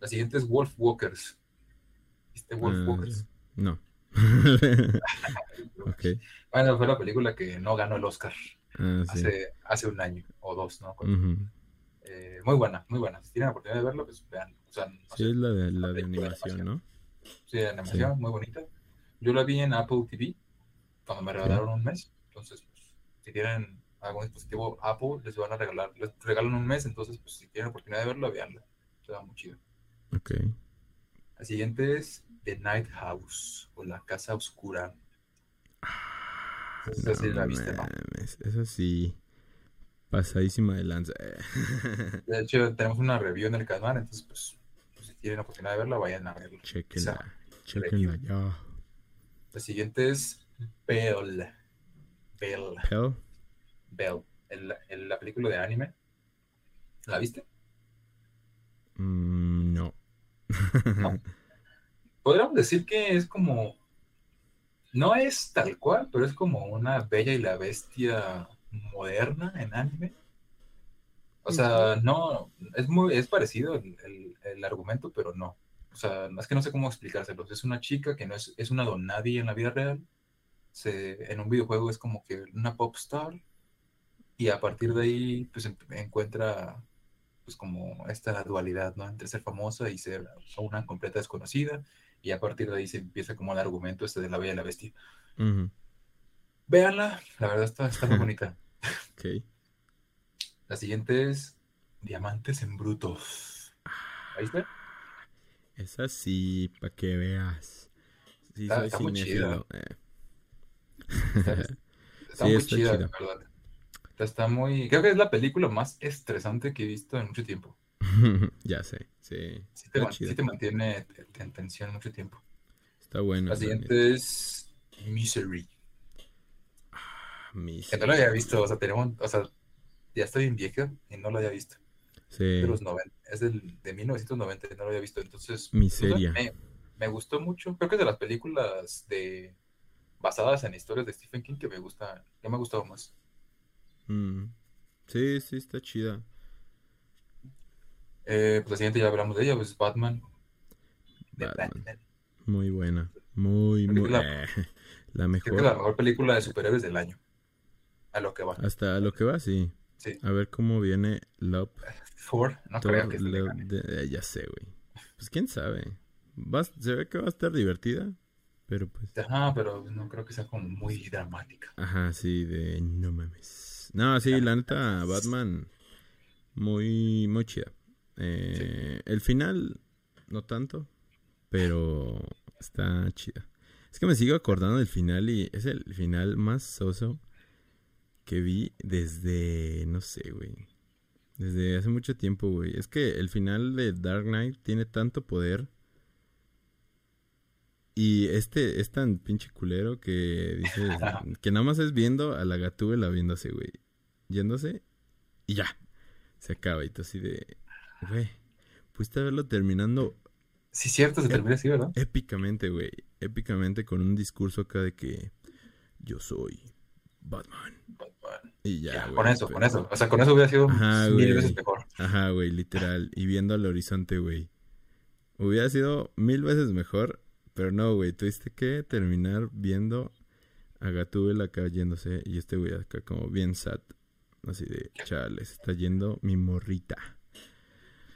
La 0.00 0.08
siguiente 0.08 0.36
es 0.36 0.48
Wolf 0.48 0.74
Walkers. 0.76 1.38
¿Viste 2.34 2.54
Wolf 2.56 2.76
Ah, 2.80 2.90
Walkers? 2.90 3.26
No. 3.54 3.78
ok. 5.86 6.04
Bueno, 6.52 6.76
fue 6.76 6.86
la 6.86 6.98
película 6.98 7.34
que 7.34 7.58
no 7.58 7.76
ganó 7.76 7.96
el 7.96 8.04
Oscar. 8.04 8.32
Ah, 8.78 9.04
sí. 9.06 9.18
hace, 9.18 9.48
hace 9.64 9.88
un 9.88 10.00
año 10.00 10.24
o 10.40 10.54
dos, 10.54 10.80
¿no? 10.80 10.96
Eh, 12.02 12.40
muy 12.44 12.54
buena, 12.56 12.84
muy 12.88 12.98
buena. 13.00 13.22
Si 13.22 13.32
tienen 13.32 13.46
la 13.48 13.50
oportunidad 13.52 13.78
de 13.80 13.84
verla, 13.84 14.04
pues 14.04 14.28
vean. 14.30 14.54
O 14.68 14.72
sea, 14.72 14.86
no 14.86 15.16
Sí, 15.16 15.24
sé, 15.24 15.30
es 15.30 15.36
la 15.36 15.48
de, 15.50 15.72
la 15.72 15.92
de 15.92 16.02
animación, 16.02 16.64
¿no? 16.64 16.82
sí, 17.46 17.58
de 17.58 17.68
animación, 17.68 18.20
muy 18.20 18.30
bonita. 18.30 18.60
Yo 19.20 19.32
la 19.32 19.44
vi 19.44 19.60
en 19.60 19.72
Apple 19.74 20.04
TV 20.08 20.36
cuando 21.06 21.24
me 21.24 21.32
regalaron 21.32 21.68
un 21.70 21.84
mes. 21.84 22.12
Entonces, 22.28 22.62
pues, 22.72 22.94
si 23.20 23.32
tienen 23.32 23.82
algún 24.00 24.22
dispositivo 24.24 24.78
Apple, 24.82 25.20
les 25.24 25.36
van 25.36 25.52
a 25.52 25.56
regalar, 25.56 25.92
les 25.98 26.10
regalan 26.20 26.54
un 26.54 26.66
mes. 26.66 26.86
Entonces, 26.86 27.18
pues, 27.18 27.36
si 27.36 27.46
tienen 27.48 27.66
la 27.66 27.70
oportunidad 27.70 28.02
de 28.02 28.08
verla, 28.08 28.30
veanla. 28.30 28.64
Se 29.02 29.12
va 29.12 29.22
muy 29.22 29.34
chido. 29.36 29.58
Ok. 30.16 30.30
La 31.38 31.44
siguiente 31.44 31.96
es 31.96 32.24
The 32.42 32.58
Night 32.58 32.88
House 32.88 33.70
o 33.76 33.84
La 33.84 34.04
Casa 34.04 34.34
Oscura. 34.34 34.96
Esa 36.92 37.14
sí 37.14 37.28
la 37.30 37.46
viste, 37.46 37.72
¿no? 37.72 37.86
Esa 38.18 38.64
sí. 38.64 39.14
Pasadísima 40.10 40.76
de 40.76 40.84
lanza. 40.84 41.12
De 42.26 42.40
hecho, 42.40 42.74
tenemos 42.76 42.98
una 42.98 43.18
review 43.18 43.48
en 43.48 43.56
el 43.56 43.66
canal, 43.66 43.96
entonces, 43.96 44.22
pues, 44.22 44.56
pues, 44.94 45.08
si 45.08 45.14
tienen 45.14 45.38
la 45.38 45.42
oportunidad 45.42 45.72
de 45.72 45.78
verla, 45.78 45.98
vayan 45.98 46.26
a 46.28 46.34
verla. 46.34 46.60
Chequenla. 46.62 47.34
Chequenla 47.64 48.16
ya. 48.16 48.58
La 49.52 49.60
siguiente 49.60 50.10
es 50.10 50.38
Belle. 50.86 51.52
Belle. 52.38 52.76
Pell. 52.88 53.14
Belle. 53.90 54.22
El- 54.48 54.74
el- 54.88 55.08
la 55.08 55.18
película 55.18 55.48
de 55.48 55.56
anime. 55.58 55.94
¿La 57.06 57.18
viste? 57.18 57.44
Mm, 58.96 59.72
no. 59.74 59.94
No. 60.96 61.20
Podríamos 62.22 62.54
decir 62.54 62.86
que 62.86 63.16
es 63.16 63.26
como. 63.26 63.76
No 64.94 65.14
es 65.14 65.52
tal 65.52 65.78
cual, 65.78 66.08
pero 66.10 66.24
es 66.24 66.32
como 66.32 66.64
una 66.64 67.00
Bella 67.02 67.34
y 67.34 67.38
la 67.38 67.58
Bestia 67.58 68.48
moderna 68.70 69.52
en 69.56 69.74
anime. 69.74 70.14
O 71.42 71.52
sea, 71.52 71.96
no. 72.02 72.50
Es 72.74 72.88
muy. 72.88 73.14
Es 73.16 73.28
parecido 73.28 73.74
el, 73.74 73.96
el- 74.04 74.36
el 74.44 74.64
argumento, 74.64 75.12
pero 75.12 75.34
no. 75.34 75.56
O 75.92 75.96
sea, 75.96 76.28
es 76.38 76.46
que 76.46 76.54
no 76.54 76.62
sé 76.62 76.72
cómo 76.72 76.88
explicárselos. 76.88 77.50
Es 77.50 77.64
una 77.64 77.80
chica 77.80 78.16
que 78.16 78.26
no 78.26 78.34
es, 78.34 78.54
es 78.56 78.70
una 78.70 78.84
don 78.84 79.06
nadie 79.06 79.40
en 79.40 79.46
la 79.46 79.54
vida 79.54 79.70
real. 79.70 80.00
Se, 80.72 81.32
en 81.32 81.40
un 81.40 81.50
videojuego 81.50 81.90
es 81.90 81.98
como 81.98 82.24
que 82.26 82.44
una 82.54 82.76
pop 82.76 82.96
star. 82.96 83.34
Y 84.36 84.48
a 84.48 84.60
partir 84.60 84.94
de 84.94 85.02
ahí, 85.02 85.44
pues 85.46 85.66
em- 85.66 85.76
encuentra 85.90 86.82
pues 87.44 87.56
como 87.56 88.06
esta 88.08 88.42
dualidad, 88.44 88.96
¿no? 88.96 89.08
Entre 89.08 89.28
ser 89.28 89.42
famosa 89.42 89.90
y 89.90 89.98
ser 89.98 90.26
una 90.58 90.86
completa 90.86 91.18
desconocida. 91.20 91.84
Y 92.24 92.32
a 92.32 92.40
partir 92.40 92.70
de 92.72 92.78
ahí 92.78 92.88
se 92.88 92.98
empieza 92.98 93.36
como 93.36 93.52
el 93.52 93.60
argumento 93.60 94.04
este 94.04 94.20
de 94.20 94.30
la 94.30 94.38
Bella 94.38 94.54
y 94.54 94.56
la 94.56 94.64
Bestia. 94.64 94.92
Ujú, 95.38 95.70
Véanla, 96.66 97.22
la 97.38 97.46
verdad 97.48 97.64
está, 97.64 97.86
está 97.88 98.06
muy 98.06 98.18
bonita. 98.18 98.58
La 100.68 100.76
siguiente 100.76 101.30
es 101.30 101.56
Diamantes 102.02 102.62
en 102.62 102.76
Brutos. 102.76 103.74
¿La 104.34 104.42
viste? 104.42 104.68
Esa 105.76 106.08
sí, 106.08 106.72
para 106.80 106.94
que 106.94 107.16
veas. 107.16 107.90
Sí, 108.54 108.62
Está- 108.62 108.76
soy 108.76 108.86
está 108.86 108.98
muy 108.98 109.12
eh. 109.72 109.96
Está, 111.34 111.62
está 112.28 112.46
Sí, 112.46 112.48
muy 112.48 112.64
está 112.64 112.76
chida, 112.76 112.92
chida. 112.96 113.10
la 113.12 113.26
verdad. 113.26 113.46
Está, 114.10 114.24
está 114.24 114.48
muy... 114.48 114.88
Creo 114.88 115.02
que 115.02 115.10
es 115.10 115.16
la 115.18 115.30
película 115.30 115.68
más 115.68 115.98
estresante 116.00 116.74
que 116.74 116.84
he 116.84 116.86
visto 116.88 117.18
en 117.18 117.28
mucho 117.28 117.44
tiempo. 117.44 117.76
ya 118.64 118.82
sé, 118.82 119.08
sí. 119.20 119.64
Sí 119.72 119.90
te, 119.90 119.98
Está 119.98 120.02
man- 120.04 120.12
sí 120.12 120.18
chida. 120.18 120.34
te 120.34 120.42
mantiene 120.42 121.06
en 121.38 121.52
tensión 121.52 121.92
mucho 121.92 122.12
tiempo. 122.12 122.42
Está 123.00 123.20
buena. 123.20 123.50
La 123.50 123.56
siguiente 123.56 124.14
es 124.14 124.74
Misery. 125.06 125.68
Que 127.90 127.96
no 127.98 128.06
lo 128.06 128.12
había 128.14 128.30
visto, 128.30 128.60
o 128.62 128.66
sea, 128.66 128.78
tenemos, 128.78 129.12
o 129.20 129.28
sea, 129.28 129.42
ya 130.14 130.24
estoy 130.24 130.44
bien 130.44 130.56
vieja 130.56 130.92
y 131.08 131.16
no 131.16 131.30
lo 131.30 131.38
había 131.38 131.50
visto. 131.50 131.76
Sí. 132.28 132.42
de 132.44 132.66
los 132.66 132.82
90, 132.82 133.14
es 133.30 133.38
del, 133.38 133.80
de 133.80 133.94
1990, 133.94 134.68
no 134.70 134.82
lo 134.82 134.88
había 134.88 135.00
visto, 135.00 135.20
entonces 135.20 135.72
Miseria. 135.72 136.32
Me, 136.32 136.52
me 136.98 137.06
gustó 137.06 137.38
mucho, 137.40 137.76
creo 137.76 137.88
que 137.88 137.94
es 137.94 137.98
de 138.00 138.04
las 138.04 138.16
películas 138.16 139.06
de 139.08 139.54
basadas 140.18 140.64
en 140.64 140.74
historias 140.74 141.06
de 141.06 141.12
Stephen 141.12 141.44
King 141.44 141.54
que 141.56 141.68
me 141.68 141.78
gusta, 141.78 142.24
que 142.42 142.48
me 142.48 142.56
ha 142.56 142.58
gustado 142.58 142.84
más. 142.86 143.14
Mm. 144.08 144.46
Sí, 145.06 145.40
sí, 145.40 145.56
está 145.58 145.80
chida. 145.80 146.24
Eh, 148.26 148.60
pues 148.62 148.70
la 148.72 148.76
siguiente 148.78 148.98
ya 149.00 149.08
hablamos 149.08 149.36
de 149.36 149.44
ella, 149.44 149.56
pues 149.56 149.76
Batman. 149.76 150.22
De 151.32 151.46
Batman. 151.46 151.70
Batman. 151.74 151.98
Muy 152.46 152.70
buena. 152.70 153.10
Muy, 153.34 153.86
muy... 153.88 153.94
Película- 154.10 154.44
eh, 154.44 154.46
la 155.12 155.24
Creo 155.24 155.28
mejor. 155.28 155.56
que 155.56 155.62
la 155.62 155.74
mejor 155.74 155.96
película 155.96 156.34
de 156.34 156.42
superhéroes 156.42 156.82
del 156.82 156.96
año. 156.96 157.18
A 158.12 158.20
lo 158.20 158.32
que 158.34 158.44
va. 158.44 158.54
Hasta 158.62 159.00
lo 159.00 159.12
que 159.12 159.24
va, 159.24 159.38
sí. 159.40 159.70
Sí. 159.96 160.18
A 160.22 160.30
ver 160.30 160.48
cómo 160.50 160.80
viene 160.80 161.20
Love. 161.38 161.70
Thor, 162.30 162.58
no 162.70 162.80
Thor, 162.80 162.92
creo 162.92 163.08
que 163.08 163.18
se 163.18 163.24
Love 163.24 163.54
de- 163.56 164.02
eh, 164.04 164.08
ya 164.08 164.22
sé, 164.22 164.40
güey. 164.46 164.74
Pues 165.16 165.30
quién 165.30 165.48
sabe. 165.48 165.96
Va 166.36 166.60
a- 166.60 166.64
se 166.64 166.94
ve 166.94 167.08
que 167.08 167.18
va 167.18 167.24
a 167.26 167.28
estar 167.28 167.52
divertida. 167.52 168.12
Pero 168.66 168.88
pues. 168.88 169.06
Ajá, 169.18 169.52
pero 169.54 169.84
no 169.90 170.08
creo 170.08 170.24
que 170.24 170.32
sea 170.32 170.46
como 170.46 170.66
muy 170.68 170.96
dramática. 171.10 171.72
Ajá, 171.76 172.12
sí, 172.12 172.44
de 172.44 172.80
no 172.80 173.12
mames. 173.12 173.90
No, 173.92 174.18
sí, 174.20 174.40
la 174.40 174.56
neta, 174.56 175.04
Batman. 175.04 175.68
Muy, 176.54 177.26
muy 177.28 177.44
chida. 177.44 177.72
Eh, 178.16 179.00
El 179.04 179.20
final, 179.20 179.80
no 180.28 180.42
tanto. 180.42 180.88
Pero 181.50 182.20
está 182.58 183.10
chida. 183.12 183.46
Es 183.92 184.00
que 184.00 184.06
me 184.06 184.16
sigo 184.16 184.34
acordando 184.34 184.78
del 184.78 184.88
final 184.88 185.30
y 185.30 185.48
es 185.52 185.66
el 185.66 185.84
final 185.94 186.36
más 186.36 186.64
soso 186.64 187.20
que 188.24 188.40
vi 188.40 188.72
desde, 188.82 189.84
no 189.86 190.00
sé, 190.00 190.30
güey. 190.32 190.66
Desde 191.36 191.76
hace 191.76 191.88
mucho 191.88 192.16
tiempo, 192.16 192.50
güey. 192.50 192.76
Es 192.76 192.88
que 192.88 193.20
el 193.20 193.28
final 193.28 193.76
de 193.76 193.92
Dark 193.92 194.24
Knight 194.24 194.58
tiene 194.62 194.84
tanto 194.84 195.26
poder. 195.26 195.68
Y 197.94 198.26
este 198.28 198.80
es 198.80 198.90
tan 198.90 199.18
pinche 199.18 199.50
culero 199.50 200.00
que 200.00 200.56
dices 200.58 200.90
que 201.40 201.52
nada 201.52 201.64
más 201.64 201.78
es 201.78 201.92
viendo 201.92 202.34
a 202.34 202.44
la 202.44 202.56
gatúbela 202.56 203.08
viéndose, 203.08 203.50
güey. 203.50 203.70
Yéndose 204.28 204.82
y 205.46 205.54
ya. 205.54 205.78
Se 206.38 206.54
acaba 206.54 206.84
y 206.84 206.90
tú 206.90 207.02
así 207.02 207.20
de, 207.20 207.56
güey, 208.08 208.30
pudiste 208.92 209.20
haberlo 209.20 209.46
terminando 209.46 210.16
Sí, 210.70 210.88
cierto, 210.88 211.22
se 211.22 211.28
termina 211.28 211.54
así, 211.54 211.68
¿verdad? 211.68 211.92
épicamente, 211.94 212.68
güey. 212.68 212.90
Épicamente 213.20 213.84
con 213.84 214.00
un 214.00 214.16
discurso 214.16 214.62
acá 214.62 214.80
de 214.80 214.92
que 214.92 215.30
yo 216.00 216.18
soy 216.18 216.60
Batman. 217.20 217.74
Batman. 217.86 218.52
Y 218.64 218.80
ya, 218.80 218.92
Ya, 218.94 219.02
güey, 219.04 219.14
con 219.14 219.28
eso, 219.28 219.46
pero- 219.46 219.54
con 219.54 219.62
eso. 219.62 219.88
O 219.90 219.96
sea, 219.96 220.08
con 220.08 220.20
eso 220.20 220.34
hubiera 220.34 220.48
sido 220.50 220.68
Ajá, 220.68 221.04
mil 221.10 221.14
güey. 221.14 221.32
veces 221.32 221.54
mejor. 221.54 221.84
Ajá, 221.96 222.30
güey, 222.30 222.50
literal. 222.50 223.10
Y 223.14 223.26
viendo 223.26 223.54
al 223.54 223.64
horizonte, 223.66 224.18
güey. 224.18 224.48
Hubiera 225.38 225.68
sido 225.70 226.12
mil 226.16 226.42
veces 226.42 226.72
mejor, 226.72 227.20
pero 227.54 227.70
no, 227.70 227.94
güey. 227.94 228.12
Tuviste 228.12 228.50
que 228.50 228.82
terminar 228.82 229.48
viendo 229.52 230.12
a 230.80 230.90
Gatúbela 230.90 231.44
acá 231.44 231.68
yéndose 231.68 232.20
y 232.24 232.36
este 232.38 232.56
güey 232.56 232.74
acá 232.74 233.00
como 233.00 233.28
bien 233.28 233.54
sad. 233.54 233.80
Así 234.46 234.64
de, 234.64 234.90
chale, 235.04 235.44
se 235.44 235.52
está 235.52 235.72
yendo 235.72 236.18
mi 236.22 236.36
morrita. 236.36 237.13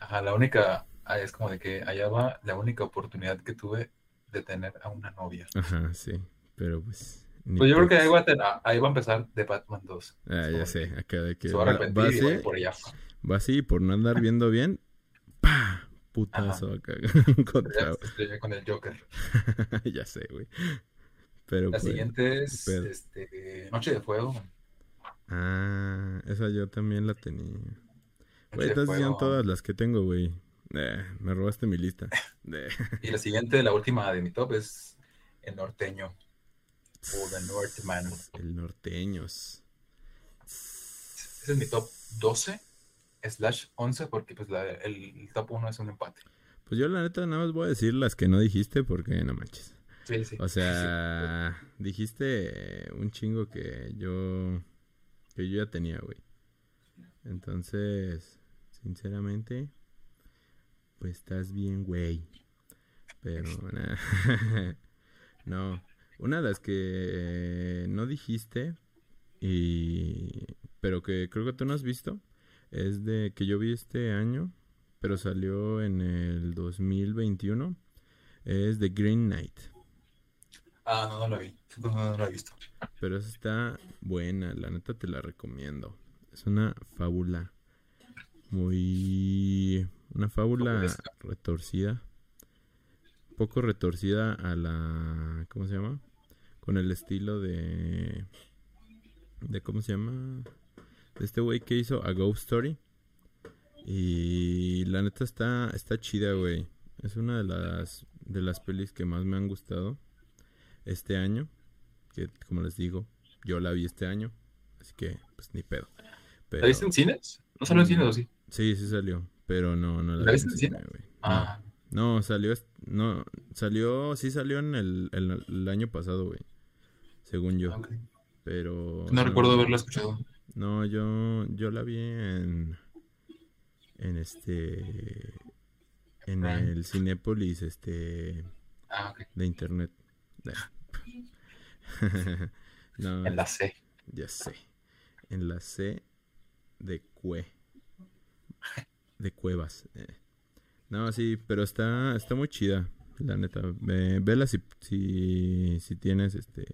Ajá, 0.00 0.22
la 0.22 0.34
única, 0.34 0.86
ah, 1.04 1.18
es 1.18 1.32
como 1.32 1.50
de 1.50 1.58
que 1.58 1.82
allá 1.82 2.08
va 2.08 2.40
la 2.44 2.56
única 2.56 2.84
oportunidad 2.84 3.40
que 3.40 3.54
tuve 3.54 3.90
de 4.32 4.42
tener 4.42 4.74
a 4.82 4.88
una 4.90 5.10
novia. 5.12 5.46
Ajá, 5.54 5.92
sí. 5.94 6.12
Pero 6.54 6.82
pues... 6.82 7.24
Pues 7.56 7.70
yo 7.70 7.76
creo 7.76 7.88
que 7.88 7.96
ahí 7.96 8.08
va 8.08 8.18
a, 8.20 8.24
ten- 8.26 8.42
ah, 8.42 8.60
ahí 8.62 8.78
va 8.78 8.88
a 8.88 8.90
empezar 8.90 9.26
The 9.34 9.44
Batman 9.44 9.80
2. 9.84 10.18
Ah, 10.28 10.48
ya 10.50 10.66
sé, 10.66 10.92
acá 10.98 11.22
de 11.22 11.36
que 11.38 11.48
Se 11.48 11.54
va 11.56 11.64
a 11.64 11.70
arrepentir 11.70 12.04
va 12.04 12.12
y 12.32 12.36
va 12.36 12.42
por 12.42 12.56
allá. 12.56 12.72
va 13.30 13.36
así 13.36 13.62
por 13.62 13.80
no 13.80 13.94
andar 13.94 14.20
viendo 14.20 14.50
bien. 14.50 14.80
¡Pah! 15.40 15.88
Putazo 16.12 16.72
acá 16.74 16.92
contra... 17.52 17.92
Ya, 18.18 18.38
con 18.38 18.52
el 18.52 18.64
Joker. 18.66 19.02
ya 19.94 20.04
sé, 20.04 20.26
güey. 20.30 20.46
Pero 21.46 21.66
La 21.70 21.78
pues... 21.78 21.84
siguiente 21.84 22.42
es 22.44 22.68
este, 22.68 23.68
Noche 23.72 23.92
de 23.94 24.00
Fuego. 24.02 24.34
Ah, 25.28 26.20
esa 26.26 26.48
yo 26.50 26.68
también 26.68 27.06
la 27.06 27.14
tenía. 27.14 27.58
Güey, 28.52 28.66
de 28.68 28.72
estás 28.72 28.88
diciendo 28.88 29.16
todas 29.18 29.44
las 29.46 29.62
que 29.62 29.74
tengo, 29.74 30.02
güey. 30.04 30.32
Eh, 30.74 31.04
me 31.20 31.34
robaste 31.34 31.66
mi 31.66 31.76
lista. 31.78 32.08
Eh, 32.52 32.68
Y 33.02 33.10
la 33.10 33.18
siguiente, 33.18 33.62
la 33.62 33.72
última 33.74 34.10
de 34.12 34.22
mi 34.22 34.30
top 34.30 34.52
es 34.54 34.96
El 35.42 35.56
Norteño. 35.56 36.06
O 37.14 37.28
The 37.30 37.46
Northman. 37.46 38.06
el 38.34 38.56
norteños. 38.56 39.62
Ese 40.44 41.52
es 41.52 41.58
mi 41.58 41.66
top 41.66 41.88
12 42.20 42.60
slash 43.22 43.66
11 43.76 44.06
porque 44.08 44.34
pues 44.34 44.48
la- 44.48 44.64
el 44.70 45.28
top 45.34 45.50
1 45.52 45.68
es 45.68 45.78
un 45.78 45.90
empate. 45.90 46.20
Pues 46.64 46.78
yo 46.80 46.88
la 46.88 47.02
neta 47.02 47.26
nada 47.26 47.44
más 47.44 47.52
voy 47.52 47.66
a 47.66 47.68
decir 47.68 47.94
las 47.94 48.16
que 48.16 48.28
no 48.28 48.40
dijiste 48.40 48.82
porque 48.82 49.22
no 49.24 49.34
manches. 49.34 49.74
Sí, 50.04 50.24
sí. 50.24 50.36
O 50.40 50.48
sea, 50.48 51.56
dijiste 51.78 52.88
un 52.94 53.10
chingo 53.10 53.48
que 53.48 53.92
yo 53.96 54.62
que 55.34 55.48
yo 55.48 55.64
ya 55.64 55.70
tenía, 55.70 55.98
güey. 55.98 56.16
Entonces, 57.24 58.40
sinceramente, 58.70 59.68
pues 60.98 61.18
estás 61.18 61.52
bien, 61.52 61.84
güey. 61.84 62.26
Pero 63.20 63.48
no, 65.44 65.82
una 66.18 66.36
de 66.38 66.42
las 66.42 66.60
que 66.60 67.86
no 67.88 68.06
dijiste 68.06 68.74
y 69.40 70.46
pero 70.80 71.02
que 71.02 71.28
creo 71.30 71.44
que 71.44 71.52
tú 71.52 71.64
no 71.64 71.74
has 71.74 71.82
visto 71.82 72.20
es 72.70 73.04
de 73.04 73.32
que 73.34 73.46
yo 73.46 73.58
vi 73.58 73.72
este 73.72 74.12
año, 74.12 74.52
pero 75.00 75.16
salió 75.16 75.82
en 75.82 76.00
el 76.00 76.54
2021. 76.54 77.76
Es 78.44 78.78
The 78.78 78.88
Green 78.88 79.26
Knight. 79.26 79.58
Ah, 80.84 81.06
no, 81.10 81.18
no 81.18 81.28
la 81.28 81.38
vi. 81.38 81.54
No, 81.78 81.90
no, 81.90 82.10
no 82.12 82.18
la 82.18 82.26
he 82.26 82.32
visto. 82.32 82.52
Pero 83.00 83.16
esa 83.16 83.28
está 83.28 83.80
buena, 84.00 84.54
la 84.54 84.70
neta 84.70 84.94
te 84.94 85.06
la 85.06 85.20
recomiendo. 85.20 85.96
Es 86.38 86.46
una 86.46 86.72
fábula 86.96 87.52
muy... 88.50 89.88
Una 90.14 90.28
fábula 90.28 90.86
retorcida. 91.18 92.00
Poco 93.36 93.60
retorcida 93.60 94.34
a 94.34 94.54
la... 94.54 95.46
¿Cómo 95.48 95.66
se 95.66 95.74
llama? 95.74 96.00
Con 96.60 96.76
el 96.76 96.92
estilo 96.92 97.40
de... 97.40 98.24
de 99.40 99.60
¿Cómo 99.62 99.82
se 99.82 99.94
llama? 99.94 100.44
De 101.18 101.24
este 101.24 101.40
güey 101.40 101.58
que 101.58 101.74
hizo 101.74 102.06
A 102.06 102.12
Ghost 102.12 102.42
Story. 102.42 102.78
Y 103.84 104.84
la 104.84 105.02
neta 105.02 105.24
está, 105.24 105.70
está 105.74 105.98
chida, 105.98 106.34
güey. 106.34 106.68
Es 107.02 107.16
una 107.16 107.38
de 107.38 107.44
las, 107.44 108.06
de 108.20 108.42
las 108.42 108.60
pelis 108.60 108.92
que 108.92 109.04
más 109.04 109.24
me 109.24 109.36
han 109.36 109.48
gustado 109.48 109.98
este 110.84 111.16
año 111.16 111.48
que 112.14 112.28
como 112.46 112.62
les 112.62 112.76
digo, 112.76 113.08
yo 113.44 113.58
la 113.58 113.72
vi 113.72 113.84
este 113.84 114.06
año, 114.06 114.32
así 114.80 114.92
que 114.96 115.18
pues 115.34 115.52
ni 115.52 115.64
pedo. 115.64 115.88
Pero, 116.48 116.62
¿La 116.62 116.68
viste 116.68 116.84
en 116.86 116.92
cines? 116.92 117.42
¿No 117.60 117.66
salió 117.66 117.82
en 117.82 117.86
cines 117.88 118.06
o 118.06 118.12
sí? 118.12 118.28
Sí, 118.48 118.74
sí 118.76 118.88
salió, 118.88 119.26
pero 119.46 119.76
no, 119.76 120.02
no 120.02 120.16
la, 120.16 120.24
¿La 120.24 120.32
vi 120.32 120.36
viste 120.36 120.50
en 120.50 120.58
cine? 120.58 120.78
güey. 120.88 121.02
No. 121.02 121.08
Ah, 121.22 121.62
No, 121.90 122.22
salió, 122.22 122.54
no, 122.86 123.24
salió, 123.54 124.16
sí 124.16 124.30
salió 124.30 124.58
en 124.58 124.74
el, 124.74 125.08
el- 125.12 125.44
el 125.48 125.68
año 125.68 125.88
pasado, 125.90 126.26
güey, 126.26 126.40
según 127.24 127.58
yo, 127.58 127.74
ok. 127.76 127.88
pero... 128.44 129.06
No 129.12 129.24
recuerdo 129.24 129.52
haberla 129.52 129.76
escuchado. 129.76 130.18
No, 130.54 130.84
yo, 130.86 131.46
yo 131.50 131.70
la 131.70 131.82
vi 131.82 131.98
en, 131.98 132.76
en 133.98 134.16
este, 134.16 134.80
en 136.26 136.40
Prime. 136.42 136.72
el 136.72 136.84
Cinépolis, 136.84 137.62
este, 137.62 138.44
Ah, 138.90 139.10
ok. 139.10 139.26
de 139.34 139.46
internet. 139.46 139.90
no, 142.98 143.26
En 143.26 143.36
la 143.36 143.46
C. 143.46 143.74
Ya 144.06 144.28
sé. 144.28 144.54
En 145.30 145.48
la 145.48 145.60
C 145.60 146.02
de 146.78 147.00
Cue. 147.14 147.46
De 149.18 149.32
Cuevas. 149.32 149.88
eh. 149.94 150.06
No, 150.90 151.10
sí, 151.12 151.36
pero 151.36 151.62
está, 151.62 152.14
está 152.16 152.34
muy 152.34 152.48
chida. 152.48 152.88
La 153.18 153.36
neta. 153.36 153.60
Ve- 153.80 154.20
vela 154.20 154.46
si, 154.46 154.58
si, 154.80 155.78
si 155.80 155.96
tienes 155.96 156.34
este. 156.34 156.64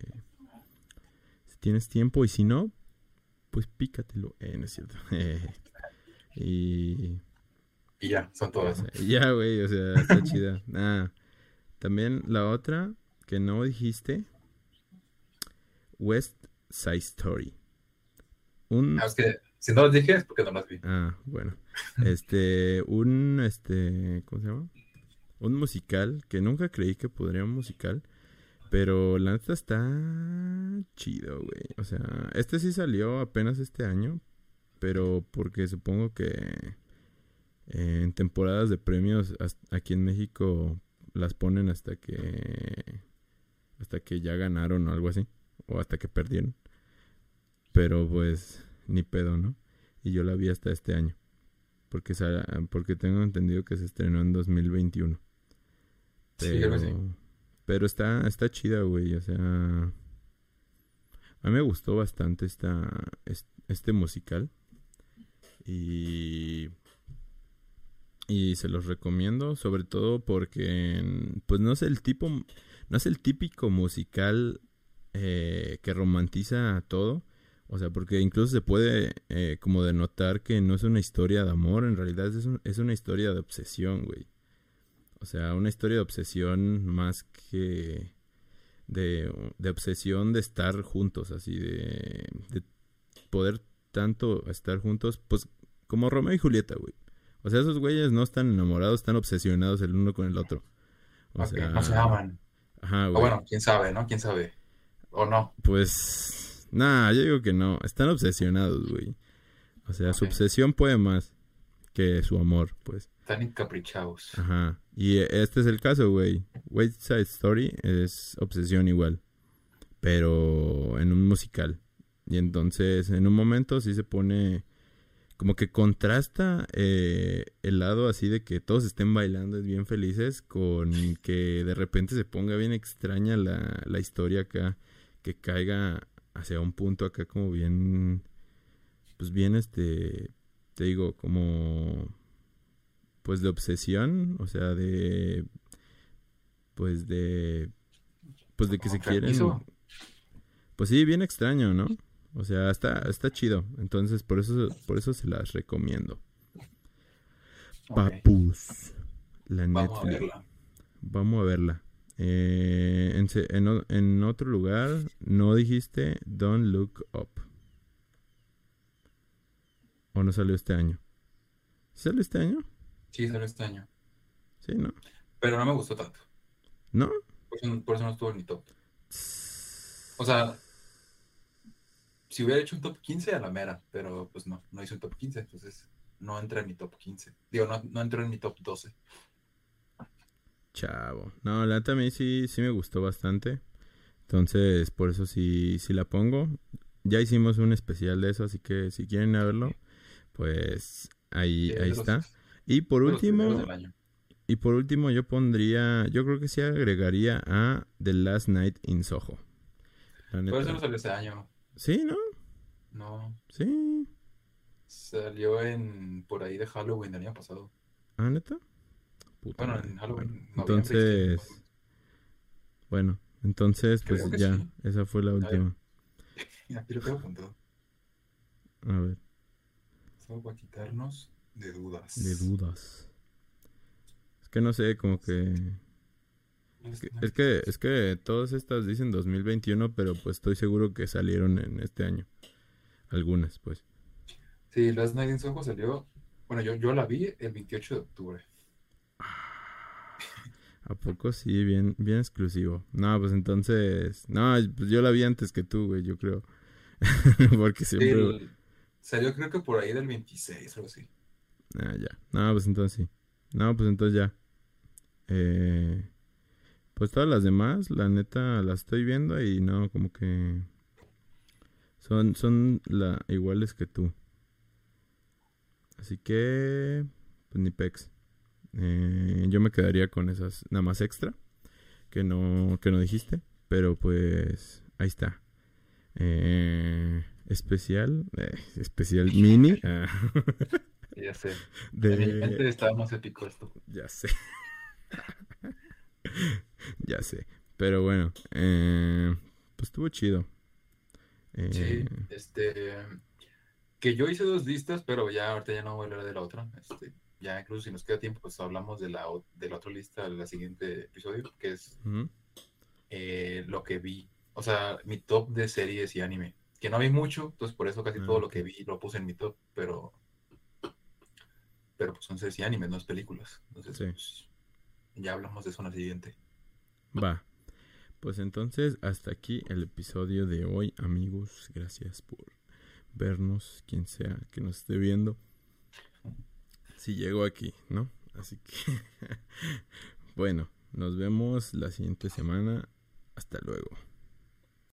Si 1.47 1.57
tienes 1.59 1.89
tiempo 1.89 2.25
y 2.25 2.29
si 2.29 2.45
no, 2.45 2.71
pues 3.51 3.67
pícatelo. 3.67 4.37
Eh, 4.41 4.57
no 4.59 4.65
es 4.67 4.73
cierto. 4.73 4.97
y. 6.35 7.21
Y 8.01 8.09
ya, 8.09 8.31
son 8.35 8.53
todas. 8.53 8.85
Ya, 9.07 9.31
güey, 9.31 9.63
o 9.63 9.69
sea, 9.69 9.95
está 9.95 10.23
chida. 10.23 10.63
Ah, 10.75 11.11
también 11.79 12.23
la 12.27 12.49
otra 12.51 12.93
que 13.27 13.41
no 13.41 13.63
dijiste. 13.65 14.25
West 15.99 16.47
Side 16.71 16.97
Story. 16.99 17.55
Un... 18.69 18.99
Ah, 19.01 19.07
es 19.07 19.15
que 19.15 19.37
si 19.65 19.73
no 19.73 19.85
las 19.85 19.93
dije 19.93 20.13
es 20.13 20.25
porque 20.27 20.45
no 20.45 20.51
las 20.51 20.69
vi. 20.69 20.79
Ah, 20.83 21.17
bueno. 21.25 21.57
Este, 22.05 22.83
un, 22.87 23.41
este, 23.43 24.23
¿cómo 24.27 24.43
se 24.43 24.49
llama? 24.49 24.69
Un 25.39 25.55
musical 25.55 26.21
que 26.29 26.43
nunca 26.43 26.69
creí 26.69 26.97
que 26.97 27.09
podría 27.09 27.45
un 27.45 27.53
musical. 27.53 28.03
Pero 28.71 29.17
la 29.19 29.33
neta 29.33 29.55
está 29.55 29.81
chido, 30.97 31.39
güey. 31.39 31.63
O 31.79 31.85
sea, 31.85 32.31
este 32.35 32.59
sí 32.59 32.75
salió 32.75 33.21
apenas 33.21 33.59
este 33.59 33.87
año. 33.87 34.21
Pero 34.81 35.27
porque 35.31 35.67
supongo 35.67 36.13
que 36.13 36.27
eh, 37.69 38.01
en 38.03 38.13
temporadas 38.13 38.69
de 38.69 38.77
premios 38.77 39.35
aquí 39.71 39.95
en 39.95 40.05
México 40.05 40.79
las 41.15 41.33
ponen 41.33 41.71
hasta 41.71 41.97
que 41.97 43.01
hasta 43.79 44.01
que 44.01 44.21
ya 44.21 44.37
ganaron 44.37 44.87
o 44.89 44.93
algo 44.93 45.09
así, 45.09 45.27
o 45.69 45.81
hasta 45.81 45.97
que 45.97 46.09
perdieron. 46.09 46.55
Pero 47.73 48.07
pues 48.07 48.63
ni 48.87 49.03
pedo, 49.03 49.37
¿no? 49.37 49.57
Y 50.03 50.13
yo 50.13 50.23
la 50.23 50.35
vi 50.35 50.49
hasta 50.49 50.71
este 50.71 50.95
año. 50.95 51.17
Porque, 51.89 52.15
porque 52.71 52.97
tengo 52.97 53.23
entendido 53.23 53.65
que 53.65 53.77
se 53.77 53.85
estrenó 53.85 54.21
en 54.21 54.33
2021. 54.33 55.21
Pero, 56.39 56.79
sí, 56.79 56.89
pero 57.65 57.87
está, 57.87 58.27
está 58.27 58.49
chida, 58.49 58.83
güey. 58.83 59.15
O 59.15 59.21
sea, 59.21 59.37
a 59.37 61.49
mí 61.49 61.53
me 61.53 61.61
gustó 61.61 61.97
bastante 61.97 62.47
esta, 62.47 62.91
este 63.69 63.93
musical. 63.93 64.51
Y, 65.65 66.69
y 68.29 68.57
se 68.57 68.69
los 68.69 68.87
recomiendo, 68.87 69.57
sobre 69.57 69.85
todo 69.85 70.25
porque, 70.25 71.03
pues 71.47 71.61
no 71.61 71.73
es 71.73 71.83
el 71.83 72.03
tipo, 72.03 72.29
no 72.29 72.97
es 72.97 73.07
el 73.07 73.21
típico 73.21 73.71
musical 73.71 74.61
eh, 75.13 75.79
que 75.83 75.95
romantiza 75.95 76.83
todo. 76.89 77.25
O 77.69 77.79
sea, 77.79 77.91
porque 77.91 78.21
incluso 78.21 78.53
se 78.53 78.61
puede 78.61 79.15
eh, 79.29 79.59
como 79.61 79.83
denotar 79.83 80.43
que 80.43 80.61
no 80.61 80.75
es 80.75 80.83
una 80.83 81.01
historia 81.01 81.45
de 81.45 81.51
amor, 81.51 81.85
en 81.85 81.97
realidad 81.97 82.27
es, 82.27 82.49
es 82.63 82.79
una 82.79 82.93
historia 82.93 83.33
de 83.33 83.41
obsesión, 83.41 84.05
güey. 84.05 84.29
O 85.21 85.27
sea, 85.27 85.55
una 85.55 85.71
historia 85.71 85.97
de 85.97 86.03
obsesión 86.03 86.85
más 86.85 87.25
que 87.25 88.13
de, 88.87 89.33
de 89.59 89.71
obsesión 89.71 90.33
de 90.33 90.41
estar 90.41 90.83
juntos, 90.83 91.31
así 91.31 91.59
de, 91.59 92.29
de 92.51 92.63
poder 93.31 93.63
tanto 93.91 94.49
estar 94.51 94.79
juntos, 94.79 95.19
pues 95.29 95.49
como 95.87 96.11
Romeo 96.11 96.35
y 96.35 96.39
Julieta, 96.39 96.75
güey. 96.75 96.95
O 97.43 97.51
sea, 97.51 97.61
esos 97.61 97.79
güeyes 97.79 98.11
no 98.11 98.23
están 98.23 98.53
enamorados, 98.53 99.01
están 99.01 99.17
obsesionados 99.17 99.81
el 99.83 99.95
uno 99.95 100.15
con 100.15 100.27
el 100.27 100.37
otro. 100.37 100.63
O 101.35 101.45
sea, 101.47 101.69
no 101.69 101.83
se 101.83 101.95
aman. 101.95 102.39
Ajá, 102.81 103.07
güey. 103.09 103.17
O 103.17 103.21
bueno, 103.21 103.45
quién 103.47 103.61
sabe, 103.61 103.93
¿no? 103.93 104.07
¿Quién 104.07 104.21
sabe? 104.21 104.55
¿O 105.11 105.27
no? 105.27 105.55
Pues, 105.63 106.54
nada, 106.75 107.13
yo 107.13 107.23
digo 107.23 107.43
que 107.43 107.53
no. 107.53 107.79
Están 107.85 108.09
obsesionados, 108.09 108.89
güey. 108.91 109.17
O 109.87 109.93
sea, 109.93 110.13
su 110.13 110.25
obsesión 110.25 110.73
puede 110.73 110.97
más 110.97 111.35
que 111.93 112.23
su 112.23 112.39
amor, 112.39 112.75
pues. 112.83 113.11
Están 113.21 113.43
encaprichados. 113.43 114.33
Ajá. 114.39 114.81
Y 114.97 115.19
este 115.19 115.61
es 115.61 115.67
el 115.67 115.81
caso, 115.81 116.11
güey. 116.11 116.45
West 116.69 117.01
Side 117.01 117.23
Story 117.23 117.75
es 117.83 118.37
obsesión 118.41 118.89
igual. 118.89 119.21
Pero 120.01 120.99
en 121.01 121.13
un 121.13 121.27
musical. 121.27 121.81
Y 122.27 122.39
entonces, 122.39 123.11
en 123.11 123.27
un 123.27 123.35
momento 123.35 123.81
sí 123.81 123.95
se 123.95 124.05
pone 124.05 124.65
como 125.37 125.57
que 125.57 125.71
contrasta 125.71 126.67
eh, 126.73 127.45
el 127.63 127.81
lado 127.81 128.09
así 128.09 128.29
de 128.29 128.45
que 128.45 128.61
todos 128.61 128.85
estén 128.85 129.13
bailando, 129.15 129.59
es 129.59 129.65
bien 129.65 129.85
felices, 129.85 130.43
con 130.43 130.93
que 131.23 131.65
de 131.65 131.75
repente 131.75 132.15
se 132.15 132.25
ponga 132.25 132.57
bien 132.57 132.73
extraña 132.73 133.37
la, 133.37 133.83
la 133.85 133.99
historia 133.99 134.43
acá, 134.43 134.77
que 135.23 135.35
caiga 135.35 136.07
hacia 136.35 136.61
un 136.61 136.73
punto 136.73 137.07
acá 137.07 137.25
como 137.25 137.51
bien, 137.51 138.23
pues 139.17 139.33
bien 139.33 139.57
este, 139.57 140.31
te 140.75 140.85
digo, 140.85 141.15
como, 141.17 142.09
pues 143.23 143.41
de 143.41 143.49
obsesión, 143.49 144.37
o 144.39 144.47
sea, 144.47 144.75
de, 144.75 145.45
pues 146.75 147.07
de, 147.07 147.71
pues 148.57 148.71
de 148.71 148.79
que 148.79 148.89
se 148.89 149.01
quieren, 149.01 149.35
pues 150.77 150.91
sí, 150.91 151.05
bien 151.05 151.23
extraño, 151.23 151.73
¿no? 151.73 151.87
O 152.35 152.45
sea, 152.45 152.71
está, 152.71 152.99
está 153.09 153.31
chido. 153.31 153.65
Entonces, 153.79 154.23
por 154.25 154.41
eso, 154.41 154.69
por 154.87 154.99
eso 154.99 155.15
se 155.15 155.29
las 155.29 155.53
recomiendo. 155.53 156.19
Papus. 157.89 158.93
La 159.47 159.67
Vamos 159.67 160.01
A 160.01 160.05
verla. 160.05 160.45
Vamos 161.01 161.43
a 161.43 161.45
verla. 161.45 161.83
Eh, 162.17 163.13
en, 163.15 163.85
en, 163.89 164.23
otro 164.23 164.49
lugar, 164.49 164.91
no 165.21 165.55
dijiste 165.55 166.19
Don't 166.25 166.67
Look 166.67 167.07
Up. 167.13 167.29
¿O 170.13 170.23
no 170.23 170.33
salió 170.33 170.55
este 170.55 170.75
año? 170.75 171.01
¿Salió 171.93 172.21
este 172.21 172.39
año? 172.39 172.59
Sí, 173.11 173.27
salió 173.27 173.45
este 173.45 173.65
año. 173.65 173.89
Sí, 174.61 174.75
¿no? 174.75 174.95
Pero 175.41 175.59
no 175.59 175.67
me 175.67 175.73
gustó 175.73 175.97
tanto. 175.97 176.21
¿No? 176.93 177.11
Por 177.49 177.59
eso, 177.61 177.85
por 177.85 177.97
eso 177.97 178.05
no 178.05 178.11
estuvo 178.11 178.31
en 178.31 178.37
mi 178.37 178.45
top. 178.45 178.65
O 180.17 180.25
sea, 180.25 180.57
si 182.29 182.45
hubiera 182.45 182.61
hecho 182.61 182.77
un 182.77 182.83
top 182.83 182.99
15 183.01 183.35
a 183.35 183.41
la 183.41 183.51
mera, 183.51 183.83
pero 183.91 184.29
pues 184.33 184.47
no, 184.47 184.63
no 184.71 184.83
hizo 184.83 184.95
un 184.95 185.01
top 185.01 185.17
15, 185.17 185.41
entonces 185.41 185.89
no 186.21 186.39
entra 186.39 186.61
en 186.61 186.69
mi 186.69 186.75
top 186.75 186.97
15. 186.97 187.35
Digo, 187.51 187.67
no, 187.67 187.83
no 187.91 188.01
entró 188.01 188.23
en 188.23 188.31
mi 188.31 188.39
top 188.39 188.59
12. 188.61 188.95
Chavo. 190.75 191.33
No, 191.43 191.65
la 191.65 191.77
neta 191.77 191.93
a 191.93 191.95
mí 191.95 192.11
sí, 192.11 192.47
sí 192.49 192.61
me 192.61 192.71
gustó 192.71 193.01
bastante. 193.01 193.61
Entonces, 194.23 194.91
por 194.91 195.09
eso 195.09 195.25
sí, 195.25 195.79
sí 195.79 195.95
la 195.95 196.05
pongo. 196.05 196.49
Ya 197.05 197.21
hicimos 197.21 197.59
un 197.59 197.73
especial 197.73 198.21
de 198.21 198.31
eso, 198.31 198.45
así 198.45 198.59
que 198.59 198.91
si 198.91 199.07
quieren 199.07 199.33
verlo, 199.33 199.73
pues 200.33 201.09
ahí, 201.31 201.73
ahí 201.81 201.91
está. 201.91 202.23
Y 202.67 202.83
por 202.83 203.03
último, 203.03 203.65
y 204.47 204.57
por 204.57 204.75
último 204.75 205.11
yo 205.11 205.27
pondría, 205.27 206.07
yo 206.09 206.25
creo 206.25 206.41
que 206.41 206.49
sí 206.49 206.61
agregaría 206.61 207.43
a 207.47 207.87
The 208.03 208.13
Last 208.13 208.49
Night 208.49 208.79
in 208.83 209.05
Soho. 209.05 209.39
Por 210.31 210.61
eso 210.61 210.73
no 210.73 210.81
salió 210.81 210.97
este 210.97 211.11
año. 211.11 211.47
Sí, 211.77 212.03
¿no? 212.05 212.17
No. 212.93 213.39
Sí. 213.49 214.09
Salió 214.87 215.61
en 215.61 216.25
por 216.25 216.43
ahí 216.43 216.57
de 216.57 216.67
Halloween 216.67 217.13
del 217.13 217.23
año 217.23 217.35
pasado. 217.35 217.71
¿Ah, 218.17 218.31
neta? 218.31 218.59
Bueno, 219.57 219.81
en 219.83 219.97
Halloween. 219.97 220.49
entonces. 220.57 221.41
Bueno, 222.91 223.19
entonces, 223.43 224.03
pues 224.07 224.31
ya. 224.33 224.59
Esa 224.83 225.07
fue 225.07 225.23
la 225.23 225.35
última. 225.35 225.77
Aquí 226.77 226.95
lo 226.95 227.01
tengo 227.01 227.19
apuntado. 227.19 227.55
A 228.87 229.01
ver. 229.01 229.19
Solo 230.27 230.43
para 230.43 230.57
quitarnos 230.57 231.31
de 231.55 231.73
dudas. 231.73 232.23
De 232.23 232.35
dudas. 232.37 233.09
Es 234.43 234.49
que 234.49 234.61
no 234.61 234.73
sé, 234.73 234.97
como 234.97 235.21
que 235.21 235.55
es 237.23 237.33
que, 237.33 237.63
es 237.65 237.79
que 237.79 238.19
todas 238.23 238.53
estas 238.53 238.87
dicen 238.87 239.11
2021, 239.11 239.95
pero 239.95 240.15
pues 240.15 240.37
estoy 240.37 240.55
seguro 240.55 240.93
que 240.93 241.07
salieron 241.07 241.59
en 241.59 241.81
este 241.81 242.05
año. 242.05 242.27
Algunas, 243.09 243.59
pues. 243.59 243.85
Sí, 244.71 244.93
Last 244.93 245.15
Night 245.15 245.31
in 245.31 245.39
Soho 245.39 245.63
salió. 245.63 246.07
Bueno, 246.47 246.63
yo, 246.63 246.75
yo 246.75 246.93
la 246.93 247.07
vi 247.07 247.35
el 247.39 247.53
28 247.53 247.95
de 247.95 248.01
octubre. 248.01 248.43
¿A 250.85 250.95
poco 250.95 251.33
sí? 251.33 251.65
Bien, 251.65 251.95
bien 251.99 252.19
exclusivo. 252.19 252.85
No, 252.93 253.19
pues 253.19 253.33
entonces. 253.33 254.29
No, 254.29 254.55
pues 254.77 254.91
yo 254.91 255.01
la 255.03 255.11
vi 255.11 255.23
antes 255.23 255.53
que 255.53 255.65
tú, 255.65 255.87
güey, 255.87 256.03
yo 256.03 256.19
creo. 256.19 256.43
Porque 257.57 257.85
siempre. 257.85 258.49
salió 259.01 259.35
creo 259.35 259.51
que 259.51 259.61
por 259.61 259.81
ahí 259.81 259.93
del 259.93 260.07
26 260.07 260.77
o 260.77 260.81
algo 260.81 260.87
así. 260.87 261.09
Ah, 261.79 261.95
ya. 261.99 262.19
No, 262.33 262.53
pues 262.53 262.67
entonces 262.67 263.07
sí. 263.07 263.09
No, 263.57 263.77
pues 263.77 263.89
entonces 263.89 264.15
ya. 264.15 264.35
Eh. 265.29 266.09
Pues 266.95 267.11
todas 267.11 267.29
las 267.29 267.43
demás, 267.43 267.91
la 267.91 268.09
neta, 268.09 268.63
las 268.63 268.81
estoy 268.81 269.05
viendo 269.05 269.43
y 269.43 269.61
no, 269.61 269.91
como 269.91 270.13
que 270.13 270.63
son, 271.99 272.37
son 272.37 272.83
la, 272.87 273.21
iguales 273.27 273.75
que 273.75 273.87
tú. 273.87 274.13
Así 275.99 276.19
que, 276.19 277.05
pues 277.49 277.63
ni 277.65 277.71
pex. 277.71 278.11
Eh, 278.77 279.47
yo 279.49 279.61
me 279.61 279.71
quedaría 279.71 280.09
con 280.09 280.29
esas 280.29 280.65
nada 280.71 280.83
más 280.83 281.01
extra 281.01 281.35
que 282.11 282.25
no, 282.25 282.79
que 282.81 282.91
no 282.91 283.01
dijiste, 283.01 283.41
pero 283.69 283.97
pues 283.97 284.85
ahí 284.99 285.09
está. 285.09 285.41
Eh, 286.17 287.25
especial, 287.49 288.25
eh, 288.37 288.55
especial 288.77 289.27
mini. 289.33 289.81
Ah. 289.85 290.07
ya 291.17 291.35
sé. 291.35 291.53
De... 291.93 292.17
mi 292.17 292.33
mente 292.33 292.69
estaba 292.69 292.93
más 292.95 293.13
épico 293.13 293.47
esto. 293.47 293.73
Ya 293.87 294.09
sé. 294.09 294.29
ya 296.99 297.23
sé. 297.23 297.47
Pero 297.77 298.03
bueno, 298.03 298.33
eh, 298.53 299.35
pues 299.77 299.89
estuvo 299.89 300.09
chido. 300.09 300.45
Eh, 301.53 301.69
sí, 301.73 302.05
este. 302.31 302.97
Que 304.01 304.17
yo 304.17 304.29
hice 304.29 304.45
dos 304.45 304.67
listas, 304.67 305.03
pero 305.03 305.31
ya 305.31 305.53
ahorita 305.53 305.73
ya 305.73 305.83
no 305.83 305.97
voy 305.97 306.05
a 306.05 306.11
hablar 306.11 306.27
de 306.27 306.35
la 306.35 306.41
otra. 306.41 306.69
Este, 306.81 307.13
ya 307.45 307.61
incluso 307.61 307.83
si 307.83 307.93
nos 307.93 308.05
queda 308.05 308.19
tiempo, 308.19 308.41
pues 308.41 308.59
hablamos 308.59 309.01
de 309.01 309.11
la, 309.11 309.27
de 309.55 309.69
la 309.69 309.77
otra 309.77 309.93
lista 309.93 310.29
del 310.29 310.49
siguiente 310.49 311.05
episodio, 311.05 311.53
que 311.59 311.73
es 311.73 312.01
eh, 313.11 313.65
lo 313.69 313.83
que 313.83 313.99
vi. 313.99 314.31
O 314.55 314.63
sea, 314.63 314.99
mi 315.05 315.19
top 315.19 315.51
de 315.51 315.69
series 315.69 316.17
y 316.17 316.23
anime. 316.23 316.57
Que 316.81 316.89
no 316.89 316.99
vi 316.99 317.11
mucho, 317.11 317.51
entonces 317.53 317.77
por 317.77 317.87
eso 317.87 318.03
casi 318.03 318.21
todo 318.21 318.41
lo 318.41 318.49
que 318.49 318.63
vi 318.63 318.83
lo 318.85 318.99
puse 318.99 319.19
en 319.19 319.27
mi 319.27 319.35
top, 319.35 319.57
pero. 319.75 320.13
Pero 321.99 322.15
pues 322.15 322.25
son 322.25 322.39
series 322.39 322.59
y 322.59 322.63
animes, 322.63 322.89
no 322.89 322.97
es 322.97 323.05
películas. 323.05 323.63
Entonces, 323.69 323.99
pues, 323.99 324.49
ya 325.15 325.35
hablamos 325.35 325.65
de 325.65 325.71
eso 325.71 325.83
en 325.83 325.89
la 325.89 325.95
siguiente. 325.95 326.35
Va. 327.15 327.45
Pues 328.21 328.39
entonces, 328.39 328.97
hasta 329.03 329.31
aquí 329.31 329.63
el 329.69 329.83
episodio 329.83 330.47
de 330.47 330.65
hoy, 330.65 330.95
amigos. 330.97 331.71
Gracias 331.75 332.23
por 332.23 332.45
vernos, 333.13 333.85
quien 333.87 334.07
sea 334.07 334.41
que 334.51 334.63
nos 334.63 334.79
esté 334.79 334.97
viendo. 334.97 335.37
Si 337.05 337.17
llegó 337.17 337.45
aquí, 337.45 337.75
¿no? 337.91 338.09
Así 338.33 338.57
que, 338.57 339.03
bueno, 340.37 340.71
nos 340.95 341.19
vemos 341.19 341.75
la 341.75 341.91
siguiente 341.91 342.31
semana. 342.31 342.89
Hasta 343.35 343.59
luego. 343.61 343.91